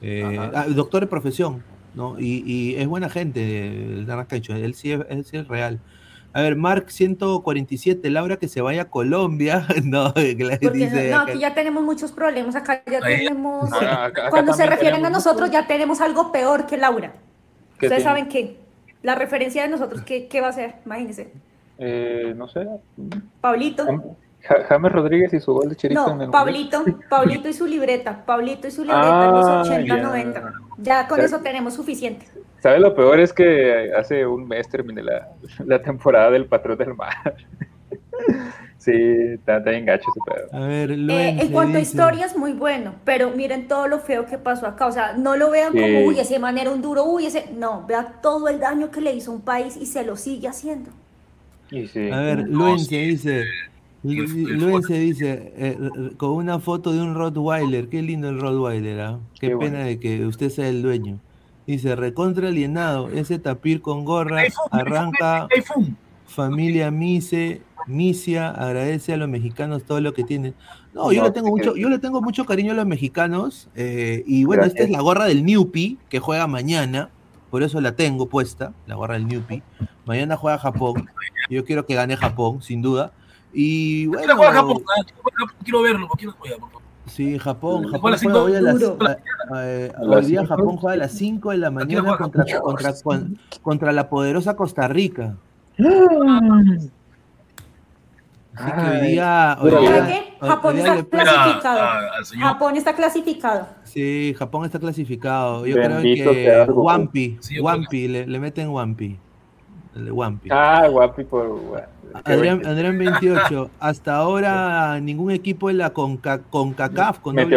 [0.02, 1.62] eh, ah, doctor de profesión,
[1.94, 2.18] ¿no?
[2.18, 4.06] Y, y es buena gente, el
[4.56, 5.80] él sí es, él sí es real.
[6.32, 10.34] A ver, Mark 147, Laura que se vaya a Colombia, no, Porque
[10.72, 13.72] dice no, aquí ya tenemos muchos problemas, acá ya Ahí- tenemos...
[13.72, 15.62] Acá- acá Cuando se refieren a nosotros muchos.
[15.62, 17.12] ya tenemos algo peor que Laura.
[17.78, 18.04] ¿Qué Ustedes tiene?
[18.04, 18.58] saben qué.
[19.02, 20.74] La referencia de nosotros, ¿qué, qué va a ser?
[20.86, 21.32] Imagínense.
[21.78, 22.66] Eh, no sé.
[23.40, 23.86] Pablito.
[24.42, 27.66] Ja- James Rodríguez y su gol de Chirito en el No, Pablito, Pablito y su
[27.66, 30.02] libreta, Pablito y su libreta en los Ah, 80, ya.
[30.02, 30.52] 90.
[30.78, 31.24] Ya con Ya.
[31.26, 32.26] eso tenemos suficiente.
[32.60, 33.20] ¿Sabes lo peor?
[33.20, 35.28] Es que hace un mes terminé la,
[35.64, 37.34] la temporada del Patrón del Mar.
[38.78, 38.92] sí,
[39.34, 40.20] está, está bien gacho ese
[40.50, 40.62] pedo.
[40.62, 43.98] A ver, Eh, en cuanto a dice- historia es muy bueno, pero miren todo lo
[43.98, 44.86] feo que pasó acá.
[44.86, 45.80] O sea, no lo vean Sí.
[45.80, 47.50] como, uy, ese man era un duro, uy, ese.
[47.56, 50.48] No, vea todo el daño que le hizo a un país y se lo sigue
[50.48, 50.90] haciendo.
[51.70, 52.10] Y sí.
[52.10, 52.98] A ver, Luense sí.
[52.98, 53.44] dice,
[54.02, 58.28] Lu- El- el Luense dice, eh, eh, con una foto de un Rottweiler, qué lindo
[58.30, 59.18] el Rottweiler, ¿ah?
[59.38, 59.84] Qué, Qué pena bueno.
[59.84, 61.18] de que usted sea el dueño.
[61.66, 65.46] Dice, recontra alienado, ese tapir con gorra arranca
[66.26, 70.54] familia Mise Misia agradece a los mexicanos todo lo que tienen.
[70.94, 73.68] No, yo No, le tengo mucho, yo le tengo mucho cariño a los mexicanos.
[73.74, 77.08] eh, y bueno, esta es la gorra del Newpi, que juega mañana.
[77.50, 79.62] Por eso la tengo puesta, la gorra del Newpi.
[80.04, 81.08] Mañana juega Japón.
[81.48, 83.12] Yo quiero que gane Japón, sin duda.
[83.52, 86.58] Y Quiero bueno, jugar a Japón, ah, quiero jugar a Japón, quiero verlo, quiero jugar,
[86.60, 86.82] por favor.
[87.06, 87.88] Sí, Japón.
[87.90, 88.96] Japón juega hoy a las, Duro.
[89.00, 89.12] a- a-
[90.00, 90.46] A las hoy día cinco.
[90.56, 94.86] Japón juega a las 5 de la mañana contra, contra, con- contra la poderosa Costa
[94.86, 95.34] Rica.
[98.54, 99.56] Así que hoy día.
[99.60, 100.36] hoy ¿Sabe día- qué?
[100.40, 101.80] hoy- Japón hoy día está clasificado.
[102.40, 103.68] Japón está clasificado.
[103.84, 105.66] Sí, Japón está clasificado.
[105.66, 106.72] Yo Bendito creo que.
[106.72, 109.18] Wampi, Sí, Wampi, le, le meten Wampi.
[109.96, 110.48] Wampi.
[110.52, 111.60] Ah, guapi por.
[112.24, 112.66] Adrián.
[112.66, 117.50] Adrián 28, hasta ahora ningún equipo de la Conca, CONCACAF con doble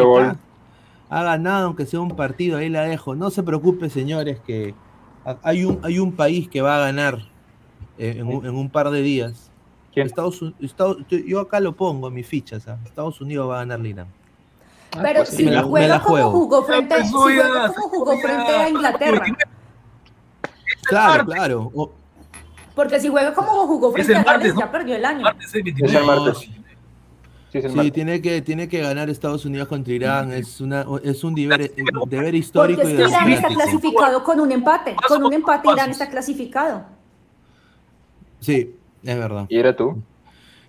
[1.10, 3.14] ha ganado, aunque sea un partido, ahí la dejo.
[3.16, 4.74] No se preocupe, señores, que
[5.44, 7.20] hay un, hay un país que va a ganar
[8.00, 9.52] eh, en, un, en un par de días.
[9.96, 12.68] Estados, Un- Estados- yo acá lo pongo en mis fichas.
[12.68, 12.80] ¿ah?
[12.84, 14.08] Estados Unidos va a ganar Irán.
[14.92, 16.32] Pero pues, si me la- me juega la como juego.
[16.32, 19.26] jugó frente, si juega como jugó frente a Inglaterra.
[20.84, 21.72] Claro, claro.
[21.76, 21.92] O-
[22.76, 24.60] Porque si juega como jugó Es frente a Gales, martes, ¿no?
[24.60, 25.22] ya perdió el año.
[25.22, 25.94] Martes, eh, 29.
[25.94, 26.50] Es el martes.
[27.84, 30.32] Sí, tiene que, tiene que ganar Estados Unidos contra Irán.
[30.32, 31.72] Es, una, es un deber,
[32.08, 34.96] deber histórico Porque es que Irán está clasificado con un empate.
[35.08, 36.84] Con un empate Irán está clasificado.
[38.40, 39.46] Sí, es verdad.
[39.50, 40.02] ¿Y era tú?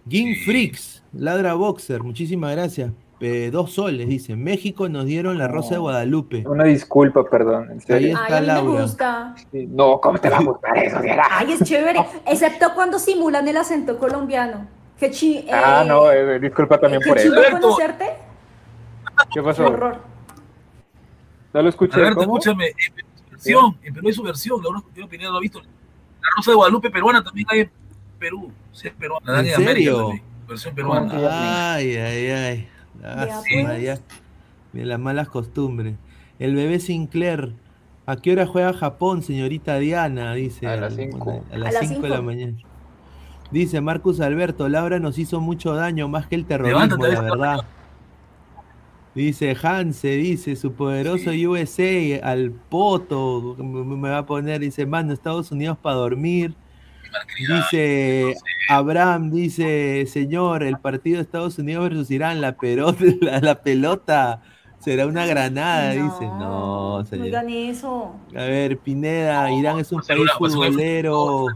[0.05, 2.91] Game Freaks, Ladra Boxer, muchísimas gracias.
[3.21, 4.37] Eh, dos soles, dice.
[4.37, 6.45] México nos dieron la rosa de Guadalupe.
[6.47, 7.71] Una disculpa, perdón.
[7.71, 8.83] En Ahí está Ay, a mí me Laura.
[8.83, 9.35] gusta.
[9.53, 11.23] Sí, No, ¿cómo te va a gustar eso, Diana?
[11.31, 12.05] Ay, es chévere.
[12.27, 14.67] Excepto cuando simulan el acento colombiano.
[14.99, 17.33] Qué chi eh, Ah, no, eh, disculpa también por eso.
[17.53, 18.11] conocerte.
[19.33, 19.67] ¿Qué pasó?
[19.67, 19.99] horror.
[21.53, 21.97] No lo escuché.
[22.01, 22.39] Alberto, ¿Cómo?
[22.39, 25.37] escúchame, en Perú hay su versión, en Perú hay su versión, la Yo Pineda lo
[25.37, 25.61] ha visto.
[25.61, 27.71] La Rosa de Guadalupe peruana también hay en
[28.19, 29.43] Perú, sí, es peruana, la
[30.49, 31.75] versión peruana.
[31.75, 32.69] Ay, ay, ay.
[33.03, 33.83] Ah, pues.
[33.83, 33.99] ya.
[34.73, 35.95] Mira, las malas costumbres.
[36.39, 37.53] El bebé Sinclair.
[38.07, 40.35] ¿A qué hora juega Japón, señorita Diana?
[40.35, 40.67] Dice.
[40.67, 41.43] A las al- cinco.
[41.53, 42.57] A las 5 de la mañana.
[43.51, 47.57] Dice Marcus Alberto, Laura nos hizo mucho daño, más que el terrorismo, Levántate, la verdad.
[49.15, 55.13] Dice Hanse, dice su poderoso USA al poto, me me va a poner, dice, mano,
[55.13, 56.57] Estados Unidos para dormir.
[57.39, 58.35] Dice
[58.69, 64.43] Abraham, dice, señor, el partido de Estados Unidos versus Irán, la pelota, la, la pelota
[64.79, 66.25] será una granada, dice.
[66.27, 67.25] No, No señor.
[67.27, 68.13] digan eso.
[68.37, 71.47] A ver, Pineda, Irán es un país una- futbolero.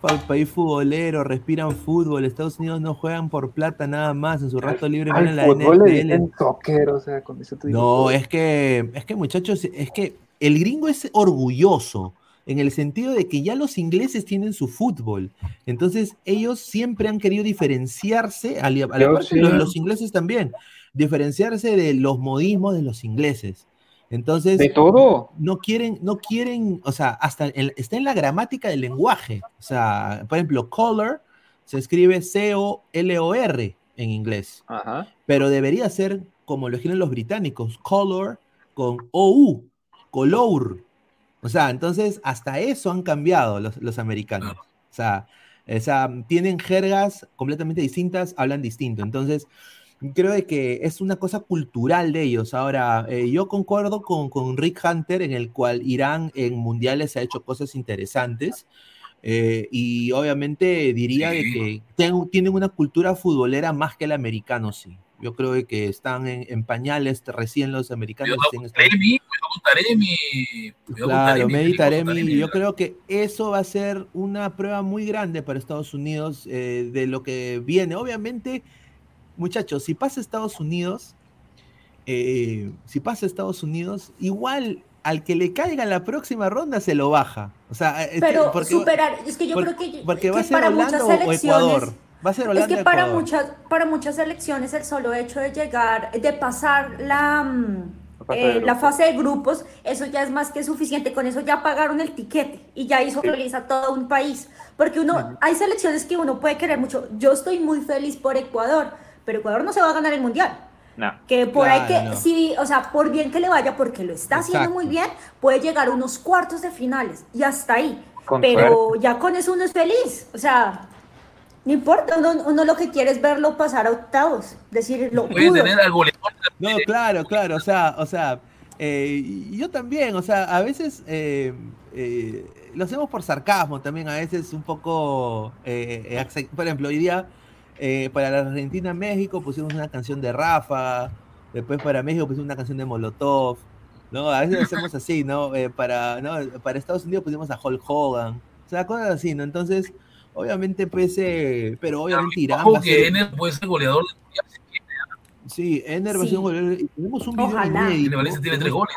[0.00, 2.24] Pa- país futbolero, respiran fútbol.
[2.24, 4.42] Estados Unidos no juegan por plata nada más.
[4.42, 6.02] En su rato libre la fútbol le NFL.
[6.02, 8.10] dicen soccer, o sea, con eso te digo No, todo.
[8.10, 12.12] es que, es que muchachos, es que el gringo es orgulloso
[12.46, 15.32] en el sentido de que ya los ingleses tienen su fútbol.
[15.66, 19.36] Entonces, ellos siempre han querido diferenciarse, a la a la Yo par que sí.
[19.40, 20.52] los, los ingleses también,
[20.92, 23.66] diferenciarse de los modismos de los ingleses.
[24.10, 25.30] Entonces, De todo.
[25.36, 29.40] no quieren, no quieren, o sea, hasta el- está en la gramática del lenguaje.
[29.58, 31.22] O sea, por ejemplo, color
[31.64, 35.08] se escribe C-O-L-O-R en inglés, Ajá.
[35.26, 38.38] pero debería ser como lo escriben los británicos, color
[38.74, 39.64] con O-U,
[40.10, 40.84] color.
[41.46, 44.56] O sea, entonces hasta eso han cambiado los, los americanos.
[44.58, 45.26] O sea,
[45.68, 49.02] o sea, tienen jergas completamente distintas, hablan distinto.
[49.04, 49.46] Entonces,
[50.14, 52.52] creo de que es una cosa cultural de ellos.
[52.52, 57.22] Ahora, eh, yo concuerdo con, con Rick Hunter en el cual Irán en mundiales ha
[57.22, 58.66] hecho cosas interesantes.
[59.22, 61.52] eh, y obviamente diría de Sí.
[61.52, 64.98] que ten- tienen una cultura futbolera más que el americano, sí.
[65.20, 68.36] Yo creo que están en, en pañales recién los americanos.
[68.50, 70.16] Cuidado Taremi, cuidado con Taremi.
[70.16, 74.82] cuidado con Claro, con Taremi, Taremi, yo creo que eso va a ser una prueba
[74.82, 77.96] muy grande para Estados Unidos eh, de lo que viene.
[77.96, 78.62] Obviamente,
[79.38, 81.14] muchachos, si pasa Estados Unidos,
[82.06, 86.94] eh, si pasa Estados Unidos, igual al que le caiga en la próxima ronda se
[86.94, 87.52] lo baja.
[87.70, 90.42] O sea, este, Pero porque, superar, es que yo por- creo que, porque va a
[90.42, 91.94] ser para Holanda o Ecuador.
[92.26, 93.22] Va a ser es Holanda que para Ecuador.
[93.22, 98.50] muchas, para muchas selecciones el solo hecho de llegar, de pasar la, mm, La fase
[98.50, 98.80] eh, de la grupos.
[98.80, 101.12] fase de grupos, eso ya es más que suficiente.
[101.14, 104.48] Con eso ya pagaron el tiquete y ya hizo feliz a todo un país.
[104.76, 107.08] Porque uno, hay selecciones que uno puede querer mucho.
[107.18, 108.92] Yo estoy muy feliz por Ecuador,
[109.24, 110.58] pero Ecuador no se va a ganar el mundial.
[110.96, 111.12] No.
[111.28, 112.16] Que por ahí que, Claro, no.
[112.16, 114.74] sí, o sea, por bien que le vaya, porque lo está haciendo Exacto.
[114.74, 115.06] muy bien,
[115.40, 118.02] puede llegar a unos cuartos de finales y hasta ahí.
[118.24, 120.28] Con Pero ya con eso uno es feliz.
[120.34, 120.88] O sea,
[121.66, 124.56] no importa, uno, uno lo que quiere es verlo pasar a octavos.
[124.70, 125.62] Decir, lo Puede pudo.
[125.62, 126.32] tener al goleador.
[126.58, 128.40] No, claro, claro, o sea, o sea,
[128.78, 131.54] Eh, yo también, o sea, a veces eh,
[131.94, 132.44] eh,
[132.74, 136.04] lo hacemos por sarcasmo también, a veces un poco, eh,
[136.34, 137.26] eh, por ejemplo, hoy día
[137.78, 141.10] eh, para la Argentina-México pusimos una canción de Rafa,
[141.54, 143.56] después para México pusimos una canción de Molotov,
[144.10, 144.28] ¿no?
[144.30, 145.54] A veces lo hacemos así, ¿no?
[145.54, 146.32] Eh, para, ¿no?
[146.62, 149.42] Para Estados Unidos pusimos a Hulk Hogan, o sea, cosas así, ¿no?
[149.42, 149.90] Entonces,
[150.36, 153.08] obviamente, pues, eh, pero obviamente Irán Ojo que.
[153.08, 154.46] Ener puede ser goleador mundial.
[155.46, 157.90] Sí, Ener va a ser goleador, Tenemos un video Ojalá.
[157.90, 158.16] inédito.
[158.16, 158.96] Valencia tiene tres tenemos- goles.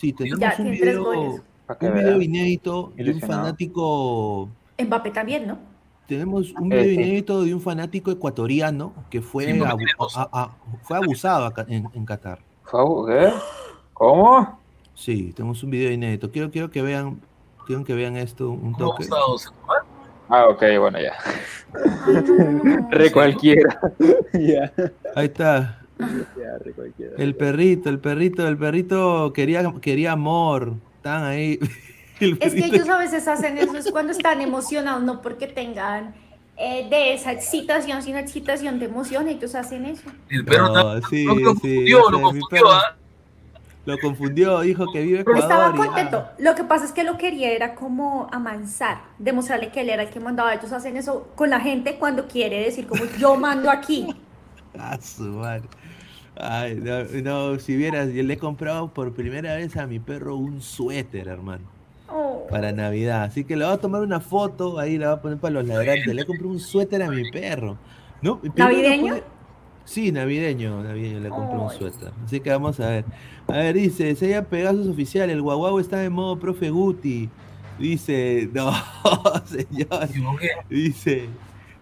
[0.00, 1.42] Sí, tenemos Ya, un video, goles.
[1.80, 4.48] Un video inédito de un fanático
[4.78, 5.58] Mbappé también, ¿no?
[6.06, 9.92] Tenemos un Eh, video inédito de un fanático ecuatoriano que fue, Sí, porque abu- tiene
[9.98, 10.16] dos.
[10.16, 12.38] a- a- fue abusado acá en, en Qatar.
[13.92, 14.58] ¿Cómo?
[14.94, 16.30] Sí, tenemos un video inédito.
[16.30, 17.20] Quiero, quiero que vean,
[17.66, 19.04] quiero que vean esto un ¿Cómo toque.
[19.04, 19.36] ha gustado?
[20.28, 21.12] Ah, ok, bueno, ya.
[22.06, 22.88] No, no, no.
[22.90, 23.80] Re cualquiera.
[24.34, 24.72] ya.
[25.14, 25.80] Ahí está.
[25.98, 27.12] Ya, re cualquiera.
[27.18, 30.74] El perrito, el perrito, el perrito quería, quería amor.
[30.96, 31.58] Están ahí.
[32.20, 36.16] El Es que ellos a veces hacen eso es cuando están emocionados, no porque tengan
[36.56, 40.02] eh, de esa excitación, sino excitación de emoción, ellos hacen eso.
[40.28, 42.96] El perro No, está- sí, lo sí, confundió, o lo sea, mi confundió, perro ¿ah?
[43.88, 45.84] Lo confundió, dijo que vive Pero estaba Ecuador.
[45.84, 46.24] y- contento.
[46.38, 50.10] Lo que pasa es que lo quería era como amansar, demostrarle que él era el
[50.10, 50.52] que mandaba.
[50.54, 54.06] Ellos hacen eso con la gente cuando quiere decir como yo mando aquí.
[54.80, 55.66] Ah, su madre.
[56.36, 60.36] Ay, no, no, si vieras, yo le he comprado por primera vez a mi perro
[60.36, 61.64] un suéter, hermano,
[62.08, 62.46] Oh.
[62.48, 63.24] para Navidad.
[63.24, 65.66] Así que le voy a tomar una foto, ahí la voy a poner para los
[65.66, 66.14] ladrantes.
[66.14, 67.76] Le compré un suéter a mi perro.
[68.22, 68.38] ¿No?
[68.42, 69.14] Mi perro ¿Navideño?
[69.88, 72.12] Sí, navideño, navideño, le compré un suéter.
[72.22, 73.04] Así que vamos a ver.
[73.46, 77.30] A ver, dice, Sella Pegasus oficial, el guaguau está en modo profe Guti.
[77.78, 78.70] Dice, no,
[79.46, 80.08] señor.
[80.68, 81.30] Dice,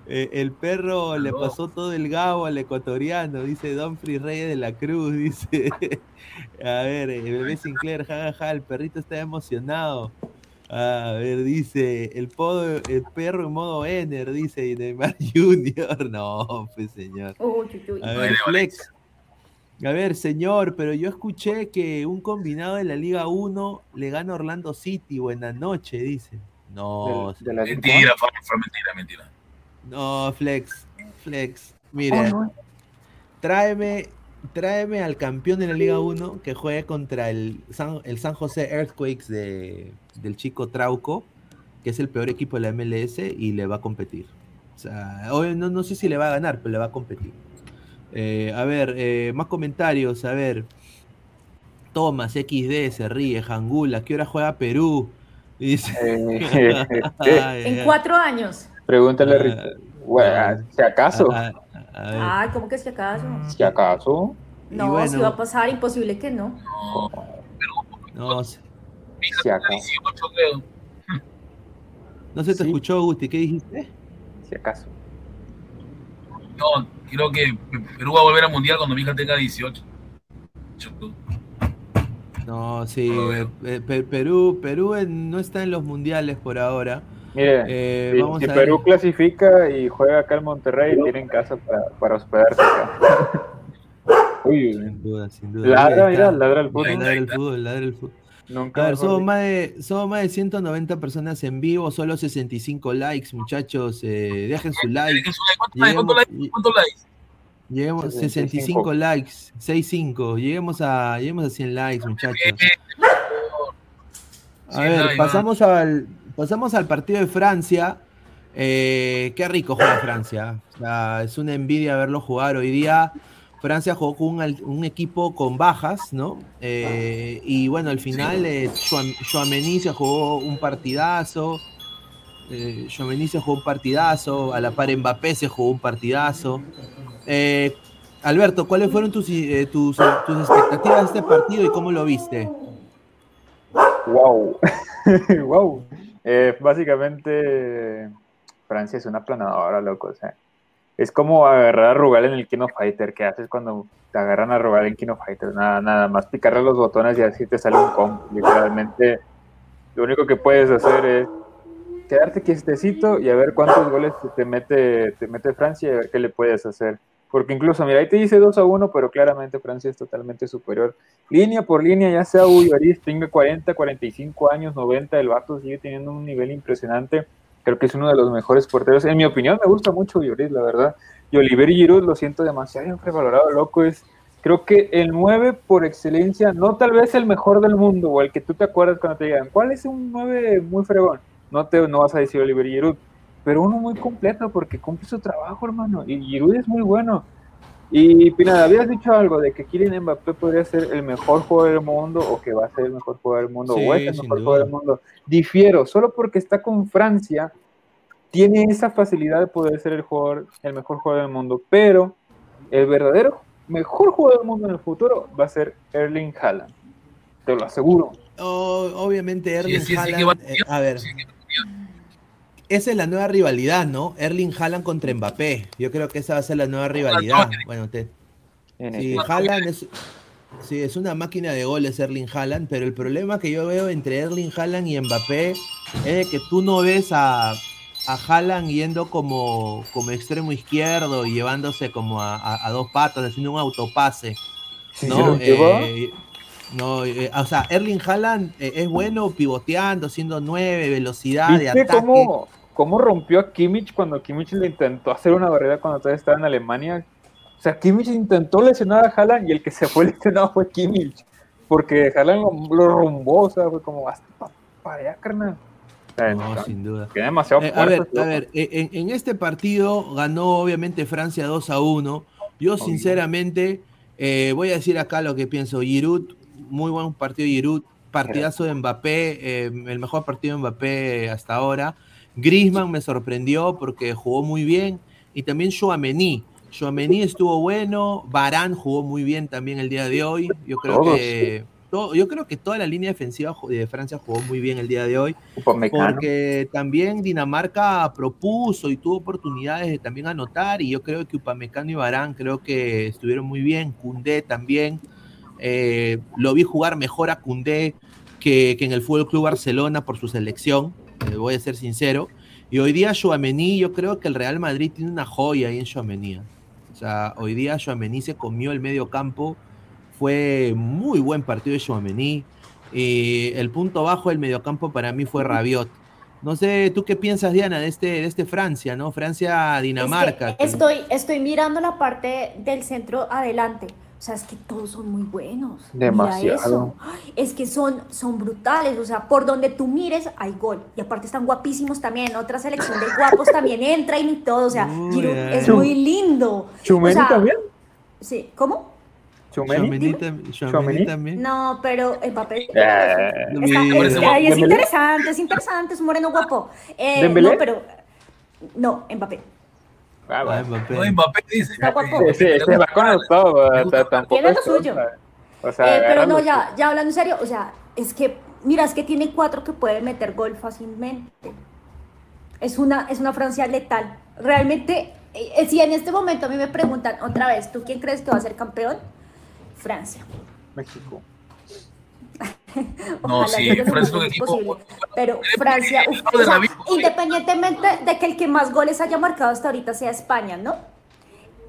[0.06, 4.56] eh, el perro le pasó todo el gabo al ecuatoriano, dice Don Free Reyes de
[4.56, 5.70] la Cruz, dice.
[6.64, 10.12] A ver, el bebé Sinclair, jajaja, el perrito está emocionado.
[10.68, 16.10] A ver, dice, el, podo, el perro en modo Ener, dice Neymar Junior.
[16.10, 17.36] No, pues señor.
[18.02, 18.92] A ver, Flex.
[19.84, 24.34] A ver, señor, pero yo escuché que un combinado de la Liga 1 le gana
[24.34, 25.18] Orlando City.
[25.18, 26.38] Buenas noches, dice.
[26.74, 29.30] No, De, Mentira, fue, fue mentira, mentira.
[29.88, 30.86] no, Flex,
[31.22, 31.74] Flex.
[31.92, 32.32] Mire,
[33.40, 34.08] tráeme,
[34.52, 38.68] tráeme al campeón de la Liga 1 que juegue contra el San, el San José
[38.74, 39.92] Earthquakes de,
[40.22, 41.24] del chico Trauco,
[41.84, 44.26] que es el peor equipo de la MLS y le va a competir.
[44.74, 46.90] O sea, hoy no, no sé si le va a ganar, pero le va a
[46.92, 47.32] competir.
[48.12, 50.64] Eh, a ver, eh, más comentarios, a ver.
[51.92, 55.08] Thomas, XD, se ríe, Jangula, ¿qué hora juega Perú?
[55.58, 55.92] Dice.
[56.02, 56.72] Eh,
[57.18, 57.84] Ay, En ay.
[57.84, 58.68] cuatro años.
[58.84, 59.76] Pregúntale a Ah, Richard.
[60.06, 61.32] Bueno, si acaso.
[61.32, 61.52] A-
[61.94, 62.40] a-.
[62.42, 63.24] Ay, ¿cómo que si acaso?
[63.48, 64.36] Si acaso.
[64.70, 65.08] No, bueno.
[65.10, 66.54] si va a pasar, imposible que no.
[68.14, 68.42] No,
[69.20, 69.72] se- Si acaso.
[69.72, 70.62] 18, creo.
[72.34, 72.64] no se te Sí.
[72.64, 73.88] escuchó, Gusti, ¿qué dijiste?
[74.48, 74.86] Si acaso.
[76.58, 77.56] No, creo que
[77.98, 79.82] Perú va a volver al mundial cuando mi hija tenga 18.
[82.46, 87.02] No, sí, eh, eh, Pe- Perú, Perú no está en los mundiales por ahora.
[87.34, 88.84] Mire, Eh, si, vamos si a Perú ver.
[88.84, 92.98] clasifica y juega acá en Monterrey, tienen casa para, para hospedarse acá.
[94.44, 95.68] Uy, Sin duda, sin duda.
[95.68, 96.86] ladra, mira, ladra el fútbol.
[96.98, 98.12] Ladra el fútbol, ladra el fútbol.
[98.48, 102.94] Nunca A ver, somos más, de, somos más de 190 personas en vivo, solo 65
[102.94, 104.00] likes, muchachos.
[104.04, 105.22] eh, dejen su like.
[105.74, 106.50] ¿Cuántos likes?
[106.50, 107.06] ¿Cuántos likes?
[107.68, 108.92] Lleguemos 65.
[108.92, 110.38] 65 likes, 65.
[110.38, 112.36] Lleguemos a, lleguemos a 100 likes, muchachos.
[114.68, 117.98] A ver, pasamos al, pasamos al partido de Francia.
[118.54, 120.60] Eh, qué rico juega Francia.
[120.74, 122.56] O sea, es una envidia verlo jugar.
[122.56, 123.12] Hoy día
[123.60, 126.38] Francia jugó con un, equipo con bajas, ¿no?
[126.60, 131.58] Eh, y bueno, al final eh, Chouam- Chouameni se jugó un partidazo.
[132.50, 134.52] Eh, Chouameni se jugó un partidazo.
[134.52, 136.62] A la par Mbappé se jugó un partidazo.
[137.26, 137.74] Eh,
[138.22, 139.96] Alberto, ¿cuáles fueron tus, eh, tus,
[140.26, 142.50] tus expectativas de este partido y cómo lo viste?
[144.06, 144.58] Wow.
[145.44, 145.84] wow.
[146.28, 148.10] Eh, básicamente,
[148.66, 150.08] Francia es una planadora, loco.
[150.08, 150.34] O sea,
[150.96, 153.12] es como agarrar a Rugal en el Kino Fighter.
[153.12, 155.54] ¿Qué haces cuando te agarran a Rugal en Kino Fighter?
[155.54, 158.26] Nada, nada más picarle los botones y así te sale un combo.
[158.32, 159.20] Literalmente,
[159.94, 161.28] lo único que puedes hacer es
[162.08, 166.10] quedarte quietecito y a ver cuántos goles te mete, te mete Francia y a ver
[166.10, 166.98] qué le puedes hacer.
[167.30, 170.96] Porque incluso, mira, ahí te dice 2 a 1, pero claramente Francia es totalmente superior.
[171.28, 175.76] Línea por línea, ya sea Hugo Lloris, tenga 40, 45 años, 90, el vato sigue
[175.78, 177.26] teniendo un nivel impresionante.
[177.66, 179.04] Creo que es uno de los mejores porteros.
[179.04, 180.96] En mi opinión, me gusta mucho Lloris, la verdad.
[181.32, 183.82] Y Oliver Giroud lo siento demasiado infravalorado, loco.
[183.82, 184.04] Es,
[184.46, 188.30] Creo que el 9 por excelencia, no tal vez el mejor del mundo o el
[188.30, 191.18] que tú te acuerdas cuando te digan, ¿cuál es un 9 muy fregón?
[191.50, 192.94] No te no vas a decir Oliver Giroud,
[193.42, 196.04] pero uno muy completo porque cumple su trabajo, hermano.
[196.06, 197.24] Y Giroud es muy bueno.
[197.90, 201.82] Y Pineda, habías dicho algo de que Kylian Mbappé podría ser el mejor jugador del
[201.82, 204.22] mundo o que va a ser el mejor jugador del mundo Sí, o es el
[204.22, 204.44] mejor duda.
[204.44, 205.00] jugador del mundo.
[205.24, 207.52] Difiero, solo porque está con Francia
[208.30, 212.14] tiene esa facilidad de poder ser el jugador, el mejor jugador del mundo, pero
[212.70, 216.72] el verdadero mejor jugador del mundo en el futuro va a ser Erling Haaland.
[217.44, 218.12] Te lo aseguro.
[218.38, 220.98] Obviamente Erling sí, sí, Haaland, eh, a ver,
[222.68, 224.14] esa es la nueva rivalidad, ¿no?
[224.18, 225.68] Erling Haaland contra Mbappé.
[225.78, 227.48] Yo creo que esa va a ser la nueva rivalidad.
[227.66, 228.08] Bueno, te,
[228.78, 229.32] sí, efecto.
[229.32, 229.86] Haaland es,
[230.66, 234.18] sí, es una máquina de goles Erling Haaland, pero el problema que yo veo entre
[234.18, 237.56] Erling Haaland y Mbappé es de que tú no ves a, a
[238.28, 243.52] Haaland yendo como, como extremo izquierdo y llevándose como a, a- a dos patas, haciendo
[243.52, 244.36] un autopase.
[244.92, 245.16] Sí, ¿no?
[245.16, 245.82] se lo lleva.
[245.82, 246.10] Eh,
[246.74, 251.80] no, eh, o sea, Erling Haaland eh, es bueno pivoteando, siendo nueve, velocidad de ¿Viste
[251.82, 252.00] ataque.
[252.00, 256.38] cómo, cómo rompió a Kimmich cuando Kimmich le intentó hacer una barrera cuando todavía estaba
[256.38, 257.04] en Alemania?
[257.58, 261.24] O sea, Kimmich intentó lesionar a Haaland y el que se fue lesionado fue Kimmich.
[261.68, 264.50] Porque Haaland lo, lo rumbó, o sea, fue como hasta pa-
[264.82, 265.56] para allá, carnal.
[266.36, 267.08] No, sin duda.
[267.12, 271.46] Queda demasiado Eh, a ver, a ver, eh, en, en este partido ganó obviamente Francia
[271.46, 272.24] 2 a 1.
[272.58, 273.82] Yo sinceramente
[274.16, 275.80] eh, voy a decir acá lo que pienso.
[275.82, 276.34] Giroud,
[276.70, 281.54] muy buen partido de Giroud, partidazo de Mbappé, eh, el mejor partido de Mbappé hasta
[281.54, 281.96] ahora.
[282.34, 285.00] Griezmann me sorprendió porque jugó muy bien
[285.34, 286.44] y también Chouameni.
[286.70, 290.48] Chouameni estuvo bueno, Barán jugó muy bien también el día de hoy.
[290.66, 291.16] Yo creo Todos.
[291.18, 294.88] que todo- yo creo que toda la línea defensiva de Francia jugó muy bien el
[294.88, 295.36] día de hoy.
[295.64, 301.90] Porque también Dinamarca propuso y tuvo oportunidades de también anotar y yo creo que Upamecano
[301.90, 305.00] y Barán creo que estuvieron muy bien, Cundé también,
[305.58, 307.94] eh, lo vi jugar mejor a Cundé
[308.40, 310.94] que, que en el Fútbol Club Barcelona por su selección,
[311.30, 312.28] eh, voy a ser sincero,
[312.70, 315.84] y hoy día Chouameni, yo creo que el Real Madrid tiene una joya ahí en
[315.84, 316.38] Chouameni.
[316.38, 319.56] O sea, hoy día Chouameni se comió el medio campo,
[320.18, 322.44] fue muy buen partido de Chouameni.
[322.92, 325.88] Y el punto bajo del mediocampo para mí fue Rabiot.
[326.42, 329.12] No sé, ¿tú qué piensas, Diana, de este, de este Francia, ¿no?
[329.12, 330.50] Francia-Dinamarca.
[330.50, 333.86] Es que estoy, estoy mirando la parte del centro adelante.
[334.18, 335.82] O sea, es que todos son muy buenos.
[335.92, 336.54] Demasiado.
[336.54, 336.94] eso.
[337.36, 338.98] Es que son, son brutales.
[338.98, 340.82] O sea, por donde tú mires hay gol.
[340.96, 342.34] Y aparte están guapísimos también.
[342.34, 344.66] Otra selección de guapos también entra y todo.
[344.66, 346.70] O sea, Giroud es muy lindo.
[346.82, 347.56] ¿Chumeni O sea, también?
[348.20, 348.96] Sí, ¿cómo?
[349.52, 350.12] ¿Chumeni?
[351.06, 351.40] También.
[351.40, 352.64] No, pero Mbappé.
[352.64, 356.68] Eh, eh, ay, es interesante, es interesante, es un moreno guapo.
[356.98, 357.82] Eh, no, pero.
[358.74, 359.40] No, Mbappé.
[360.28, 360.64] Ah, bueno.
[360.68, 360.94] Mbappé.
[360.94, 361.72] No, Mbappé dice.
[361.72, 362.18] Está guapo.
[362.28, 364.96] Sí, sí, se va con tampoco Tiene lo suyo.
[365.62, 368.84] O sea, Eh, pero no, ya, ya hablando en serio, o sea, es que, mira,
[368.84, 371.52] es que tiene cuatro que pueden meter gol fácilmente.
[372.60, 374.18] Es una, es una Francia letal.
[374.38, 378.22] Realmente, eh, si en este momento a mí me preguntan otra vez, ¿tú quién crees
[378.22, 378.96] que va a ser campeón?
[379.76, 380.24] Francia.
[380.74, 381.22] México.
[383.26, 384.78] No, sí, Francia es un equipo.
[385.14, 386.60] Pero Francia, uf, de o sea,
[386.94, 390.76] independientemente de que el que más goles haya marcado hasta ahorita sea España, ¿no?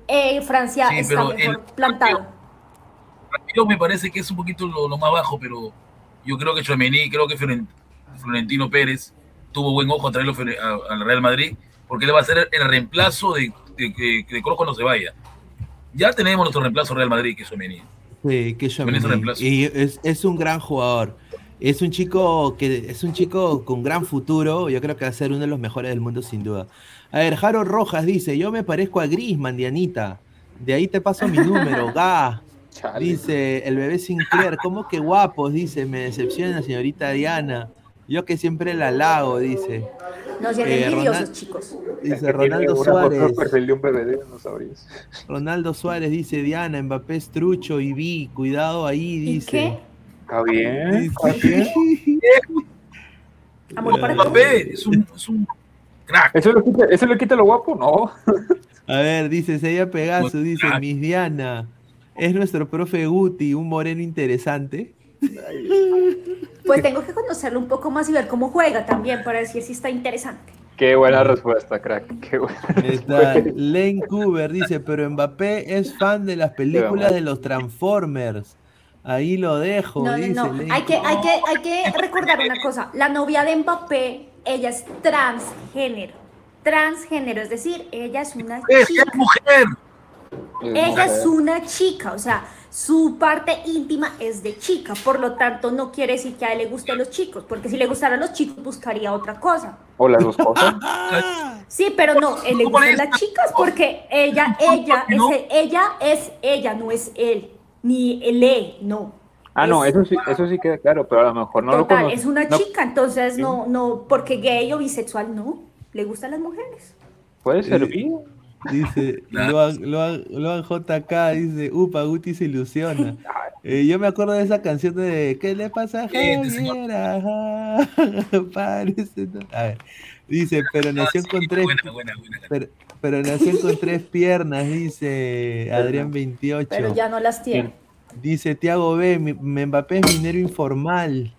[0.07, 2.25] Eh, Francia Sí, está pero mejor el- plantado.
[3.67, 5.71] Me parece que es un poquito lo, lo más bajo, pero
[6.25, 7.67] yo creo que Chouameni, creo que Floren-
[8.17, 9.13] Florentino Pérez
[9.51, 10.33] tuvo buen ojo a traerlo
[10.89, 11.55] al Real Madrid,
[11.87, 15.13] porque él va a ser el reemplazo de, de, que de Kroos cuando se vaya.
[15.93, 17.81] Ya tenemos nuestro reemplazo Real Madrid, que es Chouameni.
[18.23, 18.55] Sí.
[19.39, 21.17] Y es, es un gran jugador.
[21.59, 24.69] Es un chico que es un chico con gran futuro.
[24.69, 26.67] Yo creo que va a ser uno de los mejores del mundo sin duda.
[27.11, 30.19] A ver, Jaro Rojas dice, yo me parezco a Griezmann, Dianita.
[30.59, 32.43] De ahí te paso mi número, ga.
[32.99, 35.51] Dice el bebé Sinclair, ¿cómo que guapos?
[35.51, 37.69] Dice, me decepciona señorita Diana.
[38.07, 39.85] Yo que siempre la halago, dice.
[40.41, 41.77] No sean Eh, envidiosos, Ronald- chicos.
[42.03, 43.33] Dice Ronaldo Suárez.
[43.33, 44.87] perfil de un bebé de dinosaurios.
[45.27, 49.49] Ronaldo Suárez dice, Diana, Mbappé es trucho y vi, cuidado ahí, ¿Y dice.
[49.51, 49.79] qué?
[50.21, 50.91] Está bien.
[51.01, 51.67] Dice- está bien.
[53.75, 54.27] Amor para todos.
[54.27, 55.47] Mbappé es un, es un
[56.05, 56.31] crack.
[56.35, 57.75] ¿Eso le, quita, ¿Eso le quita lo guapo?
[57.75, 58.11] No.
[58.87, 60.65] A ver, dice Seiya Pegaso, dice.
[60.79, 61.67] Miss Diana,
[62.15, 64.93] es nuestro profe Guti, un moreno interesante.
[66.67, 69.71] Pues tengo que conocerlo un poco más y ver cómo juega también para decir si
[69.73, 70.53] está interesante.
[70.75, 72.19] Qué buena respuesta, crack.
[72.19, 73.51] Qué buena Está respuesta.
[73.55, 78.57] Lane Cooper, dice, pero Mbappé es fan de las películas de los Transformers.
[79.03, 80.47] Ahí lo dejo, No, no, dice no.
[80.53, 82.91] Lane Hay que, hay, que, hay que recordar una cosa.
[82.93, 86.13] La novia de Mbappé, ella es transgénero.
[86.61, 89.03] Transgénero, es decir, ella es una ¡Es, chica.
[89.07, 89.65] es mujer!
[90.61, 92.43] Ella es una chica, o sea,
[92.77, 96.59] su parte íntima es de chica, por lo tanto no quiere decir que a él
[96.59, 99.79] le gusten los chicos, porque si le gustaran los chicos buscaría otra cosa.
[99.97, 100.75] O las dos cosas.
[101.67, 106.75] Sí, pero no, él le gustan las chicas porque ella, ella, es, ella es ella,
[106.75, 107.49] no es él,
[107.81, 109.11] ni él, no.
[109.55, 111.97] Ah, no, eso sí, eso sí queda claro, pero a lo mejor no lo Total,
[112.03, 112.15] conoce.
[112.15, 115.63] es una No, chica, entonces no, no, porque gay o bisexual no,
[115.93, 116.93] le gustan las mujeres.
[117.41, 118.11] Puede servir.
[118.71, 123.15] Dice, Loan, Loan- Loan JK dice, upa, Guti se ilusiona.
[123.63, 126.91] Eh, yo me acuerdo de esa canción de ¿Qué le pasa a Javier?
[126.91, 127.89] Ajá,
[128.53, 129.39] parece no".
[129.51, 129.77] A ver,
[130.27, 131.65] dice, pero nació con tres
[132.49, 132.67] Pero,
[133.01, 136.67] pero nació con tres piernas, dice Adrián 28.
[136.69, 137.73] Pero ya no las tiene.
[138.21, 141.31] Dice Tiago B, mi Mbappé es minero informal.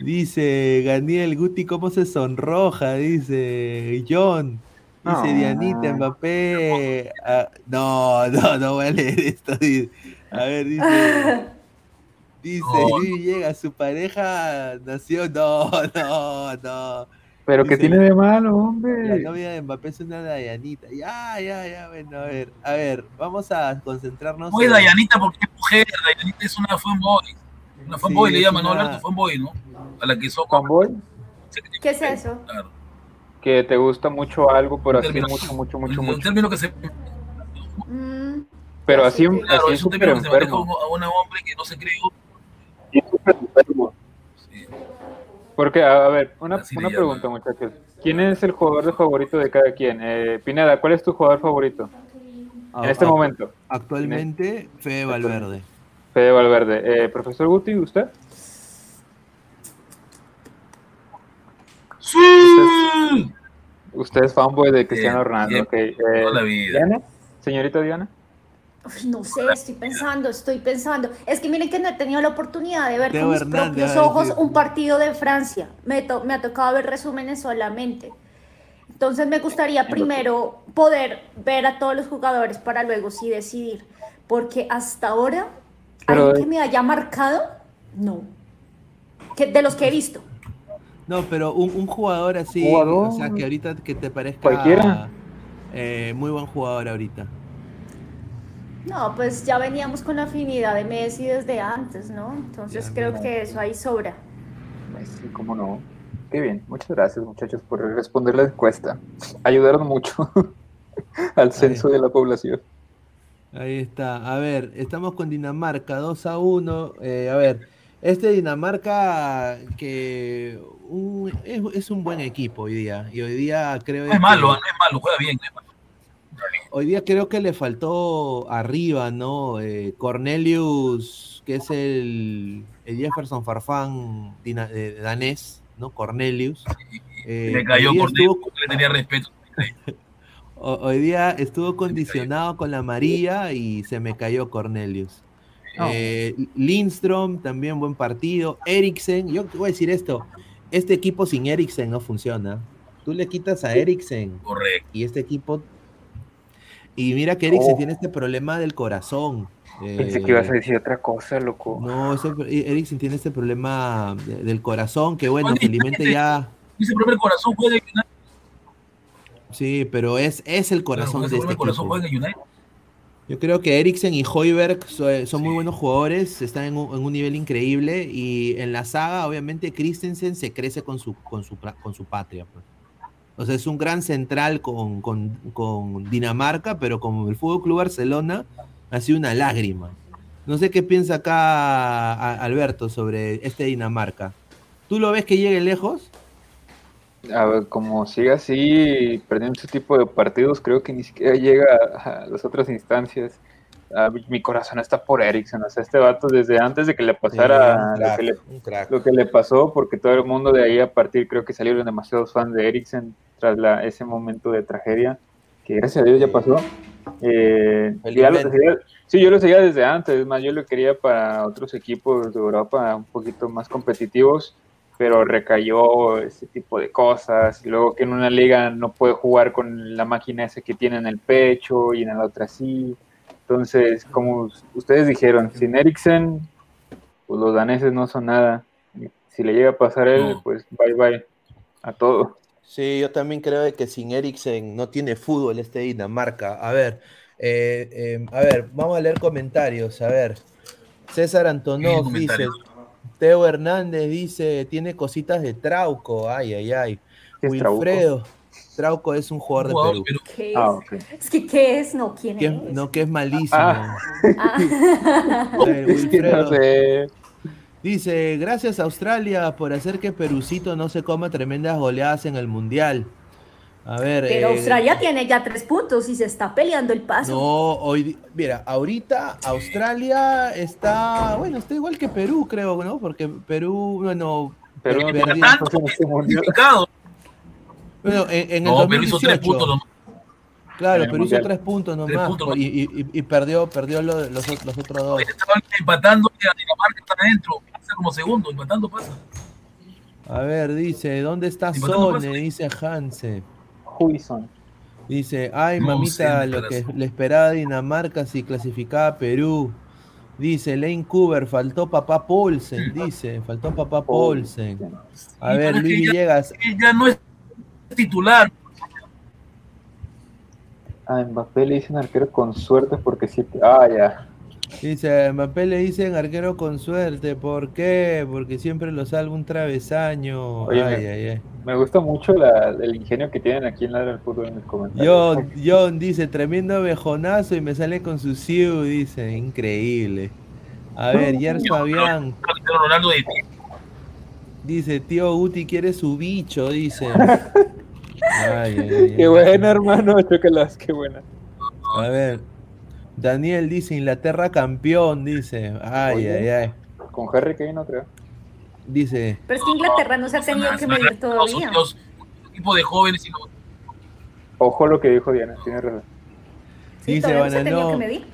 [0.00, 2.94] Dice Daniel Guti, ¿cómo se sonroja?
[2.94, 4.60] Dice John.
[5.04, 5.22] Dice No.
[5.34, 7.12] Dianita, Mbappé.
[7.26, 9.54] ah, no, no, no voy a leer esto.
[9.56, 9.90] dice.
[10.30, 11.46] A ver, dice.
[12.42, 12.64] Dice
[12.98, 15.28] Luis llega, su pareja nació.
[15.28, 17.08] No, no, no.
[17.46, 19.20] Pero ¿qué Dice, tiene de malo, La hombre?
[19.22, 20.86] novia de Mbappé es una Dayanita.
[20.90, 24.50] Ya, ya, ya, bueno, a ver, a ver, vamos a concentrarnos.
[24.54, 27.36] Oye, en- Dayanita, porque es mujer, Dayanita es una fanboy.
[27.86, 29.00] Una fanboy Sí, le llaman, ¿no, una- Alberto?
[29.02, 29.52] Fanboy, ¿no?
[30.00, 30.96] A la que hizo ¿Fanboy?
[31.82, 32.40] ¿Qué es eso?
[33.44, 36.18] Que te gusta mucho algo, pero así término- mucho, mucho, mucho, Un mucho.
[36.20, 36.72] término que se.
[38.86, 40.62] Pero así, Claro, así es un término que se maneja a enfermo.
[40.90, 42.10] un- hombre que no se creó.
[45.56, 47.72] Porque, a a ver, una, una pregunta, muchachos.
[48.02, 49.98] ¿Quién es el jugador de favorito de cada quien?
[50.02, 51.88] Eh, Pineda, ¿cuál es tu jugador favorito?
[52.76, 53.50] En este Ah, momento.
[53.68, 55.62] Actualmente, Fede Valverde.
[56.12, 57.04] Fede Valverde.
[57.04, 58.06] Eh, Profesor Guti, ¿usted?
[62.04, 63.32] ¡Sí!
[63.92, 65.68] Usted es fanboy de Cristiano Bien, Ronaldo.
[65.72, 66.78] Eh, Toda la vida.
[66.78, 67.00] Diana,
[67.40, 68.08] señorita Diana.
[68.84, 71.08] Uy, no sé, estoy pensando, estoy pensando.
[71.26, 73.96] Es que miren que no he tenido la oportunidad de ver con mis Hernández, propios
[73.96, 75.68] ojos un partido de Francia.
[75.86, 78.12] Me, to- me ha tocado ver resúmenes solamente.
[78.90, 83.84] Entonces me gustaría primero poder ver a todos los jugadores para luego sí decidir.
[84.26, 85.46] Porque hasta ahora,
[86.06, 87.42] Pero- ¿alguien que me haya marcado?
[87.96, 88.22] No.
[89.36, 90.20] Que, de los que he visto.
[91.06, 93.08] No, pero un, un jugador así, Jugador.
[93.08, 95.08] o sea, que ahorita que te parezca Cualquiera.
[95.72, 97.26] eh, muy buen jugador ahorita.
[98.84, 102.34] No, pues ya veníamos con la afinidad de Messi desde antes, ¿no?
[102.34, 103.22] Entonces Ya, creo mira.
[103.22, 104.14] que eso ahí sobra.
[105.04, 105.80] Sí, cómo no.
[106.30, 106.64] Qué bien.
[106.68, 108.98] Muchas gracias, muchachos, por responder la encuesta.
[109.42, 110.30] Ayudaron mucho
[111.36, 112.62] al censo de la población.
[113.52, 114.34] Ahí está.
[114.34, 116.94] A ver, estamos con Dinamarca 2 a 1.
[117.00, 117.68] Eh, a ver,
[118.04, 123.08] este Dinamarca que un- es, es un buen equipo hoy día.
[123.12, 125.36] Y hoy día creo No es que- malo, no es malo, juega bien.
[125.40, 125.64] no es malo.
[126.70, 129.60] Hoy día creo que le faltó arriba, ¿no?
[129.60, 135.90] Eh, Cornelius, que es el, el Jefferson Farfán dina- eh, danés, ¿no?
[135.90, 136.64] Cornelius.
[137.26, 139.30] Eh, Le cayó por estuvo- le tenía respeto.
[140.56, 145.22] ho- hoy día estuvo condicionado con la amarilla y se me cayó Cornelius.
[145.78, 145.88] No.
[145.90, 148.58] Eh, Lindstrom, también buen partido.
[148.66, 150.24] Eriksen, yo te voy a decir esto,
[150.70, 152.60] este equipo sin Eriksen no funciona.
[153.04, 154.88] Tú le quitas a Eriksen Correcto.
[154.92, 155.62] y este equipo...
[156.96, 157.76] Y mira que Eriksen Oh.
[157.76, 159.48] tiene este problema del corazón.
[159.80, 161.80] Pensé Eh, que ibas a decir otra cosa, loco.
[161.82, 162.28] No, ese-
[162.70, 166.48] Eriksen tiene este problema de- del corazón, que bueno, felizmente ya...
[166.78, 167.82] Ese primer corazón United.
[169.50, 172.46] Sí, pero es, es el corazón de este corazón equipo.
[173.28, 177.02] Yo creo que Eriksen y Hoiberg so- son muy buenos jugadores, están en un, en
[177.04, 181.56] un nivel increíble y en la saga obviamente Christensen se crece con su, con su,
[181.82, 182.44] con su patria.
[182.52, 182.64] pues.
[183.36, 187.78] O sea, es un gran central con, con- con Dinamarca, pero como el Fútbol Club
[187.78, 188.44] Barcelona
[188.90, 189.90] ha sido una lágrima.
[190.46, 194.34] No sé qué piensa acá Alberto sobre este Dinamarca.
[194.88, 196.10] ¿Tú lo ves que llegue lejos?
[197.32, 201.66] A ver, como sigue así, perdiendo ese tipo de partidos, creo que ni siquiera llega
[201.96, 203.40] a las otras instancias.
[203.94, 207.02] Ah, mi- mi corazón está por Eriksen, o sea, este vato desde antes de que
[207.04, 208.90] le pasara lo, que le, un crack.
[208.90, 211.84] lo que le pasó, porque todo el mundo de ahí a partir creo que salieron
[211.86, 215.18] demasiados fans de Eriksen tras la, ese momento de tragedia,
[215.64, 216.56] que gracias a Dios ya pasó.
[217.20, 220.98] Eh, ya lo seguía- sí, yo lo seguía desde antes, es más, yo lo quería
[220.98, 224.56] para otros equipos de Europa un poquito más competitivos,
[224.96, 229.52] pero recayó ese tipo de cosas, y luego que en una liga no puede jugar
[229.52, 232.96] con la máquina esa que tiene en el pecho y en la otra sí.
[233.40, 236.40] Entonces, como ustedes dijeron, sin Eriksen,
[237.26, 238.64] pues los daneses no son nada.
[239.30, 240.42] Si le llega a pasar él, No.
[240.44, 241.26] pues bye bye
[241.82, 242.38] a todo.
[242.62, 246.54] Sí, yo también creo que sin Eriksen no tiene fútbol este Dinamarca.
[246.54, 247.00] A ver,
[247.38, 250.00] eh, eh, a ver, vamos a leer comentarios.
[250.00, 250.36] A ver,
[251.12, 252.46] César Antonov dice.
[253.18, 256.98] Teo Hernández dice, tiene cositas de Trauco, ay, ay, ay.
[257.40, 258.24] ¿Qué es Wilfredo,
[258.76, 259.98] Trauco es un jugador de Perú.
[259.98, 260.20] de Perú.
[260.36, 260.56] ¿Qué es?
[260.56, 260.78] Ah.
[261.18, 261.94] Es que, ¿qué es?
[261.94, 262.72] No, ¿quién es?
[262.72, 263.48] no, que es malísimo.
[263.52, 263.96] Ah.
[264.26, 265.56] Ah.
[265.66, 267.06] Wilfredo sé.
[267.82, 273.06] dice, gracias Australia por hacer que Perucito no se coma tremendas goleadas en el Mundial.
[273.86, 277.32] A ver, Pero eh, Australia tiene ya tres puntos y se está peleando el paso.
[277.32, 277.38] No,
[277.74, 282.98] hoy, mira, ahorita Australia está, bueno, está igual que Perú, creo, ¿no?
[282.98, 285.58] Porque Perú, bueno, Perú en mundial.
[285.60, 286.88] Clasificado.
[288.02, 289.86] bueno, en, en el No, Perú hizo tres 2018, puntos nomás.
[290.78, 294.00] Claro, el Perú hizo tres puntos Tres nomás puntos por- y, y- y perdió, perdió
[294.02, 295.20] lo- los, ot- los otros dos.
[295.20, 297.62] Estaban empatando y a Dinamarca está adentro.
[297.70, 299.12] Pasa como segundo, empatando pasa.
[300.26, 302.28] A ver, dice, ¿dónde está Empatando Sone?
[302.28, 302.30] pasa.
[302.40, 303.42] Dice Hanse.
[303.98, 304.48] Huison.
[305.08, 309.72] Dice, ay mamita, lo que le esperaba a Dinamarca si clasificaba a Perú.
[310.38, 314.78] Dice Lane Cooper, faltó papá Paulsen, dice, faltó papá Paulsen.
[315.38, 317.18] A ver, Luis Villegas, Él ya no es
[317.94, 318.50] titular.
[321.06, 323.60] A Mbappé le dicen arquero con suerte porque siete.
[323.62, 324.28] Ah, ya.
[324.82, 328.26] Dice, Mbappé le dicen arquero con suerte, ¿por qué?
[328.30, 330.64] Porque siempre lo salva un travesaño.
[330.64, 331.40] Oye, ay, me- ay, ay.
[331.64, 334.62] Me gusta mucho la- el ingenio que tienen aquí en la del fútbol en el
[334.62, 335.10] comentario.
[335.10, 340.30] John, John dice, tremendo bejonazo y me sale con su Siu, dice, increíble.
[340.96, 342.34] A ver, Yers Fabián,
[344.62, 347.08] dice, tío Guti quiere su bicho, dice.
[348.46, 350.20] Ay, ay, ay, Qué buena, hermano.
[350.22, 351.20] Chócalas, qué buena.
[351.98, 352.40] A ver,
[353.16, 355.74] Daniel dice, Inglaterra campeón, dice.
[355.82, 356.38] Ay, Oye.
[356.38, 356.72] ay, ay.
[357.12, 358.04] Con Harry Kane no creo.
[358.86, 361.70] Dice, Pero es que Inglaterra no se ha tenido que medir todavía.
[361.70, 363.38] Un equipo de jóvenes y no.
[364.58, 366.02] Ojo lo que dijo Diana, tiene razón.
[367.04, 368.24] Sí, dice no Bananón, medir.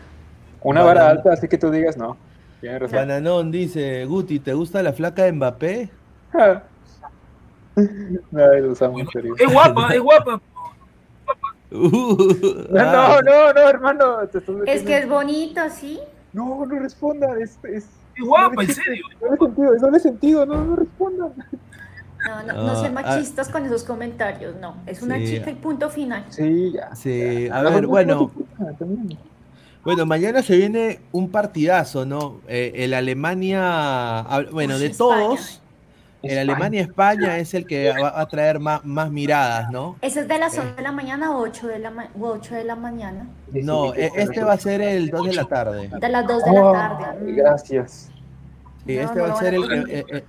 [0.63, 2.17] Una vara alta, así que tú digas no.
[2.61, 2.97] Tiene razón.
[2.97, 5.91] Bananón dice, Guti, ¿te gusta la flaca de Mbappé?
[8.31, 9.35] Nadie lo usamos en serio.
[9.39, 10.41] Es guapa, es guapa.
[11.73, 14.29] Uh, No, ah, no, no, hermano.
[14.29, 16.01] te estás Es que es bonito, ¿sí?
[16.33, 17.29] No, no responda.
[17.41, 17.85] Es, es...
[18.17, 19.05] Es guapa, no en le- serio.
[19.21, 21.33] No le sentido, no le sentido, no, no respondan.
[22.27, 24.75] No, no, no sean Ah, machistas con esos comentarios, no.
[24.87, 25.27] Es una Sí.
[25.27, 26.25] chica y punto final.
[26.29, 26.95] Sí, ya.
[26.95, 27.59] Sí, ya.
[27.59, 28.33] a No, ver, no, bueno.
[28.79, 29.17] no, no.
[29.83, 32.43] Bueno, mañana se viene un partidazo, ¿no?
[32.49, 34.99] Eh, el Alemania, ah, bueno, Uy, de España.
[34.99, 35.63] todos,
[36.23, 36.41] el España.
[36.43, 39.97] Alemania-España es el que va a traer más, más miradas, ¿no?
[40.03, 42.55] ¿Ese es de las 8 de la mañana o 8 de la, ma- o 8
[42.55, 43.27] de la mañana?
[43.53, 45.89] No, e- este va a ser el 2 de la tarde.
[46.01, 47.33] De las 2 de la Oh, tarde.
[47.33, 47.37] Mm.
[47.37, 48.11] Gracias.
[48.87, 49.85] Sí, No, este no va a ser el, poner.
[49.91, 50.25] eh, eh,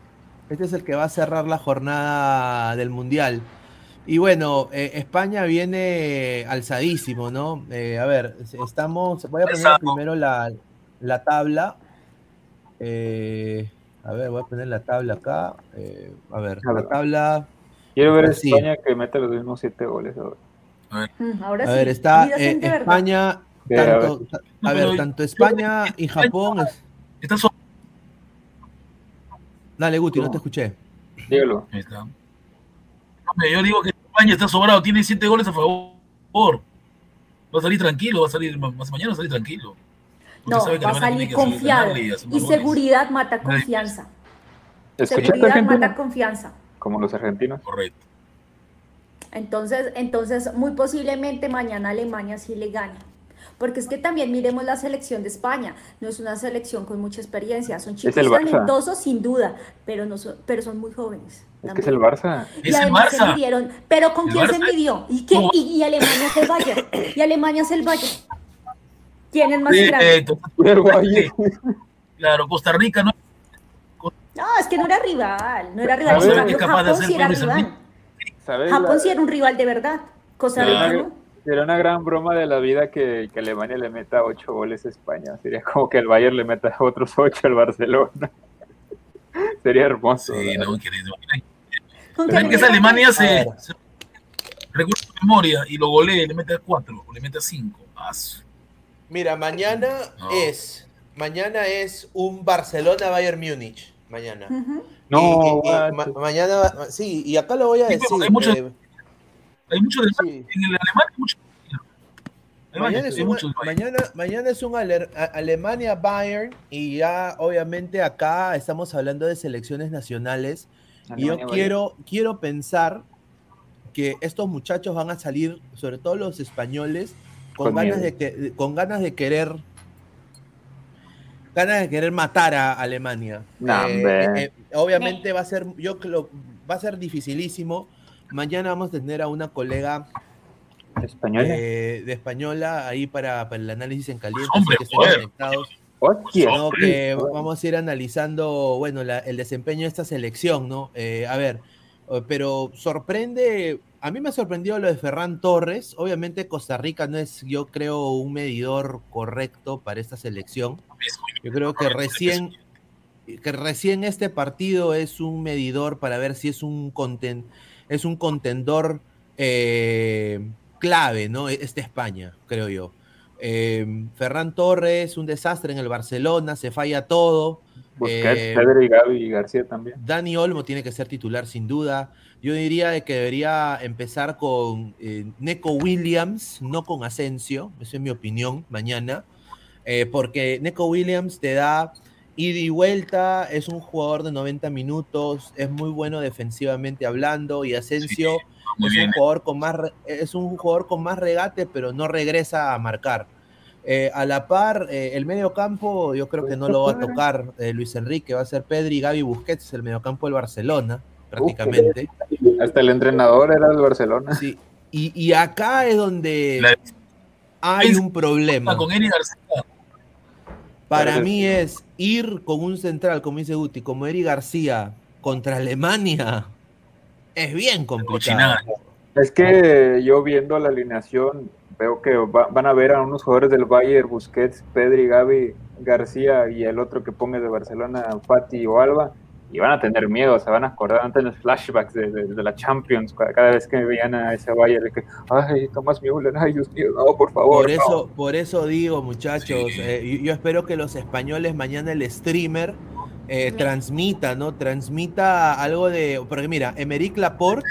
[0.50, 3.42] este es el que va a cerrar la jornada del Mundial.
[4.06, 7.66] Y bueno, eh, España viene alzadísimo, ¿no?
[7.70, 8.36] Eh, a ver,
[8.66, 10.52] estamos, voy a poner primero la,
[11.02, 11.76] la tabla.
[12.80, 13.70] Eh,
[14.04, 15.56] a ver, voy a poner la tabla acá.
[15.76, 16.88] Eh, a ver, A la ver.
[16.88, 17.48] tabla.
[17.94, 18.50] Quiero ver a Sí.
[18.50, 20.36] España que mete los mismos siete goles ahora.
[21.20, 21.74] Mm, Ahora A sí.
[21.74, 22.82] ver, está vidas eh, en de verdad.
[22.82, 24.42] España, Sí, a tanto, ver.
[24.64, 26.60] a ver, tanto España y Japón.
[26.62, 26.84] es-
[27.22, 27.54] Está so-
[29.78, 30.74] Dale, Guti, no te escuché.
[31.30, 31.68] Dígalo.
[31.72, 32.02] Ahí está.
[32.02, 35.92] Hombre, yo digo que España está sobrado, tiene siete goles a favor.
[36.34, 39.76] Va a salir tranquilo, va a salir más mañana va a salir tranquilo.
[40.46, 41.96] No, va a salir confiado.
[41.98, 44.08] y seguridad mata confianza.
[44.98, 45.80] ¿Escuchaste Seguridad Argentina?
[45.80, 46.52] mata confianza.
[46.80, 47.62] Como los argentinos.
[47.62, 48.06] Correcto.
[49.32, 53.00] Entonces, entonces, muy posiblemente mañana Alemania sí le gane.
[53.58, 55.76] Porque es que también miremos la selección de España.
[56.00, 57.80] No es una selección con mucha experiencia.
[57.80, 59.56] Son chicos talentosos, sin duda,
[59.86, 61.46] pero, no son, pero son muy jóvenes.
[61.62, 62.48] Es que es el Barça.
[62.64, 63.70] Y Es el además se midieron.
[63.88, 65.06] Pero ¿con quién se midió?
[65.10, 65.36] ¿Y, qué?
[65.36, 65.52] No.
[65.54, 66.88] y, y Alemania es el Bayern.
[67.16, 68.12] Y Alemania es el Bayern.
[69.32, 70.18] ¿Quién es más Sí, grande?
[70.18, 70.26] eh,
[72.18, 73.12] claro, Costa Rica no
[74.36, 75.76] No, es que no era rival.
[75.76, 76.20] No era rival.
[76.20, 77.76] Ver, cambio, Japón hacer sí era rival.
[78.46, 80.02] Japón La- sí era un rival de verdad.
[80.38, 81.12] Costa Rica no.
[81.46, 84.90] era una gran broma de la vida que, que Alemania le meta ocho goles a
[84.90, 85.38] España.
[85.44, 88.30] Sería como que el Bayern le meta otros ocho al Barcelona.
[89.64, 90.34] Sería hermoso.
[90.34, 90.80] Sí, no, verdad.
[90.82, 91.44] que imagina-
[92.16, 92.68] ¿Con Ven qué que esa?
[92.68, 93.74] Alemania se, se
[94.74, 97.80] recurre a memoria y lo golea, le mete a cuatro o le mete a cinco.
[99.12, 99.90] Mira, mañana
[100.20, 100.32] No.
[100.32, 104.48] es mañana es un Barcelona Bayern Múnich mañana.
[105.10, 105.94] No, Y- y- y guacho.
[105.96, 108.08] ma- mañana sí, y acá lo voy a Sí, decir.
[108.24, 108.72] hay muchos- eh,
[109.70, 110.30] Hay mucho de sí.
[110.30, 111.38] en el alemán hay mucho.
[112.72, 113.66] Alemania, Mañana es, mucho Bayern.
[113.92, 119.92] mañana, mañana es un Aler- a- Alemania-Bayern y ya obviamente acá estamos hablando de selecciones
[119.92, 120.70] nacionales
[121.18, 123.04] y yo Alemania, quiero, quiero pensar
[123.92, 127.14] que estos muchachos van a salir, sobre todo los españoles,
[127.56, 128.02] con, Con ganas, miedo.
[128.02, 129.56] de que, con ganas de querer
[131.54, 133.44] ganas de querer matar a Alemania.
[133.60, 134.44] Eh, hombre.
[134.46, 136.30] eh, obviamente va a ser, yo creo,
[136.70, 137.88] va a ser dificilísimo.
[138.32, 140.08] Mañana vamos a tener a una colega
[141.04, 141.48] Española.
[141.50, 145.16] eh, de española ahí para, para el análisis en caliente, Hombre, así que estén joder.
[145.16, 145.70] conectados.
[146.00, 146.46] Hostia.
[146.58, 146.70] ¿no?
[146.72, 150.90] Que vamos a ir analizando, bueno, la- el desempeño de esta selección, ¿no?
[150.96, 151.60] Eh, a ver,
[152.10, 155.94] eh, pero sorprende, a mí me ha sorprendido lo de Ferran Torres.
[155.98, 160.82] Obviamente Costa Rica no es, yo creo, un medidor correcto para esta selección.
[161.44, 162.52] Yo creo que recién,
[163.44, 167.46] que recién este partido es un medidor para ver si es un conten-
[167.90, 169.02] es un contendor
[169.38, 170.50] eh,
[170.80, 171.50] clave, ¿no?
[171.50, 172.92] Este España, creo yo.
[173.40, 177.62] Eh, Ferran Torres, un desastre en el Barcelona, se falla todo.
[177.98, 179.98] Busquets, Eh, Pedro y Gaby y García también.
[180.06, 182.14] Dani Olmo tiene que ser titular sin duda.
[182.42, 188.10] Yo diría que debería empezar con eh, Neco Williams, no con Asensio, esa es mi
[188.10, 189.26] opinión, mañana,
[189.84, 191.94] Eh, porque Neco Williams te da
[192.36, 197.74] ida y vuelta, es un jugador de 90 minutos, es muy bueno defensivamente hablando y
[197.74, 198.38] Asensio
[198.80, 199.08] es bien.
[199.08, 203.26] un jugador con más es un jugador con más regate, pero no regresa a marcar.
[203.84, 207.00] Eh, a la par, eh, el medio campo, yo creo que no lo va a
[207.00, 211.02] tocar eh, Luis Enrique, va a ser Pedri, Gaby Busquets, el mediocampo del Barcelona,
[211.32, 212.10] prácticamente.
[212.62, 214.36] Hasta el entrenador era del Barcelona.
[214.36, 214.58] Sí.
[214.92, 216.78] Y, y acá es donde La-
[217.62, 218.76] hay un problema.
[218.78, 219.64] Con Eri García.
[220.88, 224.92] Para mí es ir con un central, como dice Guti, como Eri García
[225.22, 226.46] contra Alemania,
[227.34, 228.56] es bien complicado.
[229.16, 231.50] Es que yo viendo la alineación
[231.80, 236.50] veo que va- van a ver a unos jugadores del Bayern, Busquets, Pedri, Gaby, García
[236.50, 239.14] y el otro que ponga de Barcelona, Fati o Alba,
[239.54, 242.28] y van a tener miedo, se van a acordar, van a tener flashbacks de, de-
[242.28, 246.34] de la Champions cada vez que veían a ese Bayern, de que, ay, Tomás Müller,
[246.38, 247.64] ay, Dios mío, no, por favor.
[247.66, 247.74] Por no".
[247.76, 252.74] eso, por eso digo, muchachos, eh, yo, yo espero que los españoles mañana el streamer
[253.28, 254.54] eh, transmita, ¿no?
[254.56, 256.22] Transmita algo de.
[256.28, 257.66] Porque mira, Emerick Laporte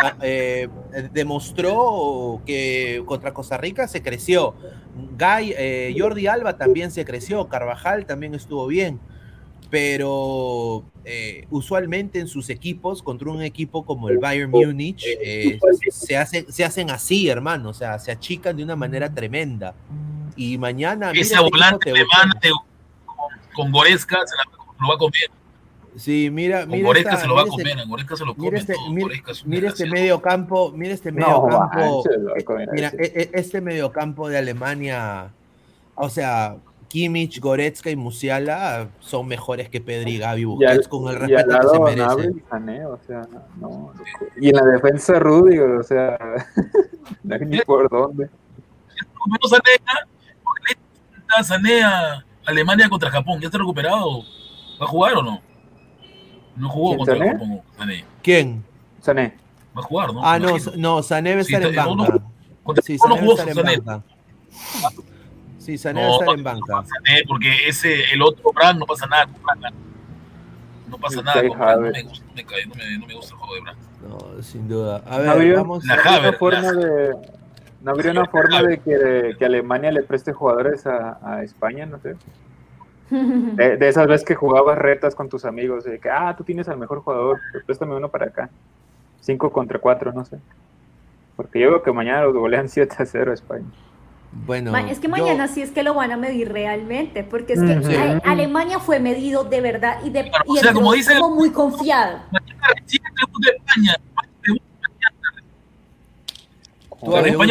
[0.00, 0.68] ah, eh,
[1.12, 4.54] demostró que contra Costa Rica se creció.
[5.18, 7.48] Guy, eh, Jordi Alba también se creció.
[7.48, 9.00] Carvajal también estuvo bien.
[9.72, 15.58] Pero eh, usualmente en sus equipos, contra un equipo como el Bayern Múnich, eh,
[15.90, 17.70] se, hacen, se hacen así, hermano.
[17.70, 19.74] O sea, se achican de una manera tremenda.
[20.36, 21.08] Y mañana.
[21.12, 22.50] mira Ese este equipo volante te alemán de-
[23.06, 23.16] con,
[23.54, 24.44] con Goretzka se la-
[24.78, 25.30] lo va a comer.
[25.96, 27.78] Sí, mira, Con mira Goretzka se lo va a mira este- comer.
[27.86, 28.90] A Goretzka se lo Mira come este, todo.
[28.92, 29.08] mira,
[29.46, 33.02] mira este medio campo, mira este No, medio campo, manches, loco, mira mira, ese.
[33.04, 35.30] e- e- este medio campo de Alemania,
[35.94, 36.56] o sea,
[36.92, 41.34] Kimmich, Goretzka y Musiala son mejores que Pedri, Gaby, Y al, Busquets, con el y
[41.34, 42.36] al respeto que lado se merecen.
[42.36, 43.22] y Sané, o sea,
[43.58, 43.94] no, loco.
[44.38, 46.18] y en la defensa Rudiger, o sea,
[47.24, 48.28] no ni por dónde.
[49.14, 49.74] Recuperó Sané,
[51.16, 53.40] está Sané a Alemania contra Japón.
[53.40, 54.20] ¿Ya está recuperado?
[54.78, 55.40] ¿Va a jugar o no?
[56.56, 57.32] No jugó ¿Quién, contra Sané?
[57.32, 58.04] Japón, Sané.
[58.22, 58.64] ¿Quién?
[59.00, 59.34] Sané.
[59.74, 60.20] Va a jugar, ¿no?
[60.22, 62.24] Ah, no, no, Sané debe Sí, estar en está- no, no, banca.
[62.62, 64.02] contra Sí, Japón no Sané debe jugó Sané.
[65.62, 66.84] Sí, Sané No, estar en no banca.
[66.88, 69.26] Sané, porque ese, el otro Brand no pasa nada.
[69.26, 69.74] con Brand.
[70.90, 71.80] No pasa nada con Brand.
[71.86, 73.78] No me gusta, no me cae, no me, no me gusta el juego de Brand.
[74.36, 75.02] No, sin duda.
[75.06, 75.84] A No ver, habría, vamos.
[75.84, 77.14] La no habría una forma la- de
[77.82, 81.98] no habría una forma de que, que Alemania le preste jugadores a, a España, no
[82.00, 82.16] sé.
[83.10, 86.68] De, de esas veces que jugabas retas con tus amigos, de que, ah, tú tienes
[86.68, 88.50] al mejor jugador, pues préstame uno para acá.
[89.20, 90.38] Cinco contra cuatro, no sé.
[91.36, 93.66] Porque yo veo que mañana los golean 7 a 0 a España.
[94.32, 97.52] Bueno, Ma- es que yo- mañana sí es que lo van a medir realmente, porque
[97.52, 101.18] es que Alemania fue medido de verdad y, de, Claro, o y sea, como dice-
[101.18, 102.20] como muy confiado.
[102.86, 103.96] Sí, debuta España.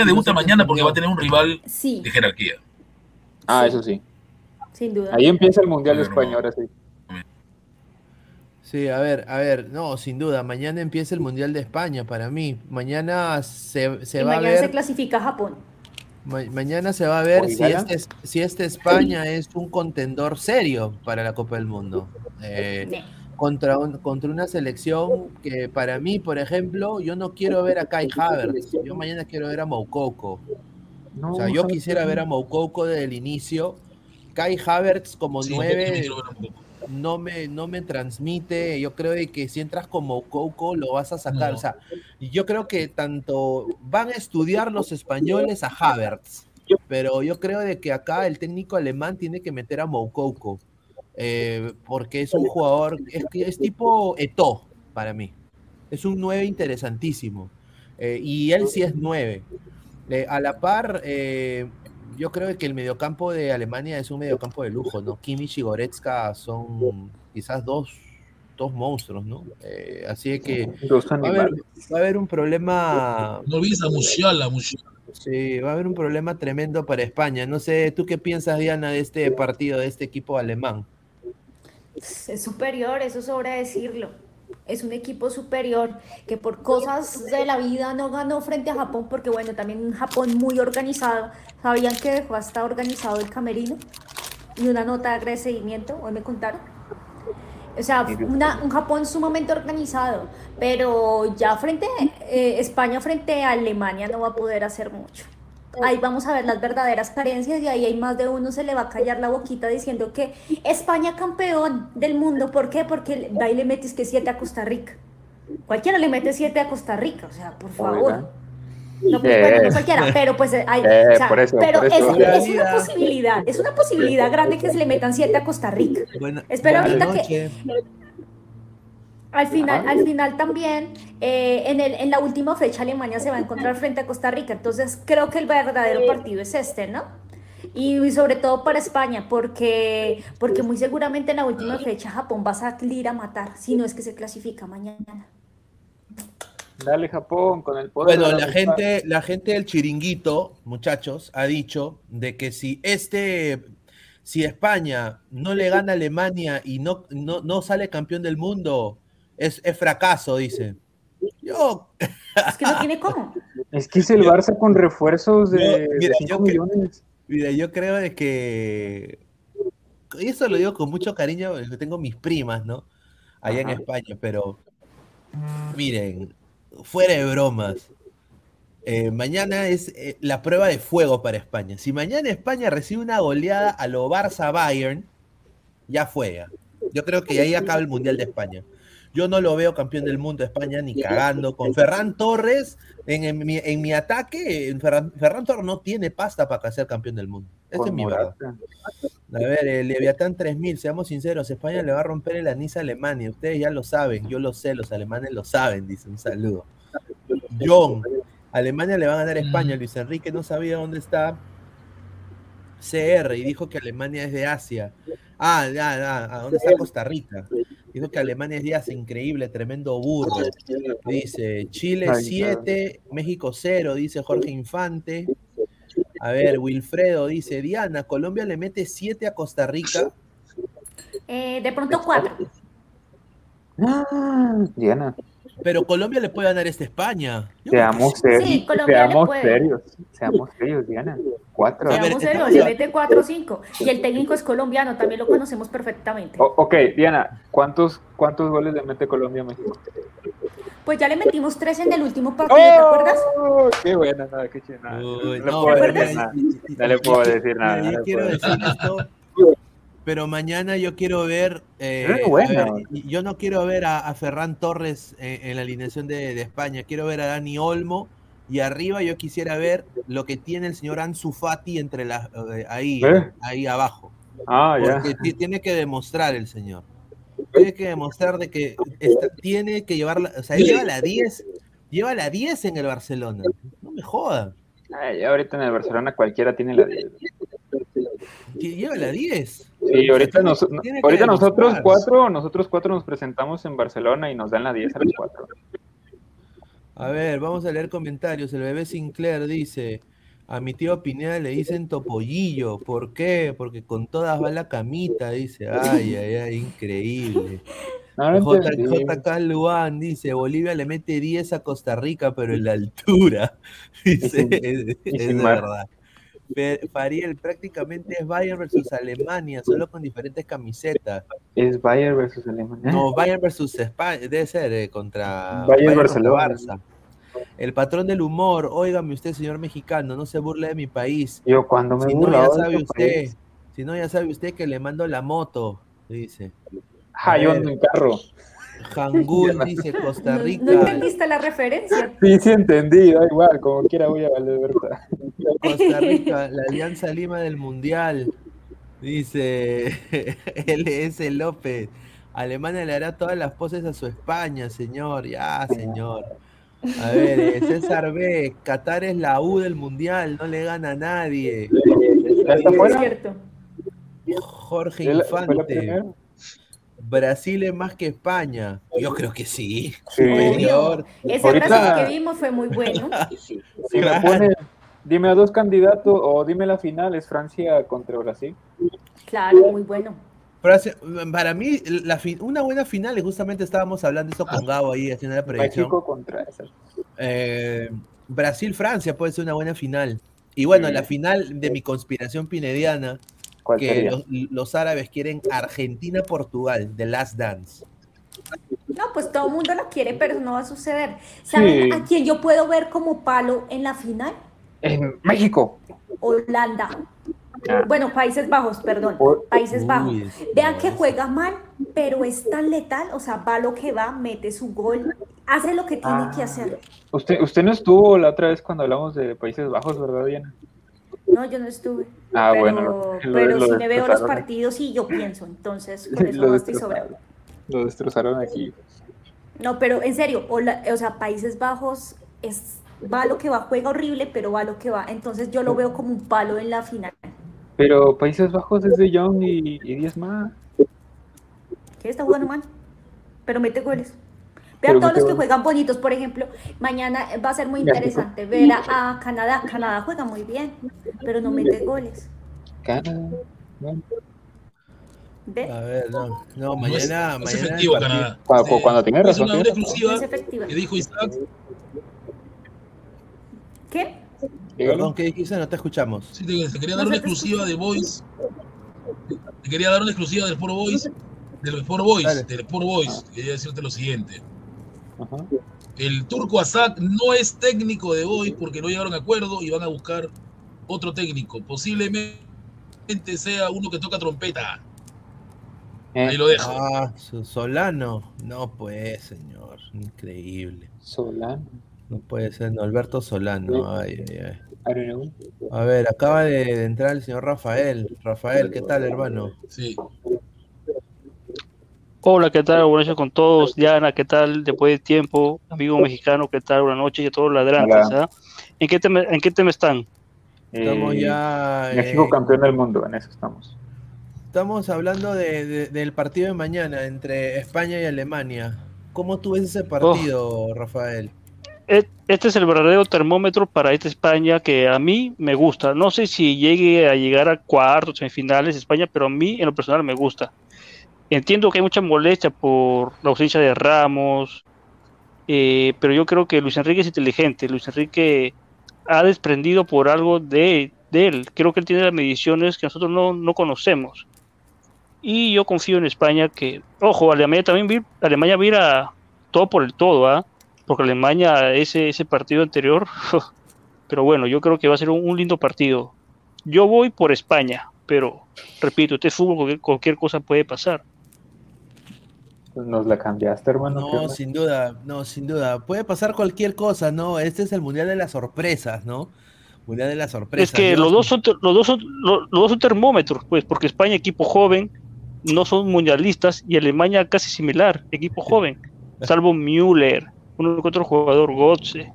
[0.06, 2.54] Debuta mañana porque va a tener un rival Sí, de jerarquía.
[3.48, 4.02] Ah, eso sí.
[4.74, 5.14] sin duda.
[5.14, 6.62] Ahí empieza el Mundial de España, ahora sí.
[8.64, 12.30] Sí, a ver, a ver, no, sin duda, mañana empieza el Mundial de España para
[12.30, 12.58] mí.
[12.70, 15.56] Mañana se, se y va a mañana se ver, clasifica Japón.
[16.26, 20.94] Ma- mañana se va a ver si este, si este España es un contendor serio
[21.04, 22.08] para la Copa del Mundo.
[22.44, 23.02] Eh,
[23.36, 27.86] contra, un- contra una selección que para mí, por ejemplo, yo no quiero ver a
[27.86, 30.40] Kai Havertz, yo mañana quiero ver a Moukoko.
[31.16, 33.76] No, O sea, yo ¿sabes quisiera ver a Moukoko desde el inicio.
[34.34, 36.08] Kai Havertz como nueve
[36.88, 38.80] no me, no me transmite.
[38.80, 41.52] Yo creo que si entras como Coco lo vas a sacar.
[41.52, 41.58] No.
[41.58, 41.78] O sea,
[42.20, 46.48] yo creo que tanto van a estudiar los españoles a Havertz,
[46.88, 50.60] pero yo creo de que acá el técnico alemán tiene que meter a Moukoko,
[51.16, 55.34] eh, porque es un jugador, es, es tipo Eto para mí.
[55.90, 57.50] Es un 9 interesantísimo.
[57.98, 59.44] eh, y él sí es 9.
[60.10, 61.68] Eh, a la par, eh,
[62.18, 65.20] yo creo que el mediocampo de Alemania es un mediocampo de lujo, ¿no?
[65.20, 67.90] Kimmich y Goretzka son quizás dos,
[68.58, 69.46] dos monstruos, ¿no?
[69.62, 71.62] Eh, así que va a, haber, animales.
[71.92, 73.42] va a haber un problema.
[73.46, 74.92] No olvides a Musiala, Musiala.
[75.14, 77.46] Sí, va a haber un problema tremendo para España.
[77.46, 80.86] No sé, ¿tú qué piensas, Diana, de este partido, de este equipo alemán?
[81.96, 84.12] Es superior, eso sobra decirlo.
[84.68, 85.92] Es un equipo superior
[86.28, 89.94] que por cosas de la vida no ganó frente a Japón, porque bueno, también un
[89.94, 91.32] Japón muy organizado.
[91.62, 93.78] ¿Sabían que dejó hasta organizado el camerino?
[94.58, 96.62] Y una nota de agradecimiento, hoy me contaron.
[97.78, 100.28] O sea, una- un Japón sumamente organizado,
[100.60, 101.88] pero ya frente
[102.22, 105.26] eh, España frente a Alemania no va a poder hacer mucho.
[105.82, 108.76] Ahí vamos a ver las verdaderas carencias y ahí hay más de uno se le
[108.76, 110.34] va a callar la boquita diciendo que
[110.66, 112.52] España campeón del mundo.
[112.52, 112.84] ¿Por qué?
[112.84, 114.94] Porque y le metes que 7 a Costa Rica.
[115.66, 118.04] Cualquiera le mete 7 a Costa Rica, o sea, por favor.
[118.04, 118.30] Oiga.
[119.02, 119.40] No, pues, Eh.
[119.42, 121.94] bueno, no cualquiera, pero pues eh, hay, Eh, o sea, por eso, pero por es,
[121.94, 122.16] eso.
[122.16, 126.02] es una posibilidad, es una posibilidad grande que se le metan 7 a Costa Rica.
[126.20, 127.50] Buena- Espero ahorita que.
[129.32, 133.38] Al final, al final también, eh, en, el, en la última fecha Alemania se va
[133.38, 137.04] a encontrar frente a Costa Rica, entonces creo que el verdadero partido es este, ¿no?
[137.74, 142.52] Y, sobre todo para España, porque, porque muy seguramente en la última fecha Japón va
[142.52, 145.28] a salir a matar, si no es que se clasifica mañana.
[146.84, 148.18] Dale Japón con el poder.
[148.18, 153.62] Bueno, la gente, la gente del chiringuito, muchachos, ha dicho de que si este,
[154.24, 158.98] si España no le gana a Alemania y no, no, no sale campeón del mundo,
[159.48, 160.76] es, es fracaso, dice.
[161.42, 163.34] Yo, Es que no tiene cómo.
[163.72, 167.04] Es que es el Barça con refuerzos de, Yo- mira, yo que- millones.
[167.28, 169.20] mira, yo creo de que,
[170.20, 172.86] y eso lo digo con mucho cariño, porque tengo mis primas, ¿no?
[173.42, 173.70] Allá en.
[173.70, 174.60] España, pero
[175.76, 176.34] miren,
[176.84, 177.90] fuera de bromas.
[178.84, 181.78] eh, mañana es eh, la prueba de fuego para España.
[181.78, 185.06] Si mañana España recibe una goleada a lo Barça Bayern,
[185.88, 186.34] ya fue.
[186.36, 186.48] ya.
[186.94, 188.64] Yo creo que ahí acaba el Mundial de España.
[189.14, 191.56] Yo no lo veo campeón del mundo de España ni cagando.
[191.58, 196.12] Con Ferran Torres en, en mi, en mi ataque, en Ferran, Ferran Torres no tiene
[196.12, 197.50] pasta para ser campeón del mundo.
[197.70, 198.36] Esta es mi verdad.
[198.40, 198.58] Morata.
[199.34, 202.82] A ver, el Leviatán 3000, seamos sinceros, España le va a romper el anís a
[202.82, 203.30] Alemania.
[203.30, 206.66] Ustedes ya lo saben, yo lo sé, los alemanes lo saben, dice un saludo.
[207.60, 208.04] John,
[208.52, 209.76] Alemania le va a ganar a España.
[209.78, 211.38] Luis Enrique no sabía dónde está
[212.82, 214.92] CR y dijo que Alemania es de Asia.
[215.38, 217.48] Ah, ya, ya, ¿a dónde está Costa Rica?
[217.94, 220.44] Dijo que Alemania es de Asia, increíble, tremendo burro.
[221.06, 225.28] Dice Chile Ay, 7, México 0, dice Jorge Infante.
[226.22, 230.14] A ver, Wilfredo dice, Diana, Colombia le mete 7 a Costa Rica.
[231.28, 232.36] Eh, de pronto cuatro.
[233.80, 235.16] Ah, Diana,
[235.64, 237.50] Pero Colombia le puede ganar esta España.
[237.64, 238.44] Yo seamos serios.
[238.44, 239.42] Sí, Colombia le seamos puede.
[239.42, 239.82] serios.
[240.12, 241.18] Seamos serios, Diana.
[241.54, 241.92] Cuatro.
[241.92, 243.62] Seamos serios, le mete cuatro o cinco.
[243.80, 246.38] Y el técnico es colombiano, también lo conocemos perfectamente.
[246.42, 249.78] O- ok, Diana, ¿cuántos, ¿cuántos goles le mete Colombia a México?
[250.86, 253.20] Pues ya le metimos tres en el último partido, ¿te acuerdas?
[253.38, 253.70] ¡Oh!
[253.84, 254.98] Qué buena, nada, qué chingada.
[254.98, 256.32] Uy, No, le no, puedo pero decir nada.
[256.78, 258.98] No le puedo decir nada, no le quiero puedo decir esto,
[260.04, 264.56] pero mañana yo quiero ver, eh, ver, y- yo no quiero ver a, a Ferran
[264.60, 268.08] Torres en, en la alineación de, de España, quiero ver a Dani Olmo
[268.50, 272.66] y arriba yo quisiera ver lo que tiene el señor Ansu Fati entre las eh,
[272.68, 273.32] ahí, ¿Eh?
[273.42, 274.12] ahí abajo,
[274.48, 274.94] Ah, ya.
[274.96, 276.84] porque ti- tiene que demostrar el señor.
[277.54, 281.46] Tiene que demostrar de que está- tiene que llevarla, o sea, él lleva la 10,
[281.90, 283.44] lleva la 10 en el Barcelona.
[283.82, 284.54] No me jodan.
[285.00, 287.06] Ay, ya ahorita en el Barcelona cualquiera tiene la 10.
[288.60, 289.71] que lleva la 10.
[289.92, 290.68] Sí, ahorita, nos-
[291.28, 295.14] nosotros cuatro, nosotros cuatro nos presentamos en Barcelona y nos dan la 10 a los
[295.16, 295.48] cuatro.
[296.96, 298.54] A ver, vamos a leer comentarios.
[298.54, 300.02] El bebé Sinclair dice:
[300.48, 302.78] A mi tío Pineda le dicen topollillo.
[302.80, 303.56] ¿Por qué?
[303.58, 305.68] Porque con todas va la camita, dice.
[305.70, 307.62] Ay, ay, ay, increíble.
[308.18, 308.40] No.
[308.40, 313.58] JK Luan dice: Bolivia le mete 10 a Costa Rica, pero en la altura.
[314.06, 315.62] Dice, es, es de mar.
[315.62, 315.88] verdad.
[316.92, 321.24] Fariel prácticamente es Bayern versus Alemania, solo con diferentes camisetas.
[321.56, 322.92] Es Bayern versus Alemania.
[322.92, 326.48] No, Bayern versus España, debe ser eh, contra Bayern Barcelona.
[326.48, 326.80] Barça.
[327.58, 331.42] El patrón del humor, óigame usted, señor mexicano, no se burle de mi país.
[331.46, 333.38] Yo cuando me Si no, ya sabe usted, país.
[333.76, 335.80] si no, ya sabe usted que le mando la moto,
[336.10, 336.52] dice.
[337.14, 338.20] Ah, yo ando en carro.
[338.84, 340.64] Hangul dice Costa ¿No, Rica.
[340.66, 342.14] no entendiste la referencia?
[342.22, 345.00] Sí, sí entendí, da igual, como quiera voy a valer verdad.
[345.62, 348.34] Costa Rica, la Alianza Lima del Mundial.
[349.02, 349.98] Dice
[350.68, 351.90] LS López.
[352.34, 355.28] Alemania le hará todas las poses a su España, señor.
[355.28, 356.24] Ya, señor.
[357.02, 358.56] A ver, eh, César B.
[358.64, 361.70] Qatar es la U del Mundial, no le gana a nadie.
[362.48, 363.00] ¿Ya está Es fuera?
[363.00, 363.34] cierto.
[364.40, 366.04] Jorge ¿Fue la- fue la Infante.
[367.12, 368.80] Brasil es más que España.
[369.00, 369.94] Yo creo que sí.
[370.10, 370.24] Sí.
[370.24, 371.06] Superior.
[371.24, 373.10] Ese Ahorita- que vimos fue muy bueno.
[373.38, 373.62] Si
[374.00, 374.50] me pone,
[375.04, 378.56] dime a dos candidatos o dime la final, es Francia contra Brasil.
[379.26, 380.16] Claro, muy bueno.
[381.32, 385.36] Para mí, la una buena final, y justamente estábamos hablando eso con Gabo ahí haciendo
[385.36, 385.84] la predicción.
[385.86, 386.64] México contra esa.
[387.18, 387.90] Eh,
[388.28, 390.20] Brasil-Francia puede ser una buena final.
[390.56, 390.94] Y bueno, Sí.
[390.94, 393.20] la final de mi conspiración pinediana,
[393.64, 394.12] ¿Cuál que sería?
[394.12, 397.86] los, los árabes quieren Argentina-Portugal, The Last Dance.
[398.88, 401.18] No, pues todo el mundo la quiere, pero no va a suceder.
[401.44, 401.92] ¿Saben Sí.
[401.92, 404.34] a quién yo puedo ver como palo en la final?
[404.82, 405.80] En México.
[406.20, 406.90] Holanda.
[407.70, 407.84] Ah.
[407.88, 409.16] Bueno, Países Bajos, perdón.
[409.20, 409.38] Uy.
[409.50, 410.14] Países Bajos.
[410.56, 411.54] Vean que juega mal,
[411.94, 415.16] pero es tan letal, o sea, va lo que va, mete su gol,
[415.46, 416.32] hace lo que tiene Ah.
[416.36, 416.80] que hacer.
[417.12, 420.54] Usted, usted no estuvo la otra vez cuando hablamos de Países Bajos, ¿verdad, Diana?
[421.32, 422.06] No, yo no estuve.
[422.34, 426.28] Ah, pero bueno, pero lo si me veo los partidos y yo pienso, entonces con
[426.28, 427.18] eso Lo no estoy sobrado.
[427.70, 428.74] Lo destrozaron aquí.
[429.60, 432.80] No, pero en serio, Hola- o sea, Países Bajos es
[433.12, 435.06] va lo que va, juega horrible, pero va lo que va.
[435.08, 437.14] Entonces yo lo veo como un palo en la final.
[437.78, 440.52] Pero Países Bajos es de Young y, y 10 más.
[442.02, 442.62] que está jugando mal,
[443.46, 444.14] pero mete goles.
[444.82, 446.48] Vean todos los que juegan bonitos, por ejemplo,
[446.80, 449.62] mañana va a ser muy interesante ver a, a Canadá.
[449.70, 450.74] Canadá juega muy bien,
[451.24, 452.30] pero no mete goles.
[452.84, 453.30] Canadá.
[455.70, 458.40] A ver, no, no, No es, mañana, no es mañana efectivo Canadá.
[458.46, 459.64] Cuando- cuando tiene es razón, una razón.
[459.64, 460.68] No exclusiva es efectiva.
[460.68, 461.32] que dijo Isaac.
[463.92, 464.16] ¿Qué?
[464.78, 465.58] Perdón, ¿qué dijiste?
[465.58, 466.28] No te escuchamos.
[466.32, 468.24] Sí, te, te quería dar una exclusiva de Voice.
[469.62, 471.12] Te quería dar una exclusiva del Sport Voice.
[471.62, 472.28] Del Sport Voice.
[472.28, 472.44] Dale.
[472.44, 473.22] Del Sport Voice.
[473.36, 474.42] Quería decirte lo siguiente.
[475.20, 475.46] Ajá.
[475.98, 479.84] El turco Azad no es técnico de Boys porque no llegaron a acuerdo y van
[479.84, 480.30] a buscar
[480.88, 481.62] otro técnico.
[481.62, 482.38] Posiblemente
[483.36, 484.82] sea uno que toca trompeta.
[486.14, 486.72] Eh, Ahí lo dejo.
[486.72, 487.14] Ah,
[487.44, 488.34] Solano.
[488.44, 489.80] No puede, señor.
[489.94, 490.90] Increíble.
[491.00, 491.66] Solano.
[492.10, 492.74] No puede ser.
[492.74, 493.90] no, Alberto Solano.
[493.90, 495.32] Ay, ay, ay.
[495.72, 498.18] A ver, acaba de entrar el señor Rafael.
[498.24, 499.52] Rafael, ¿qué tal, hermano?
[499.68, 499.96] Sí.
[502.24, 502.86] Hola, ¿qué tal?
[502.86, 503.76] Buenas noches con todos.
[503.76, 504.64] Diana, ¿qué tal?
[504.64, 506.84] Después de tiempo, amigo mexicano, ¿qué tal?
[506.84, 508.12] Buenas noches y a todos los ladrantes.
[508.12, 508.30] ¿ah?
[508.80, 510.06] ¿En, qué tema, ¿En qué tema están?
[510.72, 511.92] Estamos Eh, ya.
[511.96, 513.76] México eh, campeón del mundo, en eso estamos.
[514.46, 518.78] Estamos hablando de- de- del partido de mañana entre España y Alemania.
[519.14, 521.32] ¿Cómo tú ves ese partido, Rafael?
[521.88, 525.94] E- Este es el verdadero termómetro para esta España que a mí me gusta.
[525.96, 529.74] No sé si llegue a llegar a cuartos, semifinales España, pero a mí en lo
[529.74, 530.52] personal me gusta.
[531.32, 534.66] Entiendo que hay mucha molestia por la ausencia de Ramos,
[535.48, 537.70] eh, pero yo creo que Luis Enrique es inteligente.
[537.70, 538.56] Luis Enrique
[539.08, 541.46] ha desprendido por algo de, de él.
[541.54, 544.28] Creo que él tiene las mediciones que nosotros no, no conocemos.
[545.22, 549.12] Y yo confío en España que, ojo, Alemania también vi- Alemania mira
[549.52, 550.48] todo por el todo, ¿ah?
[550.86, 553.08] Porque Alemania, ese, ese partido anterior,
[554.08, 556.18] pero bueno, yo creo que va a ser un, lindo partido.
[556.66, 558.50] Yo voy por España, pero
[558.82, 561.06] repito, este es fútbol, cualquier cosa puede pasar.
[562.76, 564.08] Nos la cambiaste, hermano.
[564.10, 564.34] ¿qué No, onda?
[564.34, 565.86] sin duda, no, sin duda.
[565.86, 567.40] Puede pasar cualquier cosa, ¿no?
[567.40, 569.30] Este es el Mundial de las Sorpresas, ¿no?
[569.88, 570.70] Mundial de las Sorpresas.
[570.70, 573.88] Es que los dos, son, los, dos son, los, los dos son termómetros, pues, porque
[573.88, 574.90] España, equipo joven,
[575.44, 578.80] no son mundialistas, y Alemania casi similar, equipo joven,
[579.22, 580.28] salvo Müller,
[580.58, 582.14] uno que otro jugador, Gotze.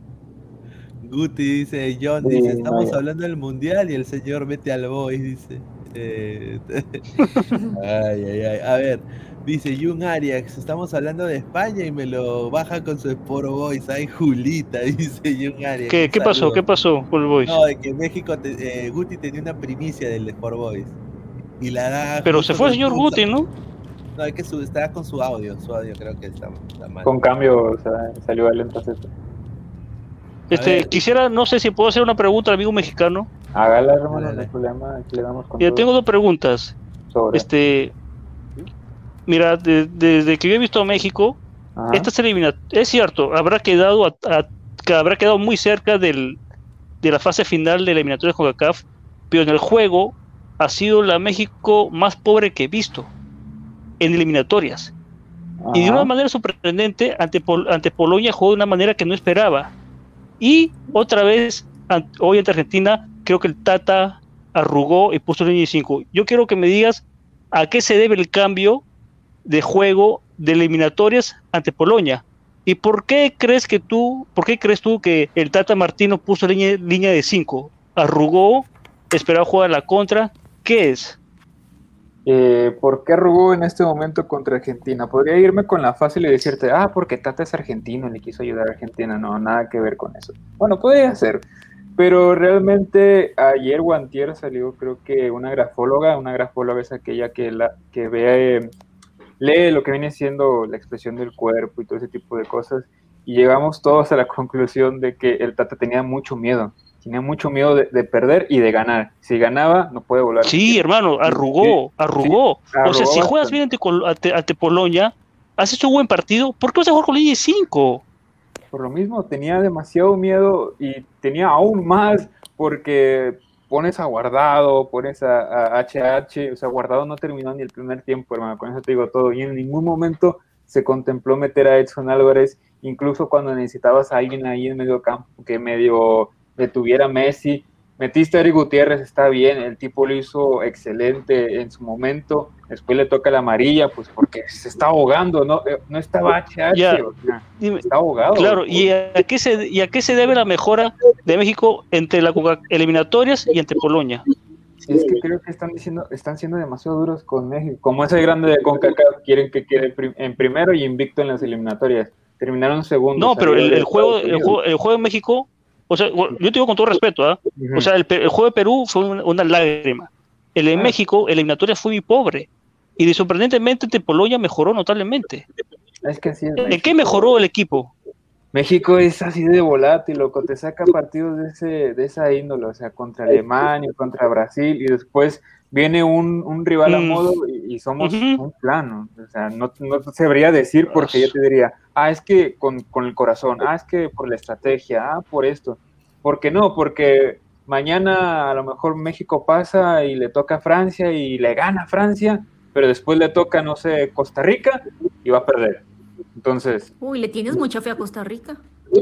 [1.11, 5.19] Guti dice, John Sí, dice, estamos hablando del Mundial y el señor mete al boy,
[5.19, 5.61] dice.
[5.99, 6.61] Eh,
[7.83, 8.59] ay, ay, ay.
[8.59, 9.01] A ver,
[9.47, 13.89] dice Jun Arias, estamos hablando de España y me lo baja con su Sport Boys.
[13.89, 15.89] Ay, Julita, dice Jun Arias.
[15.91, 16.53] ¿Qué, pasó?
[16.53, 17.49] ¿Qué pasó con el Boys?
[17.49, 20.87] No, de que México, te- eh, Guti tenía una primicia del Sport Boys.
[21.61, 23.47] Y la da Pero se fue el señor su- Guti, ¿no?
[24.19, 27.05] No, es que su, estaba con su audio, su audio creo que está, está mal.
[27.05, 27.93] Con cambio, o sea,
[28.27, 28.97] salió al entonces.
[30.49, 33.27] Este, quisiera, no sé si puedo hacer una pregunta al amigo mexicano.
[33.53, 34.97] Hágala, hermano, no hay problema.
[34.97, 35.75] Aquí le damos con Ya todo.
[35.75, 36.77] tengo dos preguntas.
[37.13, 37.37] sobre.
[37.39, 37.93] Este,
[39.27, 41.41] mira, de- desde que yo he visto a México,
[41.75, 41.93] Ajá.
[41.93, 44.49] esta eliminatorias, es cierto, habrá quedado a- a-
[44.85, 46.41] que habrá quedado muy cerca del,
[47.03, 48.83] de la fase final de la eliminatoria con CACAF,
[49.29, 50.17] pero en el juego
[50.59, 53.15] ha sido la México más pobre que he visto
[53.99, 54.95] en eliminatorias.
[55.73, 55.93] Y de Ajá.
[55.93, 59.75] una manera sorprendente, ante, Pol- ante Polonia jugó de una manera que no esperaba.
[60.39, 61.69] Y otra vez,
[62.21, 64.21] hoy ante Argentina, creo que el Tata
[64.55, 66.03] arrugó y puso de 5.
[66.13, 67.07] Yo quiero que me digas
[67.51, 68.86] a qué se debe el cambio
[69.47, 72.25] de juego de eliminatorias ante Polonia.
[72.65, 76.47] ¿Y por qué crees que tú, por qué crees tú que el Tata Martino puso
[76.47, 77.71] línea, línea de 5?
[77.95, 78.65] ¿Arrugó
[79.15, 80.33] esperaba jugar la contra.
[80.65, 81.19] ¿Qué es?
[82.25, 85.07] Eh, ¿Por qué arrugó en este momento contra Argentina?
[85.07, 88.43] Podría irme con la fácil y decirte, ah, porque Tata es argentino y le quiso
[88.43, 89.17] ayudar a Argentina.
[89.17, 90.33] No, nada que ver con eso.
[90.59, 91.41] Bueno, podría ser.
[91.97, 97.51] Pero realmente ayer o antier salió creo que una grafóloga, una grafóloga es aquella que,
[97.51, 98.71] la, que ve, eh,
[99.39, 102.85] lee lo que viene siendo la expresión del cuerpo y todo ese tipo de cosas
[103.25, 106.73] y llegamos todos a la conclusión de que el Tata tenía mucho miedo
[107.07, 109.13] tenía mucho miedo de, de, perder y de ganar.
[109.21, 110.45] Si ganaba, no puede volar.
[110.45, 112.59] Sí, hermano, arrugó, arrugó.
[112.65, 112.91] Sí, arrugó.
[112.91, 115.15] O sea, si juegas bien ante, ante, ante, Polonia,
[115.57, 118.03] haces un buen partido, ¿por qué vas a jugar con línea de 5?
[118.73, 123.39] Por lo mismo, tenía demasiado miedo y tenía aún más porque
[123.69, 128.03] pones a Guardado, pones a, a HH, o sea, Guardado no terminó ni el primer
[128.03, 129.33] tiempo, hermano, con eso te digo todo.
[129.33, 134.47] Y en ningún momento se contempló meter a Edson Álvarez, incluso cuando necesitabas a alguien
[134.47, 137.65] ahí en medio campo que medio detuviera Messi.
[137.99, 142.51] Metiste a Eric Gutiérrez, está bien, el tipo lo hizo excelente en su momento.
[142.69, 146.99] Después le toca la amarilla, pues porque se está ahogando, no, no estaba HH, Ya.
[147.03, 148.35] o sea, está ahogado.
[148.35, 150.95] Claro, ¿y a, qué se, ¿y a qué se debe la mejora
[151.25, 152.35] de México entre las
[152.69, 154.23] eliminatorias y entre Polonia?
[154.89, 157.79] Es que creo que están diciendo, están siendo demasiado duros con México.
[157.81, 162.11] Como ese grande de CONCACAF, quieren que quede en primero y invicto en las eliminatorias.
[162.39, 163.27] Terminaron segundo.
[163.27, 165.49] No, pero el, salieron el juego, el, juego, el juego de México,
[165.89, 167.39] o sea, yo te digo con todo respeto, ¿ah?
[167.45, 167.79] Ujú.
[167.79, 170.11] O sea, el, el juego de Perú fue una, una lágrima.
[170.55, 172.49] El de México, eliminatoria fue muy pobre.
[172.97, 175.47] Y de sorprendentemente, entre Polonia mejoró notablemente.
[176.03, 176.53] Es que así es.
[176.57, 177.95] ¿En qué mejoró el equipo?
[178.53, 182.73] México es así de volátil, loco, te saca partidos de, ese, de esa índole, o
[182.73, 185.43] sea, contra Alemania, contra Brasil, y después
[185.77, 187.07] viene un, un rival a Mm.
[187.07, 189.09] modo y, y somos un plano.
[189.23, 193.05] O sea, no, no sabría decir porque yo te diría, ah, es que con, con
[193.05, 195.77] el corazón, ah, es que por la estrategia, ah, por esto.
[196.23, 196.75] ¿Por qué no?
[196.75, 201.83] Porque mañana a lo mejor México pasa y le toca a Francia y le gana
[201.83, 202.43] a Francia,
[202.73, 204.83] pero después le toca, no sé, Costa Rica
[205.23, 205.83] y va a perder.
[206.35, 208.57] Entonces, Uy, le tienes mucha fe a Costa Rica.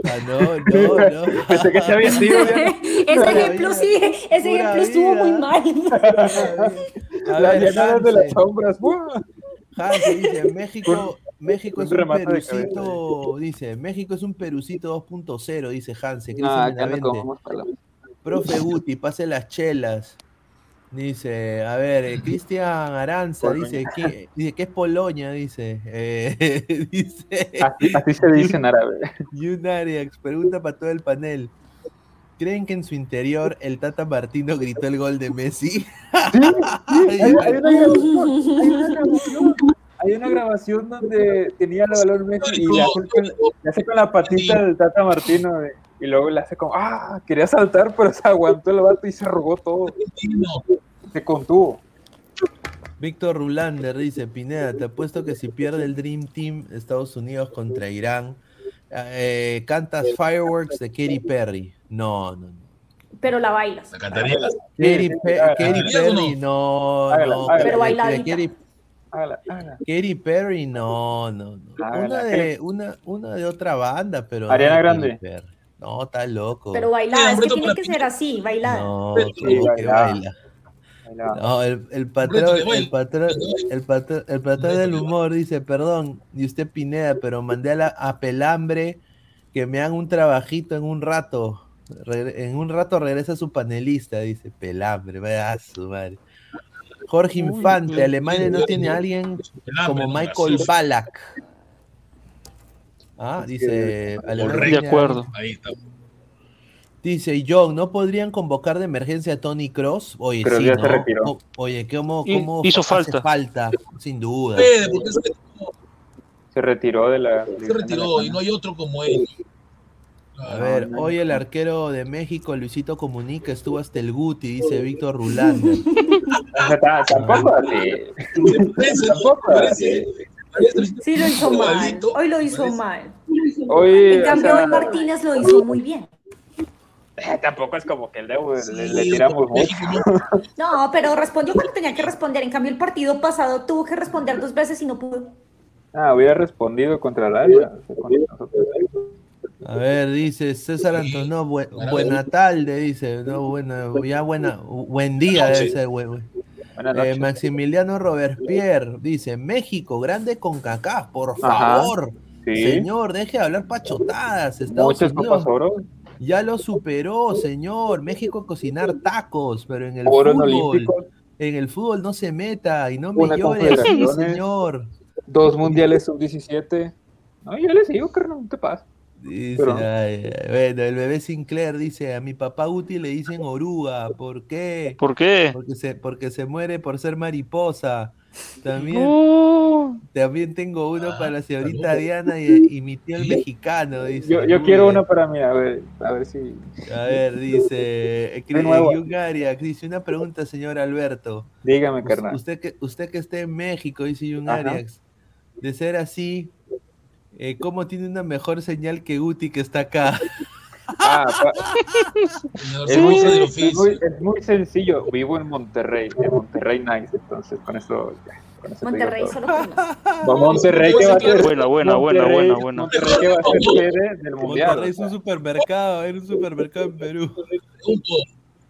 [0.05, 1.47] Ah, no, no, no.
[1.47, 3.97] Pensé que se había sido, ese ejemplo sí,
[4.31, 5.63] ese ejemplo estuvo muy mal.
[7.29, 8.79] A de las sombras.
[9.77, 15.71] Hansen dice, México, México un es un de perucito, dice, México es un perucito 2.0,
[15.71, 16.37] dice Hansen.
[16.45, 17.39] Ah, no.
[18.23, 20.17] Profe Guti, pase las chelas.
[20.95, 25.81] Dice, a ver, eh, Cristian Aranza dice que, dice que es Polonia, dice.
[25.87, 27.51] Eh, dice.
[27.61, 29.01] Así, así se dice en árabe.
[29.33, 31.51] Yunariax, pregunta para todo el panel.
[32.39, 35.85] ¿Creen que en su interior el Tata Martino gritó el gol de Messi?
[36.13, 39.55] Hay, hay una grabación, hay una grabación,
[39.99, 42.83] hay una grabación donde tenía el balón Messi y le
[43.69, 45.73] hace con, la patita del Tata Martino eh,
[46.05, 49.25] y luego le hace como, ah, quería saltar, pero se aguantó el vato y se
[49.25, 49.87] arrugó todo.
[51.15, 51.81] Se contuvo.
[53.01, 57.89] Víctor Rulander dice, Pineda, te apuesto que si pierde el Dream Team Estados Unidos contra
[57.89, 58.37] Irán,
[58.91, 61.73] eh, cantas Fireworks de Katy Perry.
[61.89, 62.65] No, no, no.
[63.21, 63.91] Pero la bailas.
[63.93, 64.37] La cantaría.
[64.77, 65.41] Katy, Pe-.
[65.91, 67.47] Perry, no, Hágala, no.
[67.47, 68.55] Pero de bailadita.
[69.11, 69.79] Hágala, hágala.
[69.79, 71.75] Katy Perry, no, no, no.
[71.79, 74.49] Una ¿qué de, una, una de otra banda, pero.
[74.49, 75.54] no Ariana de Grande.
[75.85, 76.73] No, está loco.
[76.73, 78.81] Pero bailada, es que tiene que ser así, bailada.
[78.81, 80.35] No, Sí, ¿cómo que baila?
[81.15, 83.31] No, el, el patrón, el patrón,
[83.71, 87.75] el patrón, el patrón del de humor dice, perdón, y usted Pineda, pero mandé a,
[87.77, 88.99] la, a Pelambre
[89.53, 91.61] que me hagan un trabajito en un rato.
[92.07, 96.19] En un rato regresa su panelista, dice Pelambre, vaya a su madre.
[97.07, 99.39] Jorge Infante, Alemania no tiene a alguien
[99.87, 101.21] como Michael Ballack.
[103.19, 104.81] Ah, dice Correcto.
[104.81, 105.27] De acuerdo.
[105.35, 105.71] Ahí está.
[107.03, 110.17] Dice John, ¿no podrían convocar de emergencia a Tony Cross?
[110.19, 110.83] Oye, Pero sí, ya ¿no?
[110.83, 111.39] se retiró.
[111.59, 113.21] Oye, ¿cómo, cómo hizo hace falta.
[113.21, 113.71] falta?
[113.99, 114.57] Sin duda.
[114.57, 114.89] Se
[116.55, 117.45] Se retiró de la.
[117.47, 119.29] se retiró y no hay otro como él.
[120.39, 125.17] A ver, hoy el arquero de México, Luisito Comunica, estuvo hasta el Guti, dice Víctor
[127.07, 127.93] Tampoco así.
[129.07, 130.07] Tampoco parece-
[131.03, 131.99] Sí lo hizo mal.
[132.17, 133.13] Hoy lo hizo mal.
[133.69, 136.07] Hoy, En o cambio, sea, hoy Martínez lo hizo muy bien.
[137.17, 138.37] eh, tampoco es como que el de,
[138.73, 139.77] le, le Sí, tiramos mucho.
[140.59, 142.43] No- pero respondió cuando tenía que responder.
[142.43, 145.29] En cambio, el partido pasado tuvo que responder dos veces y no pudo.
[145.93, 147.73] Ah, hubiera respondido contra el área.
[149.67, 153.23] A ver, dice César Antonio, buen, buena tarde, dice.
[153.25, 156.07] No, buena, ya buena, buen día debe ser, güey.
[156.77, 157.19] Eh.
[157.19, 162.11] Maximiliano Robespierre dice, México, grande con cacá, por favor.
[162.45, 162.73] sí.
[162.73, 164.61] Señor, deje de hablar pachotadas.
[164.61, 165.83] Estados Muchas Unidos.
[166.21, 168.03] Ya lo superó, señor.
[168.03, 170.87] México a cocinar tacos, pero en el Oro fútbol.
[171.39, 174.15] En el fútbol no se meta y no me Una llore así, confederaciones.
[174.15, 174.87] señor.
[175.27, 176.93] Dos mundiales sub-17.
[177.45, 178.87] No, yo le sigo, carnal, no te pasa.
[179.25, 183.41] Dice, Pero- ay, ay, bueno, el bebé Sinclair dice, a mi papá útil le dicen
[183.43, 184.97] oruga, ¿por qué?
[184.99, 185.51] ¿Por qué?
[185.53, 188.13] Porque se, porque se muere por ser mariposa.
[188.65, 190.01] También, No.
[190.13, 194.47] también tengo uno para la señorita Diana y, y mi tío el mexicano, dice.
[194.49, 196.55] Yo, quiero una para mí, a ver, a ver si.
[196.93, 198.45] A ver, dice.
[198.49, 201.47] Yungaria, dice una pregunta, señor Alberto.
[201.63, 202.35] Dígame, carnal.
[202.35, 205.01] Usted que, usted que esté en México, dice Yungariax,
[205.63, 206.51] de ser así,
[207.39, 210.21] eh, ¿cómo tiene una mejor señal que Guti que está acá?
[210.99, 211.25] Ah,
[212.89, 215.07] es, muy, usa del sen- es muy- es muy sencillo.
[215.11, 218.13] Vivo en Monterrey, en Monterrey Nice, entonces con eso.
[218.27, 219.47] ya, con eso Monterrey solo.
[219.47, 221.43] Va Monterrey que va a ser.
[221.43, 222.83] Buena, buena, buena, Monterrey- buena, buena.
[222.83, 224.67] Monterrey que va a ser sede del mundial.
[224.69, 227.35] Monterrey es un supermercado, era un supermercado en Perú.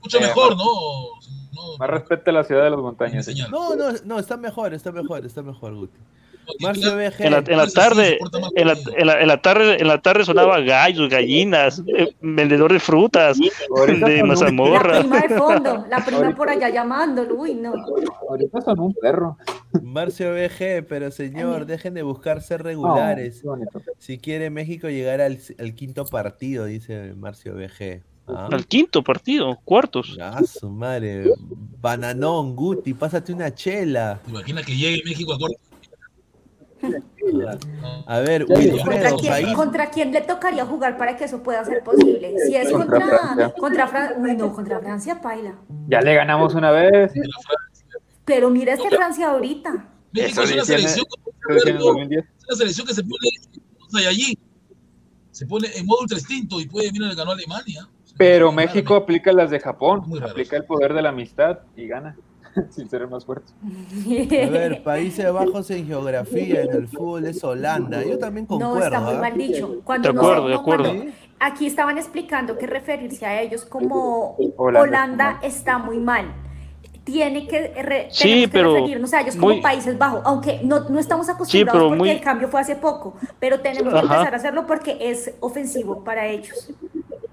[0.01, 1.77] Mucho Eh, mejor, más- ¿no?
[1.79, 3.29] Más respeto a la ciudad de las montañas.
[3.51, 5.99] No, no, no, está mejor, está mejor, está mejor, Guti.
[6.61, 7.21] Marcio BG.
[7.25, 8.19] En la, en la tarde,
[8.57, 12.73] en la, en, la, en la tarde, en la tarde sonaba gallos, gallinas, eh, vendedor
[12.73, 13.51] de frutas, de
[13.95, 15.01] un- La mazamorra.
[15.01, 17.73] prima de fondo, la prima Ahorita- por allá llamándolo, uy, no.
[18.29, 19.37] Ahorita son un perro.
[19.83, 23.43] Marcio BG, pero señor, dejen de buscar ser regulares.
[23.99, 28.03] Si quiere México llegar al, al quinto partido, dice Marcio BG.
[28.27, 28.49] ¿Ah?
[28.51, 30.17] Al quinto partido, cuartos.
[30.19, 31.25] Ah, su madre.
[31.81, 34.21] Bananón, Guti, pásate una chela.
[34.29, 35.59] Imagina que llegue México a cuarto.
[38.07, 39.55] A ver, ¿Contra quién, país.
[39.55, 42.35] ¿Contra quién le tocaría jugar para que eso pueda ser posible?
[42.47, 43.55] Si es Contra contra, Francia.
[43.59, 45.55] contra Francia, uy, no, contra Francia, paila.
[45.89, 47.13] Ya le ganamos una vez.
[48.25, 49.89] Pero mira este Francia ahorita.
[50.13, 52.25] México es una selección, eso dice en el 2010.
[52.25, 54.39] es una selección que se pone allí.
[55.31, 57.89] Se pone en modo ultra instinto y puede, mira, le ganó a Alemania.
[58.17, 60.05] Pero México aplica las de Japón.
[60.23, 62.17] Aplica el poder de la amistad y gana.
[62.71, 63.53] Sin ser el más fuerte.
[64.47, 68.03] A ver, Países Bajos en geografía, en el fútbol es Holanda.
[68.05, 68.85] Yo también No, concuerdo.
[68.87, 69.21] está muy ¿ah?
[69.21, 69.81] mal dicho.
[69.85, 71.13] Cuando De no- acuerdo, de no, cuando- acuerdo.
[71.41, 76.33] aquí estaban explicando que referirse a ellos como Holanda Holanda, está muy mal.
[77.05, 80.61] Tiene que, re- Sí, tenemos que pero referirnos a ellos como muy- Países Bajos, aunque
[80.65, 83.99] no, no estamos acostumbrados pero porque muy- el cambio fue hace poco, pero tenemos que
[83.99, 84.15] Ajá.
[84.15, 86.71] empezar a hacerlo porque es ofensivo para ellos.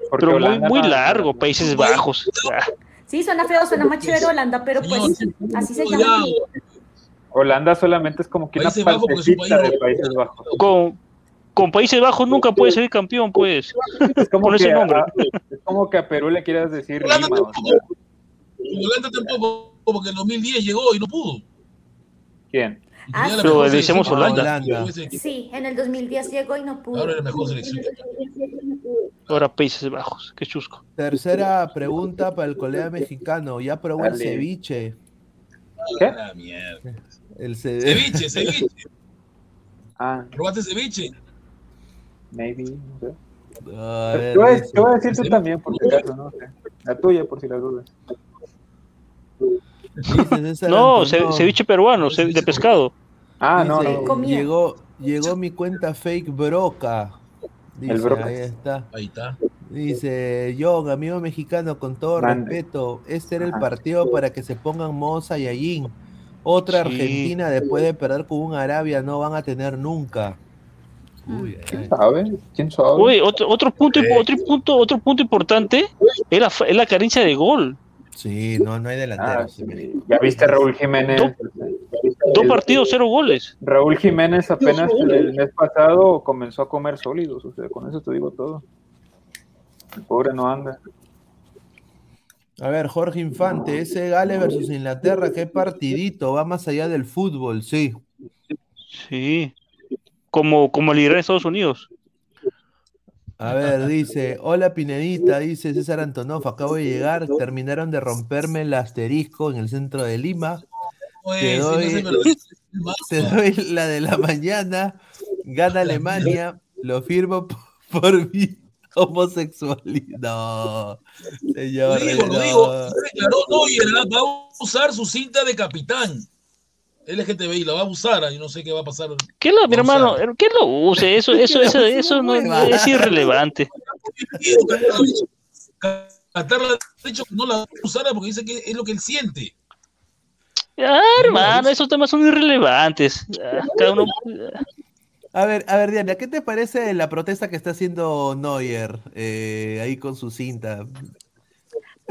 [0.10, 2.30] Porque Pero muy, Holanda muy no- largo, Países Bajos.
[3.12, 6.24] Ah, Sí, suena feo, suena más chévere Holanda, pero pues Señor, así se llama.
[7.32, 10.48] Holanda solamente es como que una Países Bajos porque es un partecita de Países Bajos.
[10.58, 10.98] Con,
[11.54, 13.74] con Países Bajos nunca puede ser campeón, pues.
[14.16, 15.00] Es como, Con ese que nombre.
[15.00, 15.06] a,
[15.50, 17.40] es como que a Perú le quieras decir Holanda Lima.
[17.42, 17.68] o tampoco.
[17.70, 17.78] sea,
[18.88, 21.42] Holanda tampoco, porque en 2010 llegó y no pudo.
[22.50, 22.82] ¿Quién?
[23.14, 23.36] Ah, la
[23.70, 24.18] decimos selección.
[24.18, 24.42] Holanda.
[24.64, 24.92] Holanda.
[25.12, 27.00] Sí, en el 2010 llegó y no pudo.
[27.02, 27.82] Ahora la mejor selección.
[29.28, 30.84] Ahora Países Bajos, qué chusco.
[30.96, 33.60] Tercera pregunta para el colega mexicano.
[33.62, 34.24] ¿Ya probó el Dale.
[34.26, 34.96] ceviche?
[36.00, 36.06] ¿Qué?
[36.06, 36.94] Ah, mierda.
[37.38, 38.66] El ce- Ceviche, ceviche.
[39.98, 41.12] Ah, ¿Probaste ceviche?
[42.32, 42.64] maybe.
[42.64, 43.14] No sé.
[43.78, 46.16] A ver, Te voy a- dice- te voy a decir tú también, por si acaso,
[46.16, 46.38] no sé.
[46.84, 47.86] La tuya, por si las dudas.
[50.70, 52.92] No, ceviche peruano, ce- de pescado.
[53.40, 54.22] Ah, no, dice, no.
[54.24, 57.12] Llegó, llegó mi cuenta fake Broca.
[57.80, 58.26] Dice, El Broca.
[58.26, 58.86] ahí está.
[58.94, 59.38] Ahí está.
[59.70, 64.94] Dice, John, amigo mexicano, con todo respeto, este era el partido para que se pongan
[64.94, 65.88] modo Saiyajin.
[66.44, 66.90] Otra Sí.
[66.90, 70.38] Argentina después de perder con un Arabia no van a tener nunca.
[71.28, 71.64] Uy, ay.
[71.68, 72.32] ¿Quién sabe?
[72.56, 72.90] ¿Quién sabe?
[72.90, 75.86] Oye, otro, otro punto, otro punto, otro punto importante
[76.30, 77.78] es la, es la carencia de gol.
[78.22, 79.54] Sí, no, no hay Ah, delanteros.
[79.54, 79.66] sí.
[80.08, 81.20] Ya viste Raúl Jiménez.
[82.36, 83.58] Dos partidos, cero goles.
[83.62, 88.12] Raúl Jiménez apenas el mes pasado comenzó a comer sólidos, o sea, con eso te
[88.14, 88.64] digo todo.
[89.96, 90.80] El pobre no anda.
[92.62, 97.64] A ver, Jorge Infante, ese Gales versus Inglaterra, qué partidito, va más allá del fútbol,
[97.64, 97.94] sí.
[99.10, 99.56] Sí.
[100.30, 101.90] Como, como el Irán en Estados Unidos.
[103.42, 108.74] A ver, dice, hola Pinedita, dice César Antonov, acabo de llegar, terminaron de romperme el
[108.74, 110.64] asterisco en el centro de Lima,
[111.24, 115.02] Pues, Te si no doy- verdad, te doy la de la mañana,
[115.44, 117.48] gana Alemania, lo firmo
[117.92, 118.60] por mi
[118.96, 120.20] homosexualidad.
[120.20, 121.00] No,
[121.42, 122.00] Lo señor.
[122.02, 122.40] digo, lo no.
[122.42, 122.88] digo.
[122.88, 123.78] Usted declaró no y
[124.14, 126.20] va a usar su cinta de capitán.
[127.08, 129.10] LGTBI la va a usar y no sé qué va a pasar.
[129.40, 130.16] ¿Qué lo, mi hermano?
[130.16, 130.32] ver.
[130.38, 131.18] ¿Qué lo use?
[131.18, 133.70] Eso, eso, eso, eso no es irrelevante.
[136.34, 139.56] Qatar ha dicho que no la usara porque dice que es lo que él siente.
[140.78, 143.26] Ah, hermano, esos temas son irrelevantes.
[143.44, 144.06] Ah, Cada uno.
[145.34, 149.80] A ver, a ver, Diana, ¿qué te parece la protesta que está haciendo Neuer eh,
[149.82, 150.86] ahí con su cinta?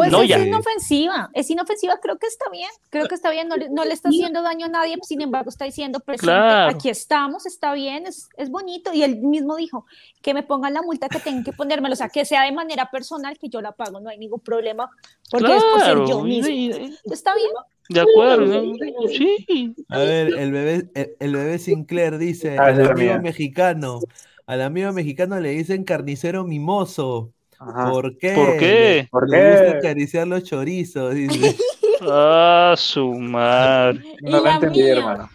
[0.00, 0.38] Pues No, es ya.
[0.38, 3.92] inofensiva, es inofensiva, creo que está bien, creo que está bien, no le, no le
[3.92, 6.70] está haciendo daño a nadie, sin embargo está diciendo, presente, Claro.
[6.76, 9.84] aquí estamos, está bien, es, es bonito, y él mismo dijo,
[10.22, 12.90] que me pongan la multa que tengan que ponérmelo, o sea, que sea de manera
[12.90, 14.90] personal, que yo la pago, no hay ningún problema,
[15.30, 16.86] porque es por ser yo Claro, mismo.
[17.10, 17.50] Está bien.
[17.88, 18.62] de acuerdo,
[19.08, 19.74] sí.
[19.88, 24.00] A ver, el bebé, el, el bebé Sinclair dice, Ah, al es amigo mexicano,
[24.46, 27.32] al amigo mexicano le dicen carnicero mimoso.
[27.62, 27.90] Ajá.
[27.90, 28.32] ¿Por qué?
[28.34, 29.08] ¿Por qué?
[29.10, 29.78] ¿Por Le gusta qué?
[29.78, 31.56] acariciar los chorizos, dice.
[32.00, 34.00] Ah, su madre.
[34.22, 34.92] No lo entendí, mía.
[34.96, 35.28] hermano.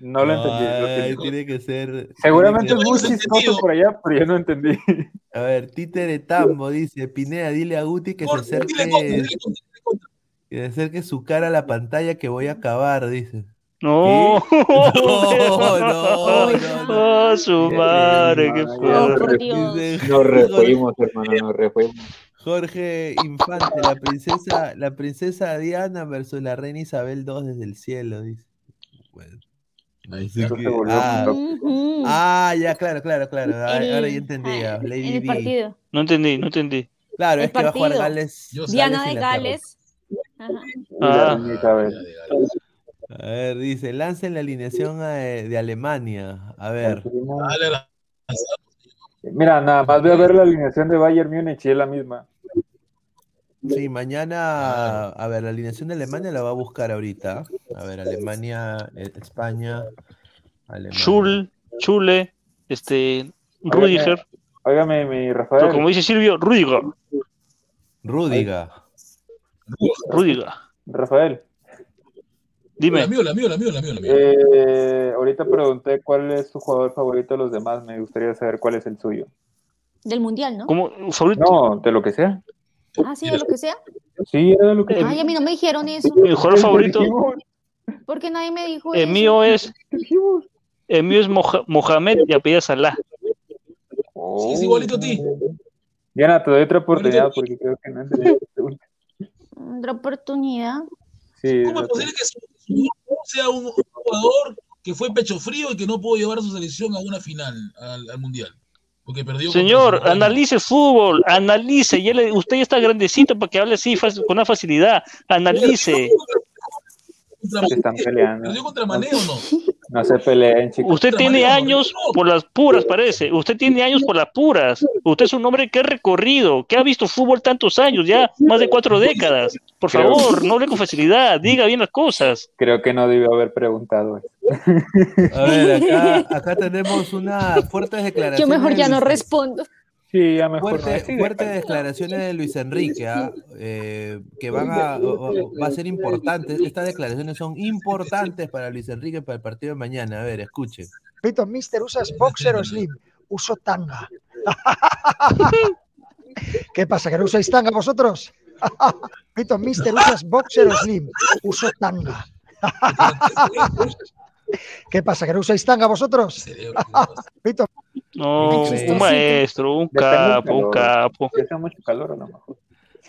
[0.00, 1.14] No lo entendí.
[1.14, 2.08] lo tiene que ser.
[2.20, 3.56] Seguramente he chistoso entendido.
[3.58, 4.76] por allá, pero yo no entendí.
[4.86, 9.28] que- A ver, Títere Tambo dice, Pineda, dile a Guti que se acerque, dile
[10.50, 13.44] que se acerque su cara a la pantalla que voy a acabar, dice.
[13.82, 16.94] No, No, no, no, no.
[16.94, 19.98] Ah, su madre, qué fuerte.
[20.08, 21.94] Nos refuimos, hermano, nos refuimos.
[22.44, 28.22] Jorge Infante, la princesa, la princesa Diana versus la reina Isabel II desde el cielo,
[28.22, 28.44] dice.
[29.12, 29.38] Bueno,
[30.88, 31.26] ah,
[32.06, 33.52] ah, ya, claro, claro, claro.
[33.56, 34.74] Ah, El- Ahora ya entendía.
[34.74, 35.76] ah, Lady en partido.
[35.92, 36.88] No entendí, no entendí.
[37.16, 37.92] Claro, el es que va a jugar.
[37.94, 38.48] Gales.
[38.68, 39.14] Diana de.
[39.14, 39.78] Gales.
[40.38, 40.60] Ajá.
[41.00, 41.38] Ah.
[43.18, 46.54] A ver, dice, lancen la alineación eh, de Alemania.
[46.56, 47.02] A ver.
[49.22, 52.26] Mira, nada más voy a ver la alineación de Bayern Múnich y es la misma.
[53.68, 57.44] Sí, mañana, a ver, la alineación de Alemania la va a buscar ahorita.
[57.76, 59.84] A ver, Alemania, eh, España,
[60.66, 60.98] Alemania.
[60.98, 62.32] Schul, Chule,
[62.68, 63.30] este,
[63.62, 64.26] Rudiger,
[64.64, 65.68] Óigame, mi pero Rafael.
[65.70, 66.82] como dice Silvio, Rudiger,
[68.02, 68.84] Rudiga.
[70.08, 70.46] Rudiger.
[70.86, 71.42] Rafael,
[72.82, 74.12] Dime, La mío, la mío, la mío, la mío, la mío.
[74.12, 77.84] eh, ahorita pregunté cuál es tu jugador favorito de los demás.
[77.84, 79.26] Me gustaría saber cuál es el suyo.
[80.04, 80.66] Del mundial, ¿no?
[80.66, 81.44] ¿cómo favorito?
[81.48, 82.42] No, de lo que sea.
[83.04, 83.76] Ah, sí, de lo que sea.
[84.30, 85.08] Sí, era de lo que sea.
[85.08, 86.12] Ay, a mí no me dijeron eso.
[86.16, 87.00] Mi jugador favorito,
[88.04, 89.10] Porque nadie me dijo el eso.
[89.12, 89.72] mío es,
[90.88, 92.96] el mío es Mohamed y apellida Salah.
[94.38, 95.20] Sí, es igualito a ti.
[96.14, 98.04] Diana, te doy otra oportunidad porque creo que no
[98.54, 98.84] pregunta.
[99.78, 100.82] Otra oportunidad.
[101.40, 102.46] Sí, ¿Cómo es posible que su, su
[103.24, 106.50] sea un, un jugador que fue pecho frío y que no pudo llevar a su
[106.52, 108.54] selección a una final, al, al mundial?
[109.04, 109.50] Porque perdió.
[109.50, 112.00] Señor, analice fútbol, analice.
[112.02, 115.02] Ya le- usted ya está grandecito para que hable así con una facilidad.
[115.28, 116.08] Analice.
[117.40, 118.44] Contra se están peleando.
[118.44, 119.38] ¿Perdió contra Mané o no?
[119.92, 120.94] No se peleen, chicos.
[120.94, 123.30] Usted tiene años por las puras, parece.
[123.30, 124.82] Usted tiene años por las puras.
[125.04, 128.58] Usted es un hombre que ha recorrido, que ha visto fútbol tantos años, ya más
[128.60, 129.54] de cuatro décadas.
[129.78, 132.48] Por Creo- favor, no hable con facilidad, diga bien las cosas.
[132.56, 134.28] Creo que no debió haber preguntado eso.
[135.34, 138.40] A ver, acá, acá tenemos unas fuertes declaraciones.
[138.40, 139.64] Yo mejor ya no respondo.
[140.12, 140.78] Sí, ya mejor no.
[140.78, 143.32] Fuerte- fuertes declaraciones de Luis Enrique, ¿ah?
[143.56, 146.60] Eh, que van a, va a ser importantes.
[146.60, 150.20] Estas declaraciones son importantes para Luis Enrique para el partido de mañana.
[150.20, 150.86] A ver, escuchen.
[151.22, 152.90] Pito, mister, ¿usas boxer o slim?
[153.28, 154.06] Uso tanga.
[156.74, 158.32] ¿Qué pasa, que no usáis tanga vosotros?
[159.34, 161.08] Pito, mister, ¿usas boxer o slim?
[161.42, 162.26] Uso tanga.
[164.90, 166.44] ¿Qué pasa, que no usáis tanga vosotros?
[167.42, 167.64] Pito,
[168.14, 171.30] No, un maestro, un capo, un capo.
[171.42, 172.56] Hace mucho calor a lo mejor.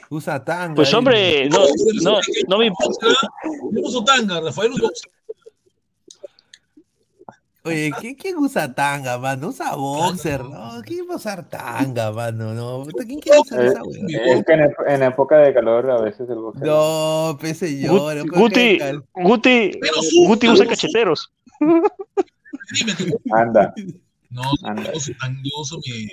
[0.10, 0.76] Usa tanga.
[0.76, 0.98] Pues dice.
[0.98, 1.60] hombre, no,
[2.04, 4.90] no, no me No uso tanga, Rafael usó
[7.66, 9.48] Oye, ¿quién, quién usa tanga, mano?
[9.48, 10.82] Usa boxer, ¿no?
[10.86, 12.54] ¿Quién va a usar tanga, mano?
[12.54, 14.36] No, ¿quién quiere usar Eh, esa huevada?
[14.38, 16.66] es que en, ep- en época de calor a veces el boxeo.
[16.66, 17.92] No, pe señor.
[17.92, 18.80] Gut- no puedo Guti,
[19.14, 19.80] Guti,
[20.28, 21.32] Guti usa cacheteros.
[23.32, 23.74] Anda.
[24.34, 26.08] No, tan- mi.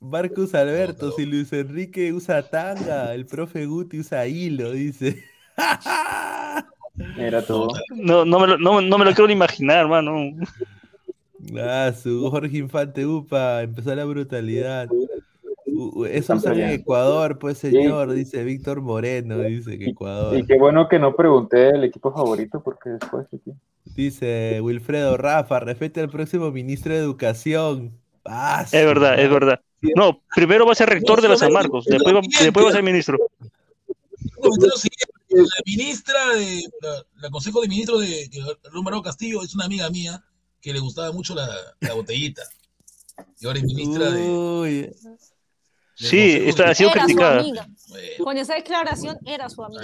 [0.00, 5.22] Marcus Alberto, si Luis Enrique usa tanga, el profe Guti usa hilo, dice.
[7.16, 7.68] Mira tú.
[7.96, 10.36] No, no, me lo, no, no me lo quiero ni imaginar, mano.
[11.58, 14.88] Ah, su Jorge Infante Upa, empezó la brutalidad.
[16.10, 16.70] Eso usan en.
[16.70, 20.36] Ecuador, pues señor, dice Víctor Moreno, dice que Ecuador.
[20.38, 23.52] Y qué bueno que no pregunté el equipo favorito porque después aquí.
[23.94, 27.98] Dice Wilfredo Rafa, respete al próximo ministro de Educación.
[28.24, 29.60] Ah, Es verdad, es verdad.
[29.96, 32.72] No, primero va a ser rector de la San Marcos, después va, después va a
[32.72, 33.18] ser ministro.
[35.30, 36.62] La ministra de.
[36.80, 38.28] La, la consejo de ministros de
[38.72, 40.22] Romero Castillo es una amiga mía
[40.60, 41.48] que le gustaba mucho la,
[41.80, 42.42] la botellita.
[43.40, 44.22] Y ahora es ministra de.
[44.28, 44.90] Uy,
[45.94, 47.40] Sí, está, ha sido Era su criticada.
[47.40, 47.68] amiga.
[47.88, 49.82] Bueno, Con esa declaración era su amiga.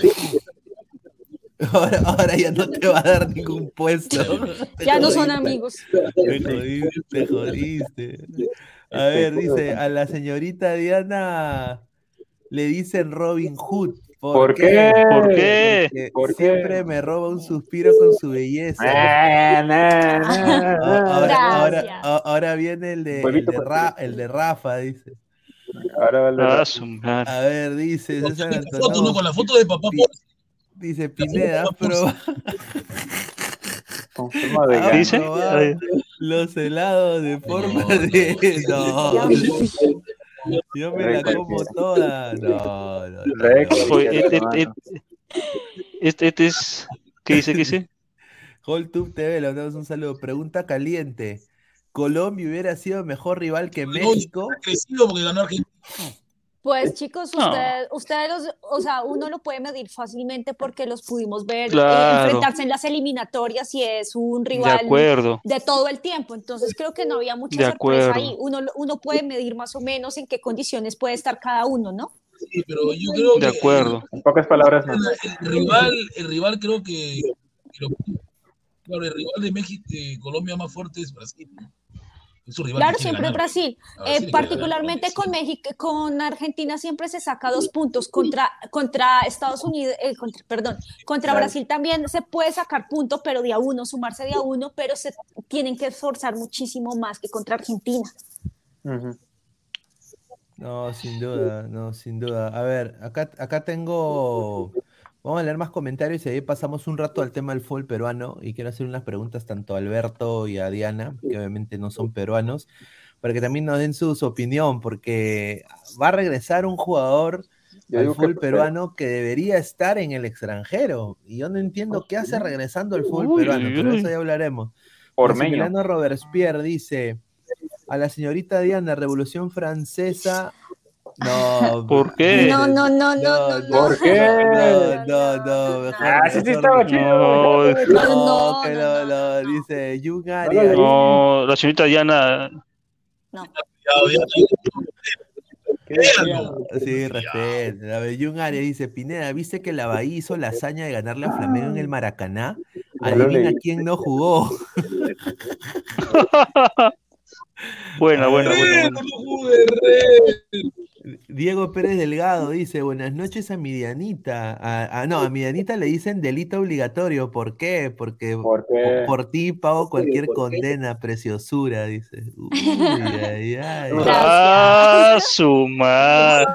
[1.73, 4.19] Ahora, ahora ya no te va a dar ningún puesto.
[4.85, 5.77] Ya no son amigos.
[5.91, 8.19] Te jodiste, te jodiste.
[8.91, 11.81] A ver, dice, a la señorita Diana
[12.51, 13.95] le dicen Robin Hood.
[14.21, 14.93] ¿Por qué?
[15.11, 15.89] ¿Por qué?
[15.91, 16.35] Porque ¿Por qué?
[16.35, 18.83] siempre me roba un suspiro con su belleza.
[18.87, 20.79] Ah, nah, nah.
[22.03, 25.13] Ah, Ahora, viene el de, el de, con Ra- el de Rafa, dice.
[26.01, 27.25] Ahora va el de Ah.
[27.27, 28.87] A ver, dice Con César la foto, ¿no?
[28.89, 29.89] Antonov, Con la foto de papá.
[29.97, 30.11] por-
[30.77, 32.15] dice Pineda, has gato.
[34.97, 35.17] ¿Dice?
[35.17, 35.77] Ay.
[36.19, 38.37] los helados de forma de...
[40.49, 42.33] No, yo me la como toda.
[42.35, 44.69] No, no, no, este, este-
[46.01, 46.87] este- este es.
[47.25, 47.51] ¿Qué dice?
[47.51, 47.89] ¿Qué dice?
[48.65, 50.17] Holtube TV, le damos un saludo.
[50.19, 51.41] Pregunta caliente.
[51.91, 54.49] ¿Colombia hubiera sido mejor rival que No, México?
[54.53, 55.69] ha crecido porque ganó Argentina.
[56.67, 57.47] Pues chicos, No.
[57.47, 62.21] ustedes, ustedes los, o sea, uno lo puede medir fácilmente porque los pudimos ver eh,
[62.25, 65.41] enfrentarse en las eliminatorias y es un De rival acuerdo.
[65.45, 66.35] de todo el tiempo.
[66.35, 68.13] Entonces creo que no había mucha De sorpresa acuerdo.
[68.15, 68.35] ahí.
[68.41, 72.11] Uno, uno puede medir más o menos en qué condiciones puede estar cada uno, ¿no?
[72.51, 74.03] Sí, pero yo creo De que acuerdo.
[74.11, 74.95] En pocas palabras, no.
[74.95, 77.21] el rival, el rival creo que,
[78.83, 81.49] claro, el rival de México, de Colombia más fuerte es Brasil.
[81.61, 81.71] ¿no?
[82.47, 83.35] Es su rival Claro, siempre ganar.
[83.35, 83.77] Brasil.
[84.07, 89.97] Eh, particularmente con México, con Argentina siempre se saca dos puntos contra, contra Estados Unidos,
[90.01, 91.45] eh, contra- perdón, contra Claro.
[91.45, 94.95] Brasil también se puede sacar punto, pero de a uno, sumarse de a uno, pero
[94.95, 95.13] se
[95.49, 98.09] tienen que esforzar muchísimo más que contra Argentina.
[100.59, 102.49] No, sin duda, no, sin duda.
[102.49, 104.73] A ver, acá, acá tengo.
[105.27, 108.39] Vamos a leer más comentarios y ahí pasamos un rato al tema del fútbol peruano.
[108.43, 112.13] Y quiero hacer unas preguntas tanto a Alberto y a Diana, que obviamente no son
[112.13, 112.69] peruanos,
[113.21, 115.65] para que también nos den su, su opinión, porque
[116.01, 117.45] va a regresar un jugador
[117.89, 121.19] Yo al que fútbol peruano que debería estar en el extranjero.
[121.27, 124.17] Y yo no entiendo qué hace regresando al fútbol Uy, peruano, uy, pero eso ya
[124.19, 124.71] hablaremos.
[125.17, 125.39] Ormeño.
[125.39, 127.19] Maximiliano Robespierre dice
[127.89, 130.53] a la señorita Diana, Revolución Francesa.
[131.19, 132.47] No, ¿Por qué?
[132.49, 134.17] No, no, no, no, no, ¿Por qué?
[135.07, 135.93] No, no, no.
[135.99, 136.89] Ah, sí, sí estaba no.
[136.89, 137.01] chido.
[137.01, 142.51] No, No, No, que no, no, no, no, dice Jung No la señorita Diana.
[143.33, 143.45] no.
[146.85, 147.95] Sí, respeto.
[147.95, 151.27] A ver, Jung Arias dice, Pineda, ¿viste que la Bahía hizo la hazaña de ganarle
[151.27, 152.59] a Flamengo en el Maracaná?
[153.01, 154.51] Adivina quién no jugó.
[157.99, 159.01] Buena, buena, buena.
[161.29, 164.53] Diego Pérez Delgado dice, buenas noches a mi Dianita.
[164.61, 167.31] A, a- no, a mi Dianita le dicen delito obligatorio.
[167.31, 167.91] ¿Por qué?
[167.97, 169.05] Porque ¿Por qué?
[169.07, 172.25] por, por ti pago cualquier condena, preciosura, dice.
[172.37, 172.49] Uy,
[173.25, 173.93] ay, ay.
[174.09, 176.47] Ah, su madre.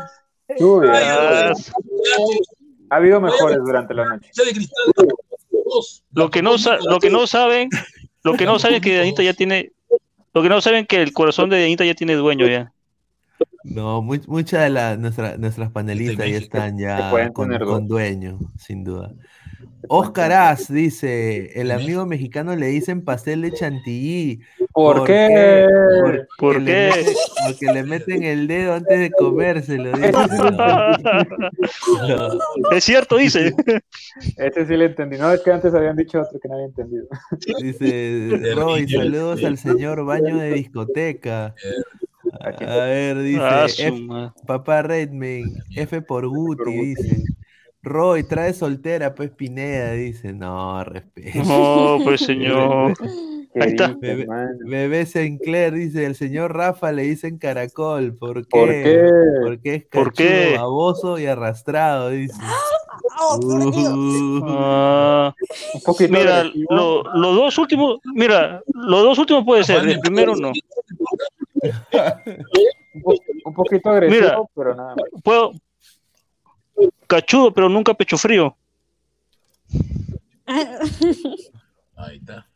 [0.59, 1.53] Uy, Ah,
[2.89, 4.29] ha habido mejores durante la noche.
[6.13, 7.69] Lo que no, sa- lo que no saben,
[8.23, 9.71] lo que no saben es que Dianita ya tiene,
[10.33, 12.73] lo que no saben es que el corazón de Dianita ya tiene dueño ya.
[13.63, 18.83] No, mu- muchas de la- nuestra- nuestras panelistas ya están ya con, con dueño, sin
[18.83, 19.11] duda.
[19.88, 24.39] Oscar Az dice, el amigo mexicano le dicen pastel de chantilly.
[24.73, 25.65] ¿Por qué?
[26.01, 26.89] Porque ¿Por le qué?
[26.95, 27.15] meten-
[27.47, 29.91] porque le meten el dedo antes de comérselo.
[29.97, 30.11] dice.
[32.07, 32.71] No, no.
[32.71, 33.53] Es cierto, dice.
[34.38, 35.17] Ese sí le entendí.
[35.17, 37.05] No, es que antes habían dicho otro que no había entendido.
[37.61, 41.53] Dice, Roy, saludos al señor baño de discoteca.
[42.39, 44.07] A ver, dice, Ah, F-
[44.47, 45.43] papá Redman,
[45.75, 47.23] F por Guti, dice.
[47.83, 50.33] Roy, trae soltera, pues Pineda, dice.
[50.33, 51.43] No, respeto.
[51.43, 52.93] No, pues señor.
[53.53, 53.93] ¿Qué Ahí está.
[53.99, 58.15] Bebé, Sinclair dice, el señor Rafa le dicen caracol.
[58.15, 58.47] ¿Por qué?
[58.47, 59.09] ¿Por qué?
[59.43, 60.53] Porque es ¿Por qué?
[60.57, 62.39] baboso y arrastrado, dice.
[63.19, 63.37] Oh.
[63.43, 65.33] Uh, Ah,
[65.73, 70.33] Un poquito mira, lo- los dos últimos, mira, los dos últimos puede ser, el primero
[70.35, 70.51] no.
[72.93, 73.15] Un, po-
[73.45, 74.38] un poquito agresivo, Mira.
[74.55, 75.21] pero nada más.
[75.23, 75.51] Puedo,
[77.07, 78.55] cachudo, pero nunca pecho frío.
[81.95, 82.47] Ahí está.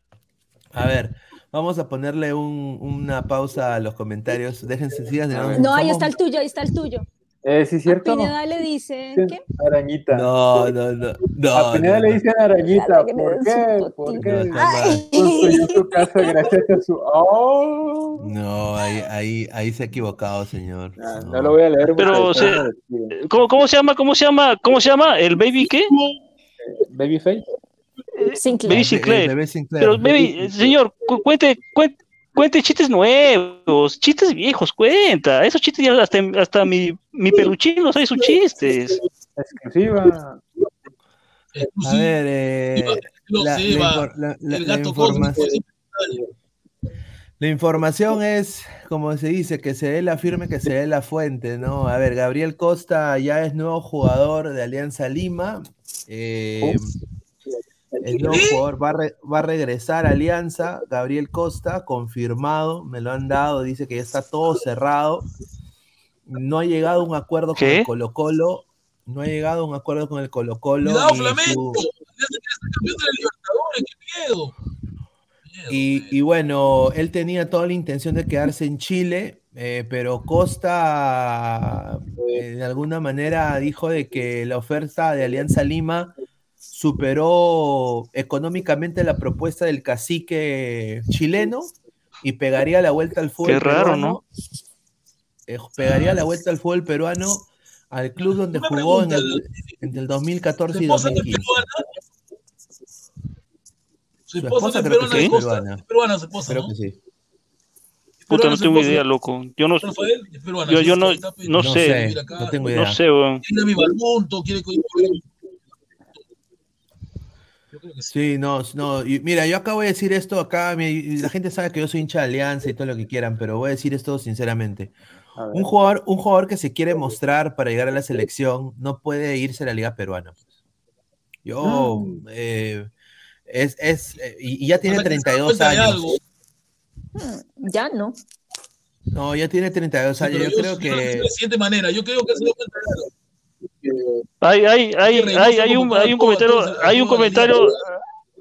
[0.74, 1.16] A ver,
[1.52, 4.66] vamos a ponerle un- una pausa a los comentarios.
[4.68, 5.62] Déjense, sigan.
[5.62, 7.02] No, ahí está el tuyo, ahí está el tuyo.
[7.48, 8.16] Eh, sí, A cierto.
[8.18, 9.40] Pineda le dice, ¿qué?
[9.68, 10.18] Arañita.
[10.18, 11.14] No, no, no.
[11.38, 13.06] no a Pineda no, le dicen arañita.
[13.06, 13.52] ¿Por qué?
[13.52, 14.22] su ¿Por potín.
[14.22, 14.32] qué?
[14.32, 15.00] No, está mal.
[15.14, 16.94] Construyó su casa gracias a su.
[16.96, 18.24] ¡Oh!
[18.26, 20.92] No, ahí, ahí, ahí se ha equivocado, señor.
[21.04, 21.88] Ah, no lo voy a leer.
[21.90, 23.28] porque Pero se-.
[23.30, 23.94] ¿Cómo, cómo se llama?
[23.94, 24.58] ¿Cómo se llama?
[24.64, 25.20] ¿Cómo se llama?
[25.20, 25.84] ¿El baby qué?
[26.90, 27.44] Babyface.
[28.34, 28.74] Sinclair.
[28.74, 29.28] Baby Sinclair.
[29.30, 29.84] bebé Sinclair.
[29.86, 32.04] Pero baby, señor, cu- cuente, cuente,
[32.36, 35.46] cuente chistes nuevos, chistes viejos, cuenta.
[35.46, 39.00] Esos chistes ya hasta, hasta mi, mi peluchín no sabe sus chistes.
[39.38, 40.40] Exclusiva.
[41.86, 43.00] A ver, eh,
[43.30, 45.74] la, la la- la- información, siempre
[47.40, 51.02] la información es, como se dice, que se dé la firme, que se dé la
[51.02, 51.88] fuente, ¿no?
[51.88, 55.64] A ver, Gabriel Costa ya es nuevo jugador de Alianza Lima.
[56.08, 56.76] eh,
[58.04, 63.02] el nuevo jugador va a, re- va a regresar a Alianza, Gabriel Costa, confirmado, me
[63.02, 65.24] lo han dado, dice que ya está todo cerrado.
[66.26, 68.66] No ha llegado a un acuerdo con el Colo Colo,
[69.06, 70.92] no ha llegado a un acuerdo con el Colo Colo.
[70.92, 71.74] Cuidado, Flamengo.
[74.34, 74.54] su-.
[75.72, 82.00] Y, y bueno, él tenía toda la intención de quedarse en Chile, eh, pero Costa
[82.28, 86.14] eh, de alguna manera dijo de que la oferta de Alianza Lima
[86.86, 91.64] superó económicamente la propuesta del cacique chileno
[92.22, 94.08] y pegaría la vuelta al fútbol Qué raro, peruano.
[94.08, 94.26] ¿no?
[95.48, 97.26] eh, pegaría la vuelta al fútbol peruano
[97.90, 99.44] al club donde Una jugó en el,
[99.82, 101.42] entre el 2014 y esposa que es 2015.
[104.26, 105.76] Su Su esposa esposa es creo que peruana, sí, peruana.
[105.76, 106.70] Es peruana su esposa, Creo ¿no?
[106.70, 107.02] que sí.
[108.28, 109.44] Puta, no tengo idea, loco.
[109.58, 109.78] Yo no,
[110.68, 112.14] yo, yo no, no No sé.
[112.40, 112.94] no tengo No idea.
[112.94, 113.40] sé, weón.
[113.40, 114.62] Quiere Vivalmonto, quiere
[118.00, 119.06] Sí, no, no.
[119.06, 121.88] y mira, yo acá voy a decir esto, acá mi- la gente sabe que yo
[121.88, 124.92] soy hincha de Alianza y todo lo que quieran, pero voy a decir esto sinceramente.
[125.54, 129.38] Un jugador, un jugador que se quiere mostrar para llegar a la selección no puede
[129.38, 130.34] irse a la Liga Peruana.
[131.44, 132.88] Yo, eh,
[133.46, 136.02] es, es, eh, y, y ya tiene Hasta que se da 32 cuenta de años.
[137.14, 138.14] Mm, Ya no.
[139.06, 140.40] No, ya tiene 32 Sí, años.
[140.40, 141.06] pero Yo creo yo creo que.
[141.18, 142.56] de la siguiente manera, yo creo que se algo.
[144.40, 147.68] Hay, hay, hay, hay, hay un, hay un comentario, hay un comentario,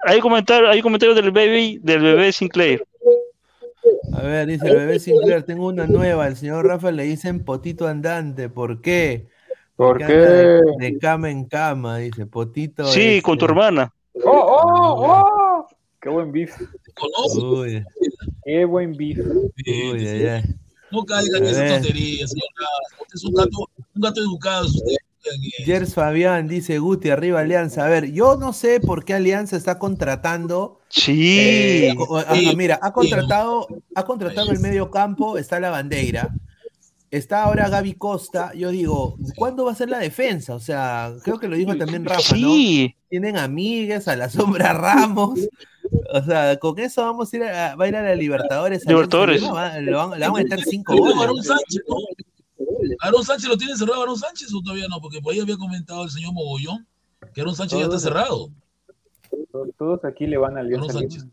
[0.03, 2.85] hay comentario, hay un comentario del baby, del bebé Sinclair.
[4.15, 6.27] A ver, dice el bebé Sinclair, tengo una nueva.
[6.27, 8.49] El señor Rafa le dicen potito andante.
[8.49, 9.27] ¿Por qué?
[9.77, 10.87] ¿Por Porque anda de, qué?
[10.87, 12.85] de cama en cama, dice potito.
[12.87, 13.93] Sí, con tu este, hermana.
[14.25, 15.67] ¡Oh, oh, oh!
[16.01, 16.55] ¡Qué buen beef!
[16.95, 17.41] ¿Conoce?
[17.41, 17.85] Uy,
[18.45, 19.19] ¡Qué buen beef!
[19.19, 20.43] uy.
[20.91, 21.73] No caigan en A esa ver.
[21.73, 22.49] tontería, señor.
[23.01, 24.67] Usted es un gato, un gato educado.
[24.67, 24.97] Usted.
[25.65, 27.85] Gers Fabián dice Guti, arriba Alianza.
[27.85, 30.81] A ver, yo no sé por qué Alianza está contratando.
[30.89, 31.87] Sí.
[31.89, 31.97] eh,
[32.35, 32.93] sí, mira, ha sí.
[32.93, 36.31] contratado, ha contratado el medio campo, está la bandera.
[37.11, 38.53] Está ahora Gaby Costa.
[38.55, 40.55] Yo digo, ¿cuándo va a ser la defensa?
[40.55, 42.37] O sea, creo que lo dijo también Rafa, ¿no?
[42.37, 42.97] Sí.
[43.09, 45.39] Tienen amigues a la sombra Ramos.
[46.13, 48.85] O sea, con eso vamos a ir a, va a ir a la Libertadores.
[48.85, 49.43] Libertadores.
[49.43, 51.49] Le van, le van a meter cinco goles.
[53.01, 56.05] Aarón Sánchez, lo tiene cerrado, Aarón Sánchez o todavía no, porque por ahí había comentado
[56.05, 56.87] el señor Mogollón
[57.33, 58.51] que Aarón Sánchez ya está cerrado.
[59.79, 61.27] Todos, aquí le van a Aarón Alianza Sánchez.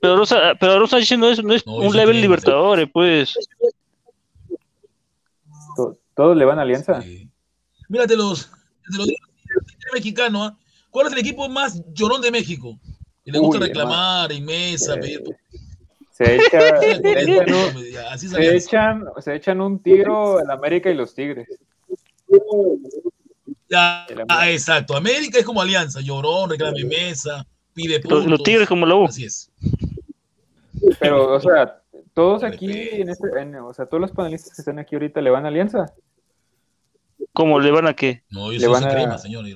[0.00, 3.34] Pero Rosa, pero Rosa Sánchez no es, no es No, un level Libertadores, pues.
[5.76, 7.00] To- ¿Todos le van a Alianza?
[7.02, 7.28] Sí.
[7.88, 8.50] Mírate los,
[8.90, 10.58] te lo digo, el mexicano, ¿ah?
[10.90, 12.78] ¿cuál es el equipo más llorón de México?
[13.24, 15.22] Y le gusta Uy, reclamar en mesa, Eh, pedir.
[16.16, 21.12] Se, echa, se, echan un, se, echan, se echan un tiro en América y los
[21.12, 21.48] Tigres.
[23.68, 24.96] Ya, el ah, exacto.
[24.96, 28.26] América es como Alianza, llorón, reclama en mesa, pide Los, puntos.
[28.26, 29.06] los Tigres como la U.
[29.06, 29.50] Así es.
[31.00, 31.80] Pero, o sea,
[32.12, 32.92] todos aquí, pues.
[33.00, 35.48] en este, en- o sea, todos los panelistas que están aquí ahorita le van a
[35.48, 35.92] Alianza.
[37.32, 38.22] ¿Cómo le van a qué?
[38.30, 39.48] No, yo Le soy van a- crema, señor.
[39.48, 39.54] y.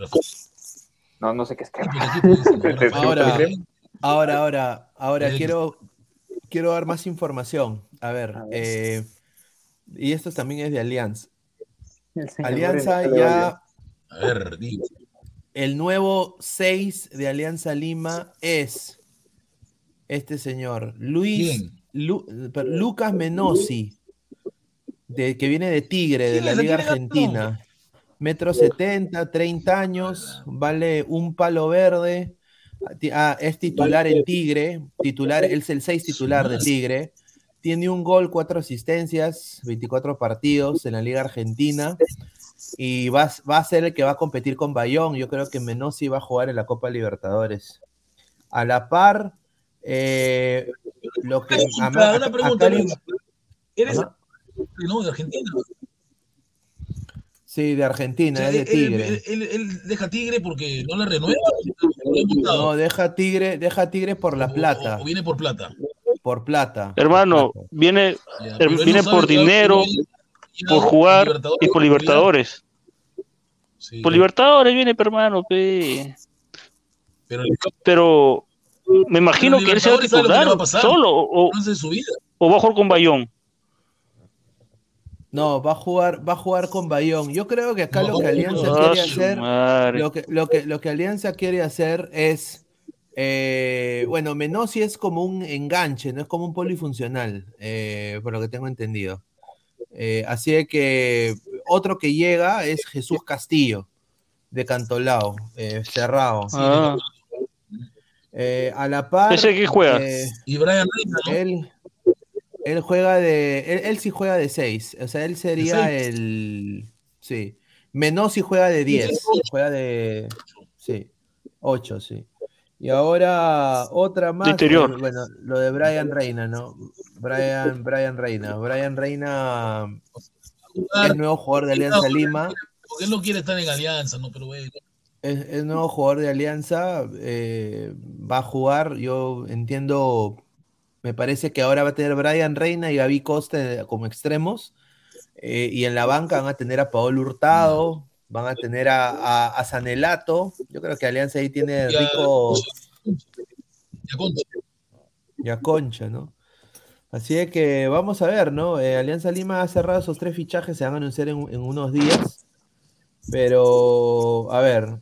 [1.20, 1.70] No, no sé qué es.
[1.70, 3.36] Pues pues, no, Rafa, Ahora-
[4.00, 5.76] Ahora, ahora, ahora quiero,
[6.48, 7.82] quiero dar más información.
[8.00, 8.50] A ver, A ver.
[8.52, 9.04] eh,
[9.94, 11.28] y esto también es de Alianza.
[12.42, 13.48] Alianza ya,
[14.10, 14.84] A ver, digo.
[15.54, 18.98] el nuevo 6 de Alianza Lima es
[20.08, 23.98] este señor, Luis Lucas Menosi,
[25.08, 26.74] de, que viene de Tigre, de ¿Quién la Liga?
[26.76, 27.60] Argentina.
[28.20, 32.37] Metro 70, 30 años, vale un palo verde.
[33.12, 37.12] Ah, es titular en Tigre, titular, él es el 6 titular de Tigre.
[37.60, 41.96] Tiene un gol, cuatro asistencias, 24 partidos en la Liga Argentina.
[42.76, 45.16] Y va, va a ser el que va a competir con Bayón.
[45.16, 47.80] Yo creo que Menosi va a jugar en la Copa Libertadores.
[48.50, 49.34] A la par,
[49.82, 50.70] eh,
[51.22, 51.56] lo que.
[51.80, 52.76] Ama- una pregunta, acá.
[53.76, 54.00] ¿Eres
[54.78, 55.50] no, de Argentina?
[57.58, 59.08] Sí, de O Argentina, sea, es de él, Tigre.
[59.08, 61.40] él- él- él deja Tigre porque no le renueva.
[62.44, 64.98] No, deja Tigre, deja Tigre por la O- plata.
[65.00, 65.70] O, viene por plata.
[66.22, 66.92] Por plata.
[66.94, 67.68] Hermano, plata.
[67.72, 69.82] viene, Ya, viene no por dinero,
[70.68, 72.62] por jugar y por Libertadores.
[73.76, 76.14] Sí, Por Libertadores viene, pero, hermano, pe.
[77.26, 77.42] Pero
[77.82, 78.46] Pero
[79.08, 80.80] me imagino Pero que él será Libertadores, ¿sabe lo que le titular va a pasar?
[80.80, 82.06] solo o, no su vida.
[82.38, 83.28] o va a jugar con Bayón.
[85.30, 87.32] No, va a jugar, va a jugar con Bayón.
[87.32, 89.38] Yo creo que acá lo que Alianza no, quiere hacer,
[89.94, 92.64] lo que, lo que, lo que Alianza quiere hacer es,
[93.14, 98.40] eh, bueno, Menossi es como un enganche, no es como un polifuncional, eh, por lo
[98.40, 99.22] que tengo entendido.
[99.90, 101.34] Eh, así que
[101.68, 103.86] otro que llega es Jesús Castillo,
[104.50, 106.46] de Cantolao, eh, cerrado.
[106.54, 106.96] Ah.
[108.32, 109.32] Eh, a la par.
[109.32, 109.98] ¿Ese qué juega?
[110.00, 110.86] eh, Y Brian
[111.26, 111.68] Reina, ¿no?
[112.72, 113.60] Él, juega de.
[113.72, 114.96] Él, él sí juega de 6.
[115.00, 116.86] O sea, él sería el.
[117.20, 117.58] Sí.
[117.92, 119.20] Menossi juega de 10.
[119.50, 120.28] Juega de.
[120.76, 121.10] Sí.
[121.60, 122.26] 8, sí.
[122.80, 124.48] Y ahora otra más.
[124.48, 124.98] interior.
[125.00, 126.76] Bueno, lo de Brian Reina, ¿no?
[127.16, 128.54] Brian, Brian Reina.
[128.56, 130.00] Brian Reina
[131.04, 132.50] es nuevo jugador de Alianza Lima.
[132.88, 134.30] Porque él no quiere estar en Alianza, ¿no?
[134.30, 134.70] Pero bueno.
[135.22, 140.36] Es, es nuevo jugador de Alianza, eh, va a jugar, yo entiendo,
[141.08, 144.74] me parece que ahora va a tener Brian Reina y Gaby Costa como extremos,
[145.36, 149.08] eh, y en la banca van a tener a Paolo Hurtado, van a tener a,
[149.08, 152.56] a, a Sanelato, yo creo que Alianza ahí tiene rico
[154.04, 154.42] Ya concha.
[155.38, 156.34] y a Concha, ¿no?
[157.10, 158.78] Así es que vamos a ver, ¿no?
[158.78, 161.90] Eh, Alianza Lima ha cerrado esos tres fichajes, se van a anunciar en, en unos
[161.90, 162.44] días.
[163.30, 164.98] Pero, a ver,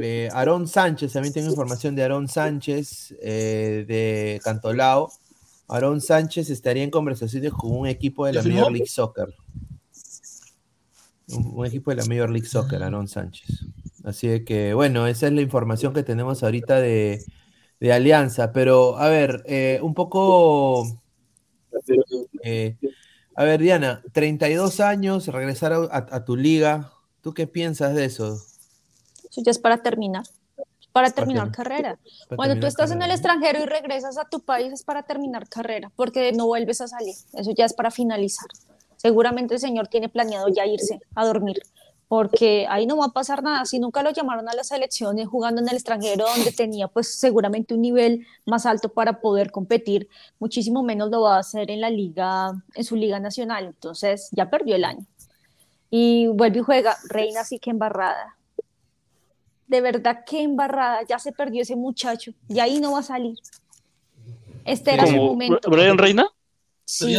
[0.00, 5.10] eh, Aarón Sánchez, también tengo información de Aarón Sánchez eh, de Cantolao.
[5.70, 8.58] Aarón Sánchez estaría en conversaciones con un equipo de ¿Ya la firmó?
[8.58, 9.34] Major League Soccer.
[11.28, 13.64] Un, un equipo de la Major League Soccer, Aarón Sánchez.
[14.04, 17.24] Así de que, bueno, esa es la información que tenemos ahorita de,
[17.78, 18.52] de Alianza.
[18.52, 21.00] Pero, a ver, eh, un poco.
[22.42, 22.76] eh,
[23.36, 26.92] a ver, Diana, 32 años, regresar a, a- a tu liga.
[27.20, 28.34] ¿Tú qué piensas de eso?
[29.30, 30.24] Eso ya es para terminar.
[30.92, 31.98] Para terminar carrera.
[32.28, 33.14] Para Cuando tú terminar estás en el carrera.
[33.14, 37.14] extranjero y regresas a tu país es para terminar carrera, porque no vuelves a salir.
[37.32, 38.48] Eso ya es para finalizar.
[38.96, 41.62] Seguramente el señor tiene planeado ya irse a dormir,
[42.08, 43.64] porque ahí no va a pasar nada.
[43.64, 47.72] Si nunca lo llamaron a las elecciones jugando en el extranjero, donde tenía pues seguramente
[47.72, 50.08] un nivel más alto para poder competir,
[50.40, 53.66] muchísimo menos lo va a hacer en la liga, en su liga nacional.
[53.66, 55.06] Entonces ya perdió el año.
[55.88, 56.96] Y vuelve y juega.
[57.08, 58.36] Reina sí que embarrada
[59.70, 63.38] de verdad qué embarrada, ya se perdió ese muchacho y ahí no va a salir.
[64.64, 65.70] Este era su ¿Como momento.
[65.70, 66.26] Brian Reina?
[66.84, 67.16] Sí.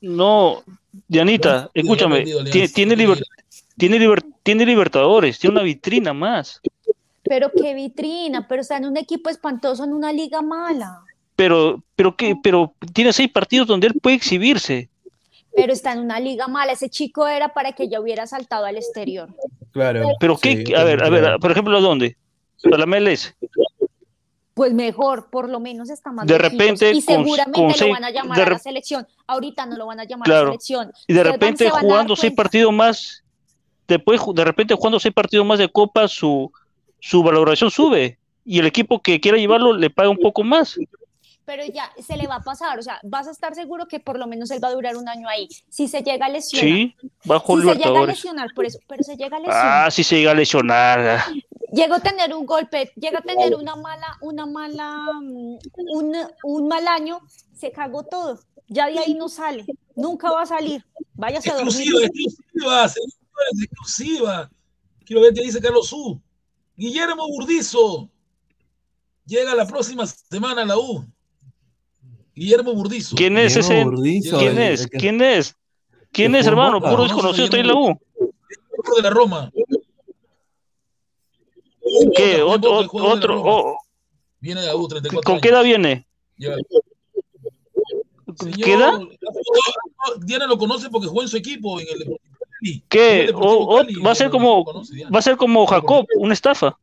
[0.00, 0.62] No,
[1.08, 2.74] Dianita, escúchame, perdido tie- Alianza.
[2.74, 3.24] tiene, liber-
[3.76, 6.60] tiene, liber- tiene Libertadores, tiene una vitrina más,
[7.26, 11.00] Pero qué vitrina, pero está en un equipo espantoso, en una liga mala.
[11.36, 12.36] pero, pero, ¿qué?
[12.42, 14.88] pero tiene seis partidos donde él puede exhibirse.
[15.56, 16.72] Pero está en una liga mala.
[16.72, 19.28] Ese chico era para que ya hubiera saltado al exterior.
[19.72, 20.08] Claro.
[20.20, 22.16] Pero qué, a ver, a ver, por ejemplo, ¿dónde?
[22.62, 23.34] Para la MLS.
[24.54, 28.04] Pues mejor, por lo menos está más De repente, Y seguramente con lo seis- van
[28.04, 29.06] a llamar de a la selección.
[29.26, 30.46] Ahorita no lo van a llamar a la Claro.
[30.48, 30.92] selección.
[31.08, 33.24] Y de repente se jugando seis partidos más,
[33.88, 36.52] después de repente jugando seis partidos más de Copa, su,
[37.00, 38.18] su valoración sube.
[38.44, 40.78] Y el equipo que quiera llevarlo le paga un poco más.
[41.44, 44.18] Pero ya se le va a pasar, o sea, vas a estar seguro que por
[44.18, 45.48] lo menos él va a durar un año ahí.
[45.68, 49.02] Si se llega a lesionar, Sí, bajo si se llega a lesionar, por eso, pero
[49.02, 49.86] se llega a lesionar.
[49.86, 51.00] Ah, si se llega a lesionar.
[51.00, 51.26] ah.
[51.72, 55.58] Llega a tener un golpe, llega a tener una mala, una mala, mm,
[55.92, 57.20] un, un mal año,
[57.52, 58.38] se cagó todo.
[58.68, 60.84] Ya de ahí no sale, nunca va a salir.
[61.14, 61.72] Váyase a dormir.
[61.74, 64.50] Exclusiva, exclusiva, señores, exclusiva.
[65.04, 66.20] Quiero ver qué dice Carlos U.
[66.76, 68.08] Guillermo Burdizo
[69.26, 71.04] llega la próxima semana a la U.
[72.34, 73.16] Guillermo Burdizo.
[73.16, 73.84] ¿Quién es Diego ese?
[73.84, 74.86] Burdizo, ¿Quién el- es?
[74.86, 75.54] que- ¿Quién es?
[76.12, 76.80] ¿Quién es, jugó en hermano?
[76.80, 76.90] Boca.
[76.90, 78.96] Puro No, desconocido está en Guillermo- la U.
[78.96, 79.52] de la Roma.
[82.16, 82.42] ¿Qué?
[82.42, 83.42] Otro, otro, la Roma.
[83.50, 83.78] oh,
[84.40, 85.42] Viene de la U, 34 ¿Con años.
[85.42, 86.06] qué edad viene?
[88.62, 89.00] ¿Qué edad?
[90.20, 92.84] Diana lo conoce porque jugó en su equipo en el Deportivo Cali.
[92.88, 93.24] ¿Qué?
[93.24, 96.32] el O- o- Cali, va a ser como, conoce, va a ser como Jacob, una
[96.34, 96.76] estafa.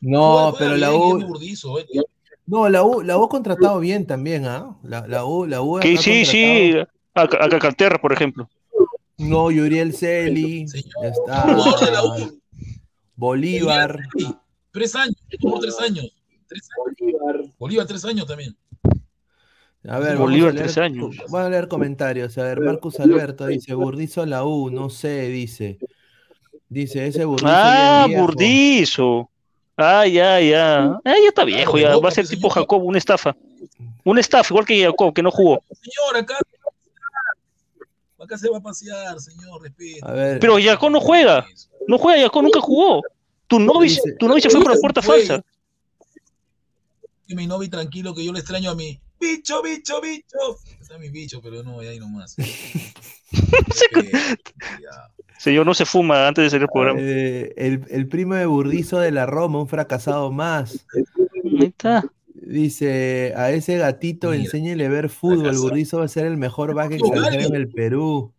[0.00, 1.86] No, juega pero la U- Guillermo Burdizo, eh.
[2.50, 4.74] No, la U, la U ha contratado bien también, ¿ah?
[4.82, 6.72] La, la U, la U ha- Que ha sí, sí,
[7.14, 7.48] contratado- a, a
[8.00, 8.48] por ejemplo.
[9.18, 10.64] No, Yuriel Celi,
[11.02, 11.44] está
[11.84, 12.40] de la U.
[13.16, 13.98] Bolívar.
[14.70, 16.10] Tres años, por tres años.
[16.48, 17.50] Tres años.
[17.58, 18.56] Bolívar, tres años también.
[19.88, 21.16] A ver, Bolívar, vamos a leer, tres años.
[21.28, 22.38] Voy a leer comentarios.
[22.38, 25.78] A ver, Marcus Alberto dice, Burdizo la U, no sé, dice.
[26.68, 28.06] Dice, ese Burdizo ya Ah.
[28.08, 29.30] Burdizo.
[29.80, 30.86] Ah, ya, ya.
[31.04, 31.96] Ah, ya está viejo, ya.
[31.96, 33.36] Va a ser tipo Jacob, una estafa.
[34.04, 35.62] Una estafa, igual que Jacob, que no jugó.
[35.80, 36.36] Señor, acá.
[38.18, 40.04] Acá se va a pasear, señor, respeto.
[40.06, 41.46] A ver, Pero Jacob no juega.
[41.86, 43.02] No juega, Jacob nunca jugó.
[43.46, 45.42] Tu novio, Dice- tu novio se fue por la puerta falsa.
[47.28, 50.38] Que mi novio tranquilo, que yo le extraño a mi, Bicho, bicho, bicho.
[50.80, 52.36] Está mi bicho, pero no, ahí nomás.
[55.38, 56.98] Señor, no se fuma antes de salir el programa.
[57.00, 60.84] Eh, el, el primo de Burdizo de la Roma, un fracasado más.
[61.44, 62.04] Ahí está.
[62.34, 65.56] Dice, a ese gatito enséñele a ver fútbol.
[65.58, 68.32] Burdizo va a ser el mejor back extranjero en el Perú.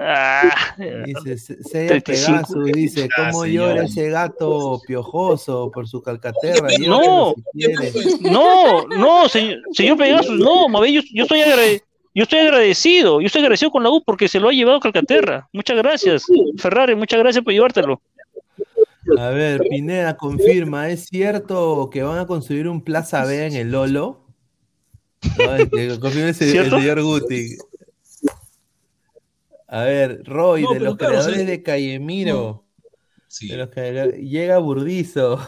[0.00, 2.02] Ah, Dice, 35.
[2.04, 3.84] Pegasus dice, ¿cómo Ah, llora señor.
[3.84, 6.68] ese gato piojoso por su calcaterra?
[6.86, 8.30] No, Llévatelo si quiere".
[8.32, 11.82] no, no, señor, señor Pegasus, no, bien yo, yo estoy agrade-
[12.18, 14.80] yo estoy agradecido, yo estoy agradecido con la U porque se lo ha llevado a
[14.80, 15.48] Calcaterra.
[15.52, 16.24] Muchas gracias,
[16.56, 18.02] Ferrari, muchas gracias por llevártelo.
[19.16, 23.70] A ver, Pineda confirma, ¿es cierto que van a construir un Plaza B en el
[23.70, 24.26] Lolo?
[25.38, 27.56] No, confirma el, señor Guti.
[29.68, 31.46] A ver, Roy, No, de los claro, creadores ¿sabes?
[31.46, 32.64] de Callemiro.
[33.28, 33.48] Sí.
[33.48, 35.38] de los que- llega Burdizo.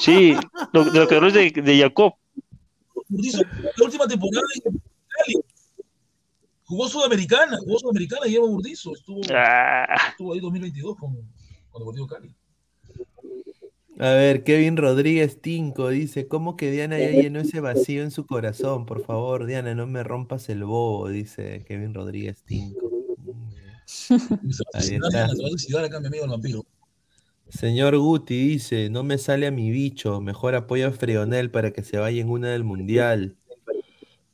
[0.00, 0.34] Sí,
[0.72, 2.14] lo, de lo que hablas de, de Jacob.
[3.08, 3.42] Burdizo,
[3.76, 4.72] la última temporada en
[5.08, 5.34] Cali.
[6.70, 8.92] Jugó Sudamericana, jugó Sudamericana y lleva Burdizo.
[8.94, 9.86] Estuvo, Ah.
[10.12, 11.16] estuvo ahí 2022 con,
[11.68, 12.32] con Deportivo Cali.
[13.98, 18.24] A ver, Kevin Rodríguez Tinco dice, ¿cómo que Diana ya llenó ese vacío en su
[18.24, 18.86] corazón?
[18.86, 22.88] Por favor, Diana, no me rompas el bobo, dice Kevin Rodríguez Tinco.
[24.74, 25.28] Ahí está.
[27.48, 31.82] Señor Guti dice, no me sale a mi bicho, mejor apoya a Freonel para que
[31.82, 33.36] se vaya en una del mundial.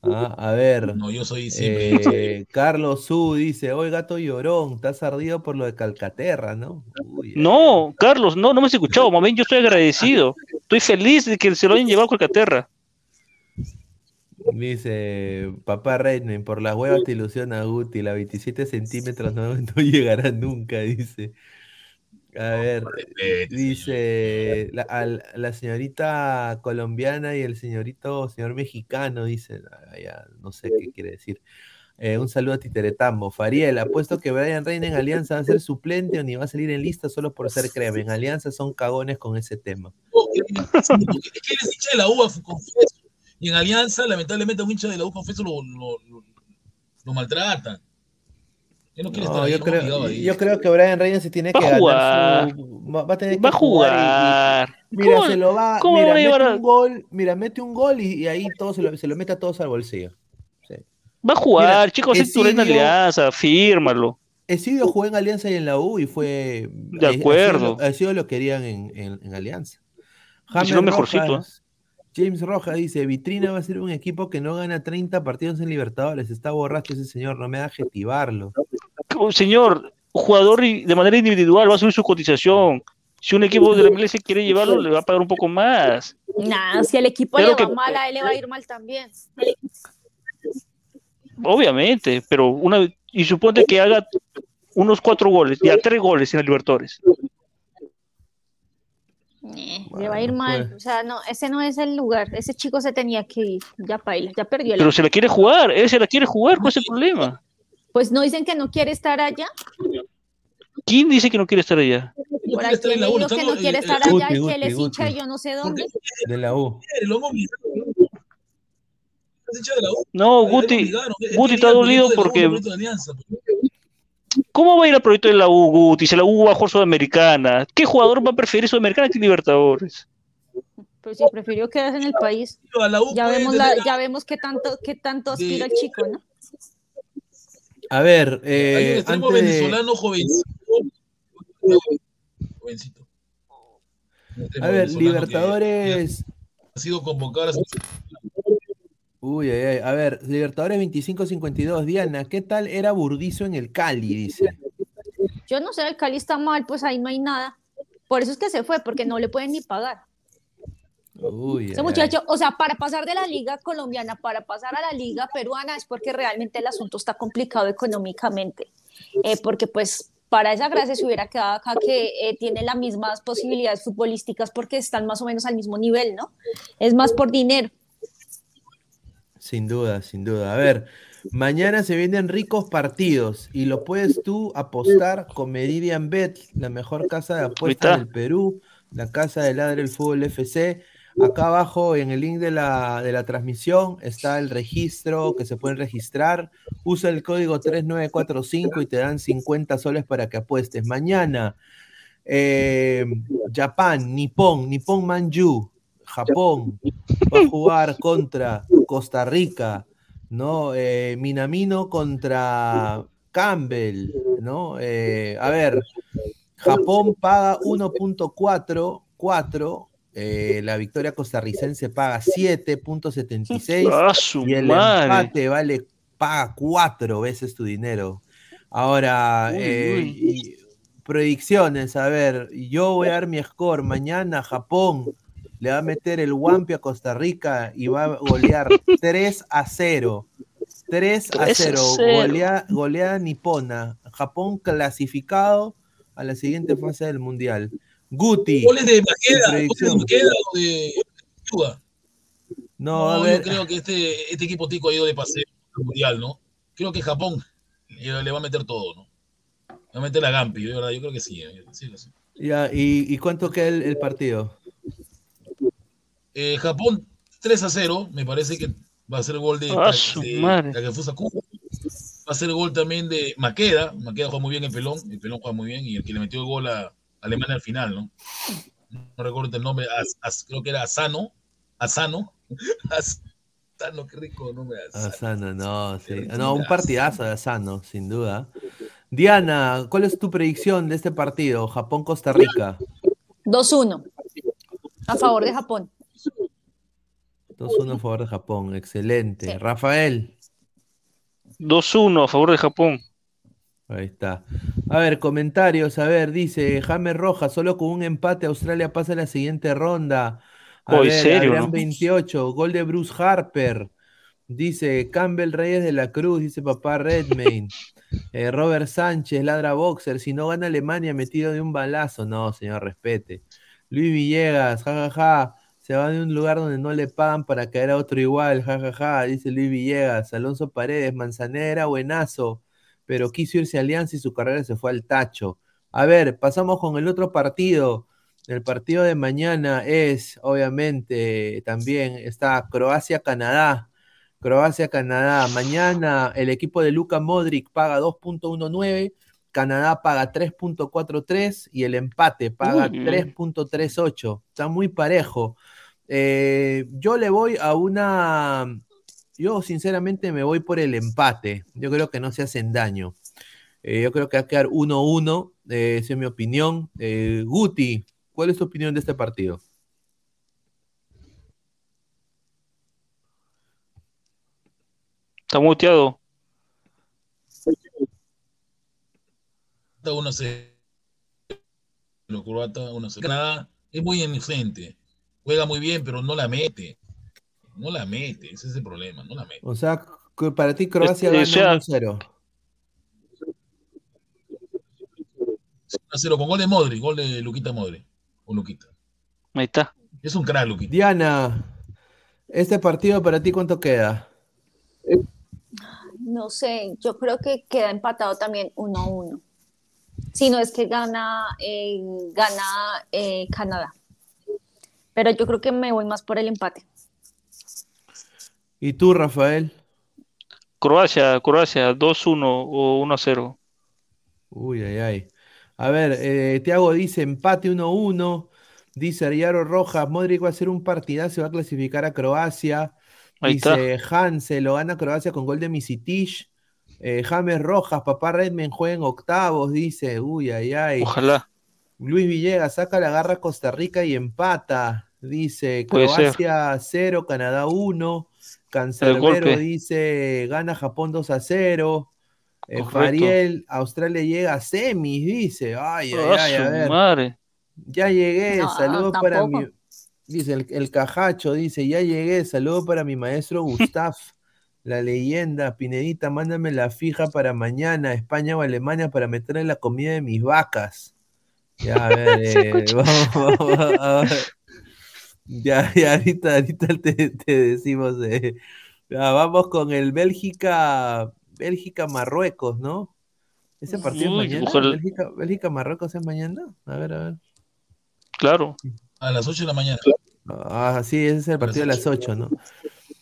[0.02, 0.86] Ah, a ver.
[0.96, 2.00] No, yo soy siempre-
[2.38, 6.84] eh, Carlos Su dice, hoy gato llorón, estás ardido por lo de Calcaterra, ¿no?
[7.04, 10.34] Uy, No, Carlos, no, no me has escuchado, bien yo estoy agradecido.
[10.60, 12.68] Estoy feliz de que se lo hayan llevado a Calcaterra.
[14.52, 20.30] Dice, papá Reinen, por las huevas te ilusiona Guti, la 27 centímetros no, no llegará
[20.30, 21.32] nunca, dice.
[22.38, 22.84] A ver,
[23.50, 29.62] dice la, señorita colombiana y el señorito, señor mexicano, dice,
[30.02, 31.40] ya, no sé qué quiere decir.
[31.98, 33.30] Eh, un saludo a Titeretambo.
[33.30, 36.48] Fariel, apuesto que Brian Reina en Alianza va a ser suplente o ni va a
[36.48, 37.98] salir en lista solo por ser crema.
[37.98, 39.94] En Alianza son cagones con ese tema.
[40.10, 40.42] Oh, que-
[40.82, 42.96] sí, porque es que él es hincha de la U, confeso.
[43.38, 46.24] Y en Alianza, lamentablemente, un hincha de la U, confeso, lo, lo, lo,
[47.04, 47.80] lo maltratan.
[48.96, 52.50] No No, estar yo, creo, yo que Brian Reina se tiene Va que ganar jugar.
[52.56, 54.74] su- va, va a tener que Va a jugar y- y- jugar.
[54.90, 57.36] mira, ¿Cómo- se lo va, cómo mira, van a llevar mete a- un gol, mira,
[57.36, 59.68] mete un gol y, y ahí todo se lo, se lo mete a todos al
[59.68, 60.12] bolsillo.
[60.66, 60.76] Sí.
[61.28, 64.18] Va a jugar, Mira, chicos, es tu en alianza, fírmalo.
[64.48, 66.70] Esidio jugó en Alianza y en la U y fue.
[66.72, 67.76] De Esidio acuerdo.
[67.80, 69.80] Esidio lo querían en, en- en Alianza.
[70.46, 71.64] James mejorcito, Rojas,
[72.14, 75.68] James Rojas dice: Vitrina va a ser un equipo que no gana 30 partidos en
[75.68, 76.30] Libertadores.
[76.30, 78.52] Está borracho ese señor, no me da adjetivarlo.
[79.30, 82.82] Señor, jugador y- de manera individual va a subir su cotización.
[83.20, 86.16] Si un equipo de la MLS quiere llevarlo, le va a pagar un poco más.
[86.38, 88.46] Nada, si el equipo Pero le va que- mal, a él le va a ir
[88.46, 89.10] mal también.
[91.42, 94.06] Obviamente, pero una y suponte que haga
[94.74, 97.00] unos cuatro goles, ya tres goles en el Libertadores.
[99.56, 100.68] Eh, le va a ir mal.
[100.68, 100.76] pues.
[100.76, 102.28] O sea, no, ese no es el lugar.
[102.34, 103.62] Ese chico se tenía que ir.
[103.78, 106.58] Ya paila, ya perdió el Pero se la quiere jugar, él se la quiere jugar,
[106.58, 107.40] ¿cuál es el problema?
[107.96, 109.46] Pues no dicen que no quiere estar allá.
[110.84, 112.12] ¿Quién dice que no quiere estar allá?
[112.52, 115.86] Por leído que no quiere estar allá y que es hincha yo no sé dónde.
[116.28, 116.78] De la U.
[120.12, 120.92] No, Ahí Guti,
[121.38, 122.50] Guti está dolido porque.
[124.52, 126.06] ¿cómo va a ir al proyecto de la U, Guti?
[126.06, 130.06] Si la U va a jugar Sudamericana, ¿qué jugador va a preferir Sudamericana que Libertadores?
[131.00, 132.58] Pues sí, prefirió quedarse en el país.
[133.14, 136.20] Ya vemos, la, ya vemos qué tanto, qué tanto aspira el chico, ¿no?
[137.90, 140.48] A ver, Hay un eh, extremo antes venezolano jovencito.
[142.60, 143.06] Jovencito.
[144.60, 146.24] A ver, Libertadores.
[146.74, 147.54] Ha sido convocado a.
[149.20, 149.78] Uy, ay, ay.
[149.78, 151.84] A ver, Libertadores 25-52.
[151.84, 154.14] Diana, ¿qué tal era Burdizo en el Cali?
[154.14, 154.58] Dice.
[155.48, 157.58] Yo no sé, el Cali está mal, pues ahí no hay nada.
[158.08, 160.02] Por eso es que se fue, porque no le pueden ni pagar.
[161.18, 164.80] Uy, Ese ay, muchacho, o sea, para pasar de la liga colombiana, para pasar a
[164.80, 168.68] la liga peruana, es porque realmente el asunto está complicado económicamente.
[169.22, 173.20] Eh, porque pues para esa gracia se hubiera quedado acá que eh, tiene las mismas
[173.20, 176.32] posibilidades futbolísticas porque están más o menos al mismo nivel, ¿no?
[176.78, 177.70] Es más por dinero.
[179.38, 180.52] Sin duda, sin duda.
[180.52, 180.86] A ver,
[181.30, 187.06] mañana se vienen ricos partidos y lo puedes tú apostar con Meridian Bet, la mejor
[187.06, 188.60] casa de apuestas del Perú,
[188.90, 190.82] la casa de Ladre el Fútbol FC.
[191.22, 195.56] Acá abajo en el link de la, de la transmisión está el registro que se
[195.56, 196.50] pueden registrar.
[196.84, 200.86] Usa el código 3945 y te dan 50 soles para que apuestes.
[200.86, 201.56] Mañana,
[202.24, 203.06] eh,
[203.54, 205.70] Japón, Nippon, Nippon Manju,
[206.04, 206.78] Japón
[207.32, 209.86] va a jugar contra Costa Rica,
[210.28, 210.74] ¿no?
[210.74, 214.78] Eh, Minamino contra Campbell, ¿no?
[214.80, 215.80] Eh, a ver,
[216.56, 219.88] Japón paga 1.44,
[220.18, 224.12] eh, la victoria costarricense paga 7.76 ¡Ah,
[224.46, 225.04] y el madre!
[225.04, 225.84] empate vale
[226.16, 228.22] paga cuatro veces tu dinero.
[228.70, 230.08] Ahora, Uy, eh, uy.
[230.18, 230.56] y-
[231.04, 233.82] predicciones, a ver, yo voy a dar mi score.
[233.82, 235.14] Mañana Japón
[235.60, 238.68] le va a meter el Wampi a Costa Rica y va a golear
[239.00, 240.26] 3 a 0.
[240.88, 242.12] 3 a 3 a 0, 0.
[242.22, 243.98] golea- goleada nipona.
[244.12, 245.74] Japón clasificado
[246.14, 247.70] a la siguiente fase del Mundial.
[248.10, 248.64] Guti.
[248.64, 249.66] ¿Goles de Maqueda?
[249.66, 249.96] ¿Goles de.
[249.96, 250.94] Maqueda o de
[251.44, 251.80] Chuga?
[252.78, 253.38] No, a ver.
[253.38, 255.44] yo creo que este, este equipo tico ha ido de paseo
[255.76, 256.38] al mundial, ¿no?
[256.74, 257.42] Creo que Japón
[257.88, 259.08] le, va a meter todo, ¿no?
[259.68, 261.42] Le va a meter la Gampi, de verdad, yo creo que sí.
[261.42, 262.10] eh, sí, sí.
[262.34, 264.58] Ya, ¿y, y cuánto queda el, el partido?
[266.34, 267.06] Eh, Japón
[267.40, 268.68] 3 a 0, me parece que
[269.12, 270.72] va a ser gol de, ¡Ah, su de madre!
[270.72, 271.42] Takefusa Kubo.
[272.28, 273.92] Va a ser gol también de Maqueda.
[273.92, 276.20] Maqueda juega muy bien el pelón, el pelón juega muy bien y el que le
[276.20, 276.92] metió el gol a
[277.26, 278.10] Alemania al final, ¿no?
[279.16, 281.32] No recuerdo el nombre, As- As- creo que era Asano.
[281.78, 282.32] Asano.
[282.90, 284.78] Asano, qué rico nombre.
[284.88, 285.06] Asano.
[285.06, 286.14] Asano, no, sí.
[286.38, 288.48] No, un partidazo de Asano, sin duda.
[289.10, 291.68] Diana, ¿cuál es tu predicción de este partido?
[291.68, 292.78] Japón-Costa Rica.
[293.44, 294.02] 2-1
[295.06, 295.90] a favor de Japón.
[297.58, 299.58] 2-1 a favor de Japón, excelente.
[299.58, 300.36] Rafael.
[301.58, 303.00] 2-1 a favor de Japón.
[303.88, 304.44] Ahí está.
[304.88, 305.98] A ver, comentarios.
[305.98, 310.40] A ver, dice James Rojas, solo con un empate Australia pasa a la siguiente ronda.
[310.84, 311.70] A Oh, ¿en ver, serio, Adrián no?
[311.70, 313.88] 28, gol de Bruce Harper.
[314.48, 317.74] Dice Campbell Reyes de la Cruz, dice papá Redmayne.
[318.32, 320.20] Eh, Robert Sánchez, ladra boxer.
[320.20, 322.26] Si no gana Alemania, metido de un balazo.
[322.26, 323.44] No, señor, respete.
[323.90, 325.56] Luis Villegas, jajaja.
[325.80, 329.24] Se va de un lugar donde no le pagan para caer a otro igual, jajaja.
[329.24, 330.34] Dice Luis Villegas.
[330.34, 332.62] Alonso Paredes, Manzanera, buenazo.
[333.06, 335.58] Pero quiso irse a Alianza y su carrera se fue al tacho.
[335.92, 338.06] A ver, pasamos con el otro partido.
[338.46, 343.90] El partido de mañana es, obviamente, también está Croacia-Canadá.
[344.40, 345.48] Croacia-Canadá.
[345.48, 349.14] Mañana el equipo de Luka Modric paga 2.19,
[349.50, 353.00] Canadá paga 3.43 y el empate paga Uy.
[353.00, 354.42] 3.38.
[354.48, 355.56] Está muy parejo.
[356.08, 358.80] Eh, yo le voy a una.
[359.38, 361.64] Yo, sinceramente, me voy por el empate.
[361.74, 363.14] Yo creo que no se hacen daño.
[363.82, 365.52] Eh, yo creo que va a quedar 1-1.
[365.68, 366.90] eh, esa es mi opinión.
[366.98, 369.60] Eh, Guti, ¿cuál es tu opinión de este partido?
[375.42, 376.18] Está muteado.
[380.04, 380.76] Uno se
[382.28, 384.96] los croatas, uno se Canadá es muy inocente.
[385.44, 386.98] Juega muy bien, pero no la mete.
[387.76, 389.60] No la mete, ese es el problema, no la mete.
[389.62, 390.04] O sea,
[390.54, 392.18] para ti Croacia Este, gana sea- 1-0.
[396.12, 398.04] 1-0 con gol de Modri, gol de Luquita Modri.
[398.44, 398.86] O Luquita.
[399.54, 399.94] Ahí está.
[400.22, 400.90] Es un crack, Luquita.
[400.90, 401.64] Diana,
[402.48, 404.28] este partido para ti cuánto queda?
[406.20, 409.40] No sé, yo creo que queda empatado también 1-1.
[410.32, 412.00] Si no es que gana, eh,
[412.32, 412.62] gana
[413.12, 413.94] eh, Canadá.
[415.14, 416.84] Pero yo creo que me voy más por el empate.
[418.80, 419.72] ¿Y tú, Rafael?
[420.78, 423.58] Croacia, Croacia, 2-1 o 1-0.
[424.50, 425.28] Uy, ay, ay.
[425.76, 428.48] A ver, eh, Tiago dice empate 1-1.
[428.94, 432.94] Dice Ariaro Rojas, Modric va a hacer un partidazo, va a clasificar a Croacia.
[433.40, 436.50] Ahí dice Hanse, lo gana Croacia con gol de Misitich.
[436.98, 440.20] Eh, James Rojas, papá Redmen juega en octavos, dice.
[440.20, 441.02] Uy, ay, ay.
[441.02, 441.50] Ojalá.
[441.98, 445.10] Luis Villegas saca la garra a Costa Rica y empata.
[445.20, 445.86] Dice ser.
[445.86, 448.28] Croacia 0, Canadá 1.
[448.70, 452.12] Cancerbero dice gana Japón 2 a 0.
[452.68, 452.82] Eh.
[452.90, 455.76] Fariel, Australia llega a semis, dice.
[455.76, 456.88] Ay, ay, Ah, ay, a ver.
[456.88, 457.38] madre.
[457.86, 459.66] Ya llegué, No, saludos para mi.
[460.26, 464.16] Dice el, el cajacho, dice, ya llegué, saludos para mi maestro Gustaf,
[464.82, 465.76] la leyenda.
[465.76, 470.42] Pinedita, mándame la fija para mañana, España o Alemania, para meterle la comida de mis
[470.42, 471.14] vacas.
[471.78, 474.30] Ya, a ver, eh, vamos, vamos, a ver.
[475.64, 478.16] Ya, ya, ahorita, ahorita te, te decimos.
[478.24, 478.56] eh.
[479.08, 483.14] Ya, vamos con el Bélgica, Bélgica-Marruecos, ¿no?
[483.80, 484.66] Ese partido Uy, es mañana.
[484.68, 484.90] ojalá.
[484.90, 486.74] Bélgica, Bélgica-Marruecos es mañana.
[486.86, 487.34] A ver, a ver.
[488.38, 488.76] Claro.
[489.20, 489.98] A las 8 de la mañana.
[490.48, 492.50] Ah, sí, ese es el partido de las 8, ¿no?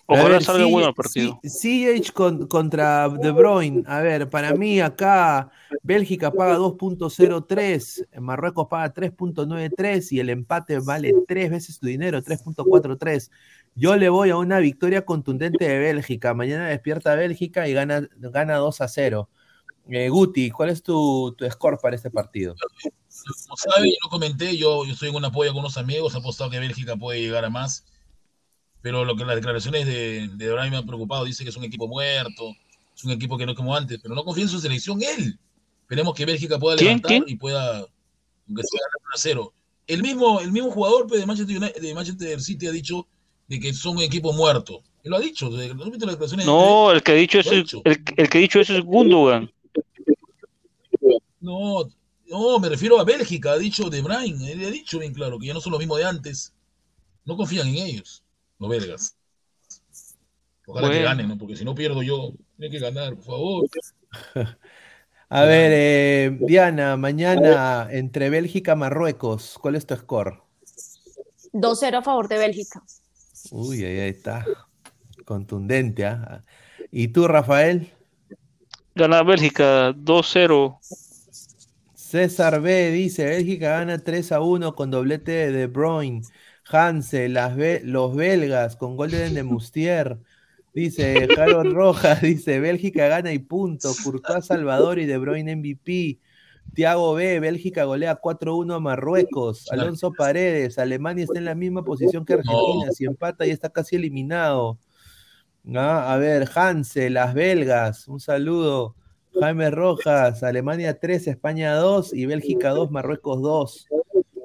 [0.07, 1.41] Ojalá ver, salga bueno el partido.
[1.43, 3.83] sí- CH con- contra De Bruyne.
[3.87, 5.51] A ver, para mí acá
[5.83, 13.31] Bélgica paga 2.03, Marruecos paga 3.93 y el empate vale tres veces tu dinero, 3.43.
[13.75, 16.35] Yo le voy a una victoria contundente de Bélgica.
[16.35, 19.29] Mañana despierta Bélgica y gana, gana 2 a 0.
[19.89, 22.55] Eh, Guti, ¿cuál es tu, tu score para este partido?
[23.47, 26.19] Como sabe, yo lo comenté, yo, yo estoy en un apoyo con unos amigos, he
[26.19, 27.85] apostado que Bélgica puede llegar a más,
[28.85, 31.89] pero lo que las declaraciones de, de me han preocupado, dice que es un equipo
[31.89, 32.55] muerto,
[32.95, 35.39] es un equipo que no es como antes, pero no confía en su selección él.
[35.81, 36.89] Esperemos que Bélgica pueda ¿Quién?
[36.89, 37.25] levantar ¿Quién?
[37.27, 39.53] y pueda, aunque sea ganar 1 a 0.
[39.87, 43.07] El mismo, el mismo jugador pues, de, Manchester United- de Manchester City ha dicho
[43.49, 44.83] de que son un equipo muerto.
[45.03, 46.45] Él lo ha dicho, ¿no has visto las?
[46.45, 47.83] No, el que ha dicho Lo eso, ha es- dicho.
[47.87, 49.51] el, el que ha dicho eso es Gundogan.
[51.41, 51.89] No,
[52.27, 55.47] no, me refiero a Bélgica, ha dicho De Bruyne, él ha dicho bien claro que
[55.47, 56.53] ya no son los mismos de antes.
[57.25, 58.23] No confían en ellos,
[58.69, 59.17] los belgas.
[60.67, 61.09] Ojalá que Bueno.
[61.09, 61.39] ganen, ¿no?
[61.39, 63.69] porque si no pierdo yo, tiene que ganar, por favor.
[65.29, 70.43] A ver, eh, Diana, mañana entre Bélgica y Marruecos, ¿cuál es tu score?
[71.53, 72.83] 2-0 a favor de Bélgica.
[73.51, 74.45] Uy, ahí, está.
[75.25, 76.43] Contundente, ¿ah?
[76.91, 77.93] ¿Y tú, Rafael?
[78.95, 80.79] Gana Bélgica 2-0.
[81.95, 86.23] César B dice, Bélgica gana 3 a 1 con doblete de De Bruyne.
[86.71, 90.19] Hanse, las be- los belgas con gol de Mustier.
[90.73, 93.93] Dice Harold Rojas, dice Bélgica gana y punto.
[94.03, 96.19] Courtois Salvador y De Bruyne MVP.
[96.75, 99.71] Tiago B, Bélgica golea 4-1 a Marruecos.
[99.71, 102.91] Alonso Paredes, Alemania está en la misma posición que Argentina.
[102.93, 104.79] Si empata ya está casi eliminado.
[105.75, 108.97] Ah, a ver, Hanse, las belgas, un saludo.
[109.41, 113.89] Jaime Rojas, Alemania 3, España 2 y Bélgica 2, Marruecos 2.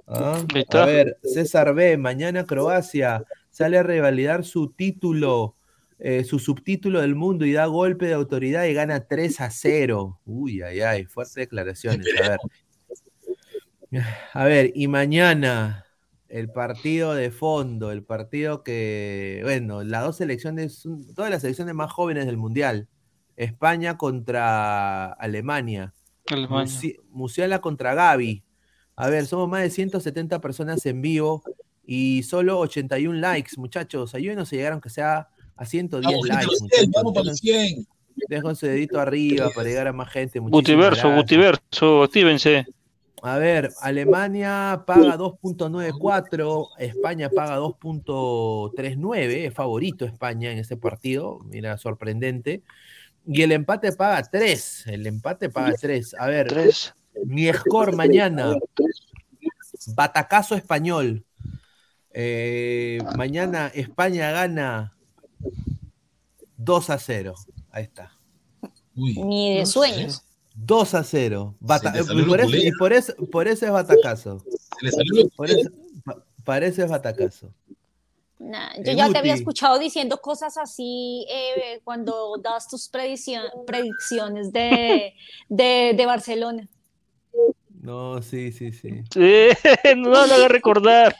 [0.10, 0.44] Ah.
[0.72, 5.56] A ver, César B, mañana Croacia sale a revalidar su título,
[5.99, 10.19] eh, su subtítulo del mundo y da golpe de autoridad y gana 3 a 0.
[10.26, 12.07] Uy, ay, ay, fuertes declaraciones.
[12.23, 12.40] A ver.
[14.34, 15.86] A ver, y mañana
[16.27, 20.84] el partido de fondo, el partido que, bueno, las dos selecciones,
[21.15, 22.88] todas las selecciones más jóvenes del Mundial.
[23.36, 25.94] España contra Alemania.
[26.27, 26.65] Alemania.
[26.72, 28.44] Musi- Musiala contra Gaby.
[28.99, 31.41] A ver, somos más de 170 personas en vivo
[31.85, 34.13] y solo 81 likes, muchachos.
[34.13, 36.45] Ayúdenos a llegar aunque sea a 110 vamos, likes.
[36.59, 36.89] Muchachos.
[36.93, 37.88] Vamos para 100.
[38.27, 40.41] Dejen su dedito arriba para llegar a más gente.
[40.41, 42.65] Multiverso, multiverso, actívense.
[43.21, 51.77] A ver, Alemania paga 2.94, España paga 2.39, es favorito España en ese partido, mira,
[51.77, 52.63] sorprendente.
[53.26, 56.15] Y el empate paga 3, el empate paga 3.
[56.19, 56.95] A ver, 3.
[57.26, 58.56] Niescor mañana.
[59.95, 61.26] Batacazo español.
[62.11, 64.95] Eh, mañana España gana
[66.57, 67.36] 2 a 0.
[67.72, 68.11] Ahí está.
[68.95, 70.23] Uy, Ni de sueños.
[70.56, 71.56] 2 a 0.
[71.60, 74.44] Bata eh, por, eso, por, eso, por, eso, es batacazo.
[75.36, 75.69] Por eso,
[76.44, 77.53] para eso es batacazo.
[78.40, 86.03] Yo eh, ya te había escuchado diciendo cosas así eh, cuando das tus predicciones de
[86.06, 86.68] Barcelona.
[87.81, 89.03] No, sí, sí, sí.
[89.14, 89.47] Sí,
[89.95, 91.15] no lo haga recordar.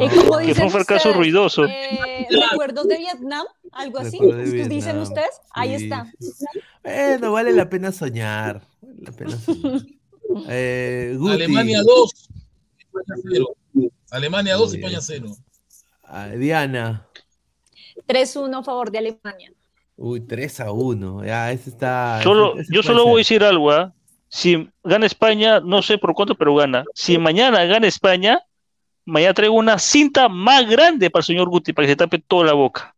[0.00, 1.64] Y como que fue dicen un fracaso ustedes, ruidoso.
[1.66, 3.46] eh, ¿Recuerdos de Vietnam?
[3.70, 4.18] ¿Algo así?
[4.18, 5.30] De ¿Dicen Vietnam, ustedes?
[5.52, 6.12] Ahí sí, está.
[6.82, 8.62] Bueno, vale la pena soñar.
[8.80, 9.82] Vale la pena soñar.
[10.48, 11.34] Eh, Guti.
[11.34, 12.28] Alemania 2,
[12.78, 13.46] España 0.
[14.10, 15.26] Alemania 2, España 0.
[16.04, 17.06] Ah, Diana.
[18.08, 19.52] 3-1 a favor de Alemania.
[19.96, 21.24] Uy, 3 a 1.
[21.24, 22.20] Ya, ese está.
[22.22, 23.36] Solo, ese- yo solo voy a ser.
[23.38, 23.70] decir algo.
[23.70, 23.94] ¿ah?
[24.32, 26.84] Si gana España, no sé por cuánto, pero gana.
[26.94, 28.40] Si mañana gana España,
[29.04, 32.46] mañana traigo una cinta más grande para el señor Guti, para que se tape toda
[32.46, 32.96] la boca.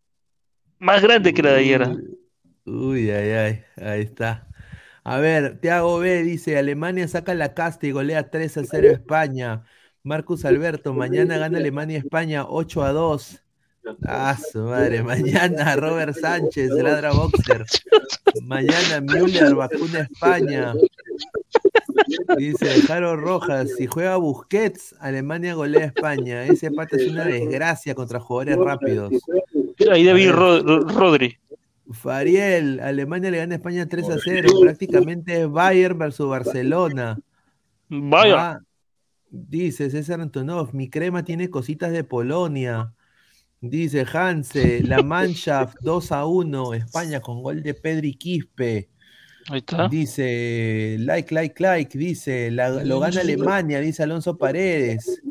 [0.78, 1.82] Más grande que la de ayer.
[1.82, 1.96] ¿ah?
[2.64, 4.46] Uy, ay, ay, ahí está.
[5.02, 8.92] A ver, Tiago B dice, Alemania saca la casta y golea 3 a 0 a
[8.92, 9.64] España.
[10.04, 13.43] Marcus Alberto, mañana gana Alemania España 8 a 2.
[14.06, 17.64] Ah, su madre, mañana Robert Sánchez, ladra boxer.
[18.42, 20.74] Mañana Müller vacuna España.
[22.36, 26.44] Dice Jaro Rojas, si juega Busquets, Alemania golea a España.
[26.44, 29.12] Ese pata es una desgracia contra jugadores rápidos.
[29.90, 30.34] Ahí David A ver.
[30.34, 31.38] Ro- Rodri.
[31.92, 34.48] Fariel, Alemania le gana a España 3 a 0.
[34.62, 37.18] Prácticamente es Bayern versus Barcelona.
[37.88, 38.38] Bayern.
[38.40, 38.60] Ah,
[39.30, 42.94] dice César Antonov, mi crema tiene cositas de Polonia.
[43.70, 48.88] Dice Hanse, la Mannschaft 2 a 1, España con gol de Pedri Quispe.
[49.48, 49.88] Ahí está.
[49.88, 55.22] Dice, like, like, like, dice, la- lo gana Alemania, dice Alonso Paredes.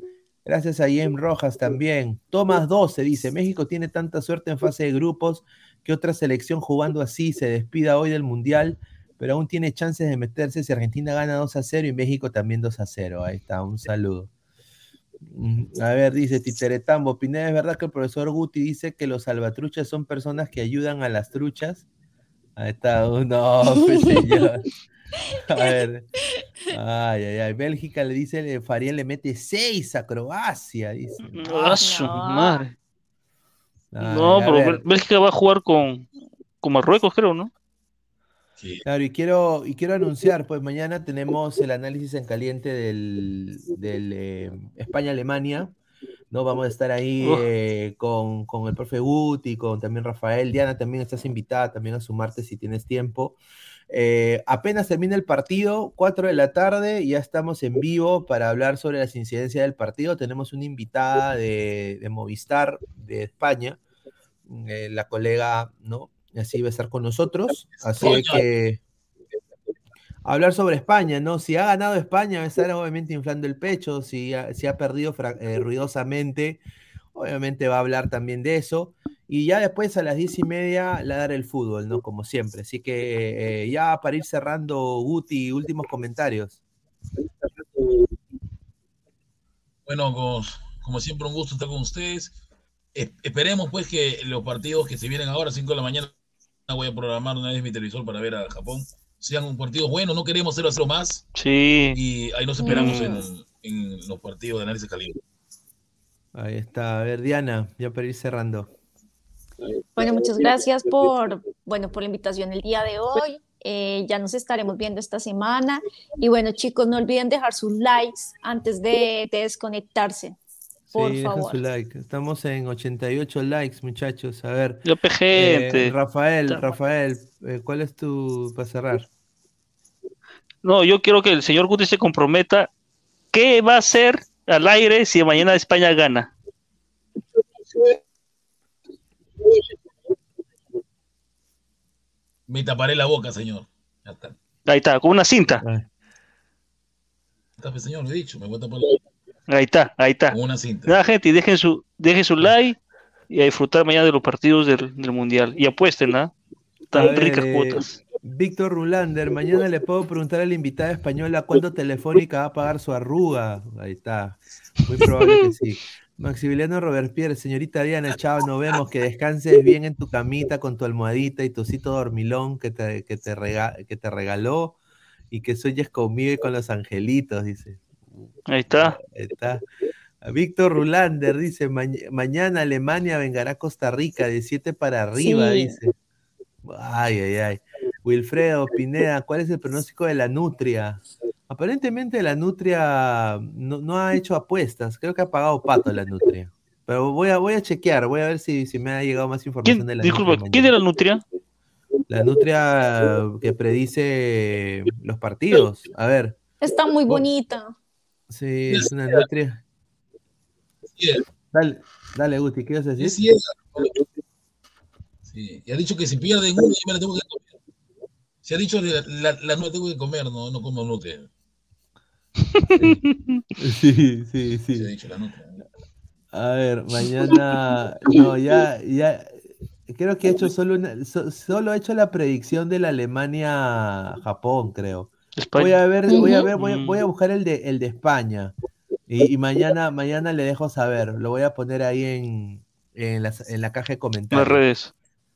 [0.46, 2.20] Gracias a James Rojas también.
[2.30, 5.44] Tomás 12 dice, México tiene tanta suerte en fase de grupos
[5.84, 8.78] que otra selección jugando así se despida hoy del Mundial,
[9.18, 12.62] pero aún tiene chances de meterse si Argentina gana 2 a 0 y México también
[12.62, 13.24] 2 a 0.
[13.24, 14.28] Ahí está, un saludo.
[15.32, 19.24] Mm, A ver, dice Titeretambo, Pineda, ¿es verdad que el profesor Guti dice que los
[19.24, 21.88] salvatruchas son personas que ayudan a las truchas?
[22.56, 24.62] Ahí está, uh, no, pues, señor.
[25.50, 26.06] A ver.
[26.78, 27.54] Ay, ay, ay.
[27.54, 31.24] Bélgica le dice, le- Fariel le mete 6 a Croacia, dice.
[31.54, 32.78] A su madre.
[33.92, 34.82] Ay, No, pero ver.
[34.84, 36.08] Bélgica va a jugar con,
[36.60, 37.52] con Marruecos, creo, ¿no?
[38.84, 44.14] Claro, y quiero, y quiero anunciar, pues mañana tenemos el análisis en caliente del, del
[44.14, 45.70] eh, España-Alemania,
[46.30, 46.44] ¿no?
[46.44, 50.52] Vamos a estar ahí eh, con, con el profe Guti, con también Rafael.
[50.52, 53.36] Diana, también estás invitada también a sumarte si tienes tiempo.
[53.90, 58.78] Eh, apenas termina el partido, 4 de la tarde, ya estamos en vivo para hablar
[58.78, 60.18] sobre las incidencias del partido.
[60.18, 63.80] Tenemos una invitada de, de Movistar de España,
[64.68, 66.10] eh, la colega, ¿no?
[66.36, 67.68] Así va a estar con nosotros.
[67.84, 68.82] Así que
[70.24, 71.38] hablar sobre España, ¿no?
[71.40, 74.02] Si ha ganado España, va a estar obviamente inflando el pecho.
[74.02, 76.60] Si ha, si ha perdido eh, ruidosamente,
[77.14, 78.94] obviamente va a hablar también de eso.
[79.28, 82.02] Y ya después a las diez y media la dar el fútbol, ¿no?
[82.02, 82.62] Como siempre.
[82.62, 86.62] Así que eh, ya para ir cerrando, Guti, últimos comentarios.
[89.86, 90.42] Bueno, como,
[90.82, 92.32] como siempre, un gusto estar con ustedes.
[92.94, 96.14] Es- esperemos pues que los partidos que se vienen ahora, 5 de la mañana,
[96.70, 98.82] voy a programar una vez mi televisor para ver a Japón,
[99.20, 101.26] sean un partido bueno, no queremos 0 a 0 más.
[101.34, 101.94] Sí.
[101.96, 103.04] Y ahí nos esperamos Mm.
[103.04, 103.24] en,
[103.64, 105.20] en los partidos de análisis calibre.
[106.34, 107.02] Ahí está.
[107.02, 108.70] A ver, Diana, ya para ir cerrando.
[109.96, 113.40] Bueno, muchas gracias por, bueno, por la invitación el día de hoy.
[113.66, 115.80] Eh, ya nos estaremos viendo esta semana.
[116.18, 120.36] Y bueno, chicos, no olviden dejar sus likes antes de, de desconectarse.
[120.94, 121.52] Por Sí, favor.
[121.52, 121.98] su like.
[121.98, 124.46] Estamos en 88 likes, muchachos.
[124.46, 124.80] A ver.
[125.10, 125.88] Gente.
[125.88, 129.10] Eh, Rafael, Rafael, eh, ¿cuál es tu para cerrar?
[130.62, 132.70] No, yo quiero que el señor Guti se comprometa.
[133.32, 136.38] ¿Qué va a hacer al aire si mañana España gana?
[142.48, 143.68] Me taparé la boca, señor.
[144.06, 144.36] Ya está.
[144.66, 145.64] Ahí está, con una cinta.
[147.58, 149.10] Está, señor, lo he dicho, me voy a tapar la boca
[149.48, 150.34] Ahí está, ahí está.
[150.36, 150.88] una cinta.
[150.88, 152.80] Nada, gente, y dejen su, dejen su like
[153.28, 155.54] y a disfrutar mañana de los partidos del, del Mundial.
[155.58, 156.34] Y apuesten, ¿ah?
[156.90, 158.06] Tan ver, ricas eh, cuotas.
[158.22, 162.80] Víctor Rulander, mañana le puedo preguntar a la invitada española cuándo Telefónica va a pagar
[162.80, 163.64] su arruga.
[163.80, 164.38] Ahí está.
[164.88, 165.78] Muy probable que sí.
[166.16, 168.90] Maximiliano Robespierre, señorita Diana, chao, nos vemos.
[168.90, 173.04] Que descanses bien en tu camita con tu almohadita y tu osito dormilón que te,
[173.04, 174.78] que te, rega- que te regaló
[175.30, 177.80] y que sueñes conmigo y con los angelitos, dice.
[178.46, 178.98] Ahí está.
[179.16, 179.60] Ahí está.
[180.32, 185.64] Víctor Rulander dice, "Mañ- mañana Alemania vengará a Costa Rica de 7 para arriba, Sí.
[185.68, 185.92] dice.
[186.80, 187.62] Ay, ay, ay.
[188.06, 191.02] Wilfredo Pineda, ¿cuál es el pronóstico de la Nutria?
[191.50, 196.50] Aparentemente la Nutria no, no ha hecho apuestas, creo que ha pagado pato la Nutria.
[196.86, 199.46] Pero voy a, voy a chequear, voy a ver si, si me ha llegado más
[199.46, 200.68] información ¿Quién, de la disculpa, Nutria ¿quién mañana.
[200.70, 201.20] era la Nutria?
[202.08, 205.84] La Nutria que predice los partidos.
[205.96, 207.76] A ver, Está muy bonita.
[208.30, 209.64] Sí, es una Nutria.
[211.52, 211.82] Dale,
[212.18, 213.06] dale Guti, ¿qué ibas a decir?
[213.06, 213.38] Es ciega.
[215.22, 217.62] Sí, y ha dicho que si pierden uno, yo me la tengo que comer.
[218.42, 221.22] Se ha dicho la, la, la no tengo que comer, no, no como nutria.
[223.56, 224.78] Sí, sí, sí.
[224.78, 225.46] Se ha dicho la nutria.
[226.32, 227.98] A ver, mañana.
[228.14, 229.26] No, ya, ya.
[229.98, 234.72] Creo que he hecho solo una, so- solo he hecho la predicción de la Alemania-Japón,
[234.72, 235.12] creo.
[235.36, 235.64] España.
[235.64, 236.86] Voy a ver, voy a ver, voy a, Mm.
[236.86, 238.54] voy a buscar el de el de España.
[239.08, 241.10] Y, y mañana, mañana le dejo saber.
[241.18, 242.64] Lo voy a poner ahí en,
[242.94, 244.48] en, las- en la caja de Las comentarios.
[244.48, 244.94] redes.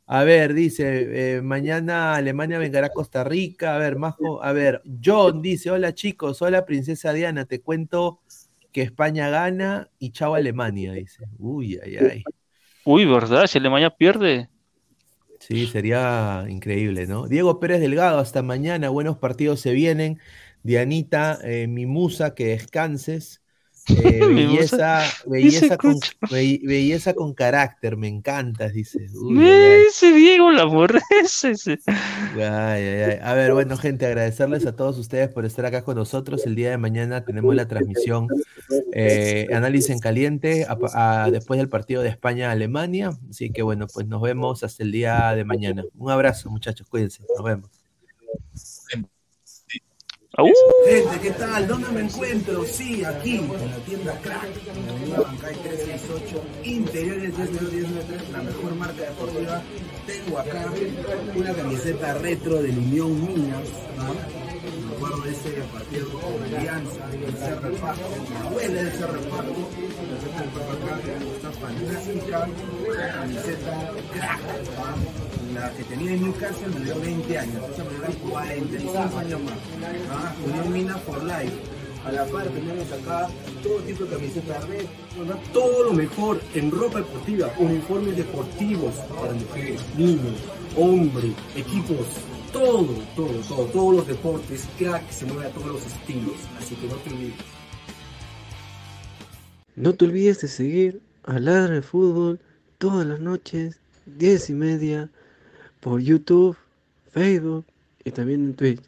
[0.10, 3.76] A ver, dice, eh, mañana Alemania vengará a Costa Rica.
[3.76, 8.22] A ver, Majo, a ver, John dice, hola chicos, hola princesa Diana, te cuento
[8.72, 11.26] que España gana y chao Alemania, dice.
[11.40, 12.24] Uy, ay, ay.
[12.86, 13.48] Uy, ¿verdad?
[13.48, 14.50] Si Alemania pierde.
[15.48, 17.28] Sí, sería increíble, ¿no?
[17.28, 20.20] Diego Pérez Delgado, hasta mañana, buenos partidos se vienen.
[20.64, 23.42] Dianita, eh, mi musa, que descanses.
[23.90, 26.12] Eh, belleza, belleza, con, escucha.
[26.30, 29.08] be- belleza con carácter, me encantas, dice.
[29.14, 29.36] Uy,
[30.12, 30.66] Diego la
[32.36, 33.20] ay.
[33.22, 36.46] A ver, bueno, gente, agradecerles a todos ustedes por estar acá con nosotros.
[36.46, 38.28] El día de mañana tenemos la transmisión
[38.94, 43.12] eh, Análisis en Caliente a- a- después del partido de España-Alemania.
[43.30, 45.84] Así que bueno, pues nos vemos hasta el día de mañana.
[45.98, 47.24] Un abrazo, muchachos, cuídense.
[47.36, 47.70] Nos vemos.
[50.40, 51.68] Gente, ¿qué tal?
[51.68, 52.64] ¿Dónde me encuentro?
[52.64, 54.46] Sí, aquí, en la tienda Crack,
[54.78, 59.64] en la Bancay 368, interiores 303, la mejor marca deportiva.
[60.06, 60.72] Tengo acá
[61.36, 63.68] una camiseta retro del Unión Minas,
[63.98, 64.14] ¿no?
[64.14, 69.56] Me acuerdo de ese partido con Alianza, el Cerro Paco, me duele el Cerro Paco,
[70.06, 72.48] la acá, está fantástica,
[73.16, 74.42] camiseta Crack,
[74.78, 75.17] ¿no?
[75.60, 79.54] La que tenía en Newcastle me dio 20 años, esa me dio 45 años más.
[80.12, 80.36] ¿ah?
[80.46, 81.54] Unión Mina for Life.
[82.06, 83.28] A la par tenemos acá
[83.62, 84.86] todo tipo de camisetas red,
[85.52, 90.36] todo lo mejor en ropa deportiva, uniformes deportivos para mujeres, niños,
[90.78, 92.08] hombres, equipos,
[92.54, 96.88] todo, todo, todo, todos los deportes, crack se mueve a todos los estilos, así que
[96.88, 97.34] no te olvides.
[99.76, 102.40] No te olvides de seguir a Ladra de Fútbol
[102.78, 105.10] todas las noches, 10 y media,
[105.87, 106.57] por YouTube,
[107.11, 107.65] Facebook
[108.05, 108.83] y también en Twitch.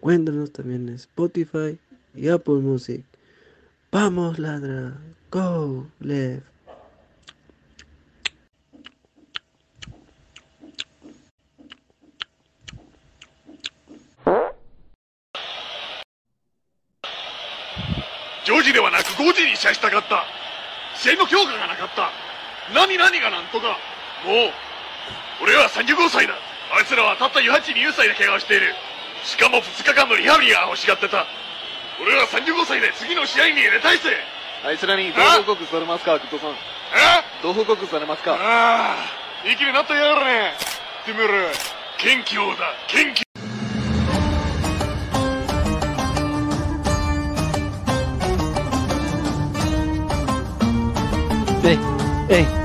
[0.00, 1.78] Cuéntanos también en Spotify
[2.14, 3.04] y Apple Music.
[3.92, 4.96] Vamos, ladra.
[5.30, 6.50] Go, left.
[18.50, 20.24] 4時ではなく5時に試合したかった
[20.96, 22.10] 試合の強化がなかった
[22.74, 23.78] 何何がなんとか
[24.26, 24.50] もう
[25.41, 26.33] 俺は35歳だ。
[26.75, 28.73] あいつらはたった42歳で怪我をしている。
[29.23, 31.25] しかも2日間のリハビリが欲しがってた。
[32.01, 34.17] 俺は35歳で次の試合に入れたいぜ。
[34.65, 36.51] あいつらに同報告されますか、グッドさん。
[36.51, 36.55] え？
[37.43, 38.33] 同報告されますか？
[38.33, 38.95] あ
[39.43, 39.47] あ。
[39.47, 40.53] いきになったやがるね。
[41.05, 41.33] てめえら
[41.97, 42.73] 元気王だ。
[42.87, 43.23] 元気。
[51.63, 51.79] Ey,
[52.29, 52.64] ey.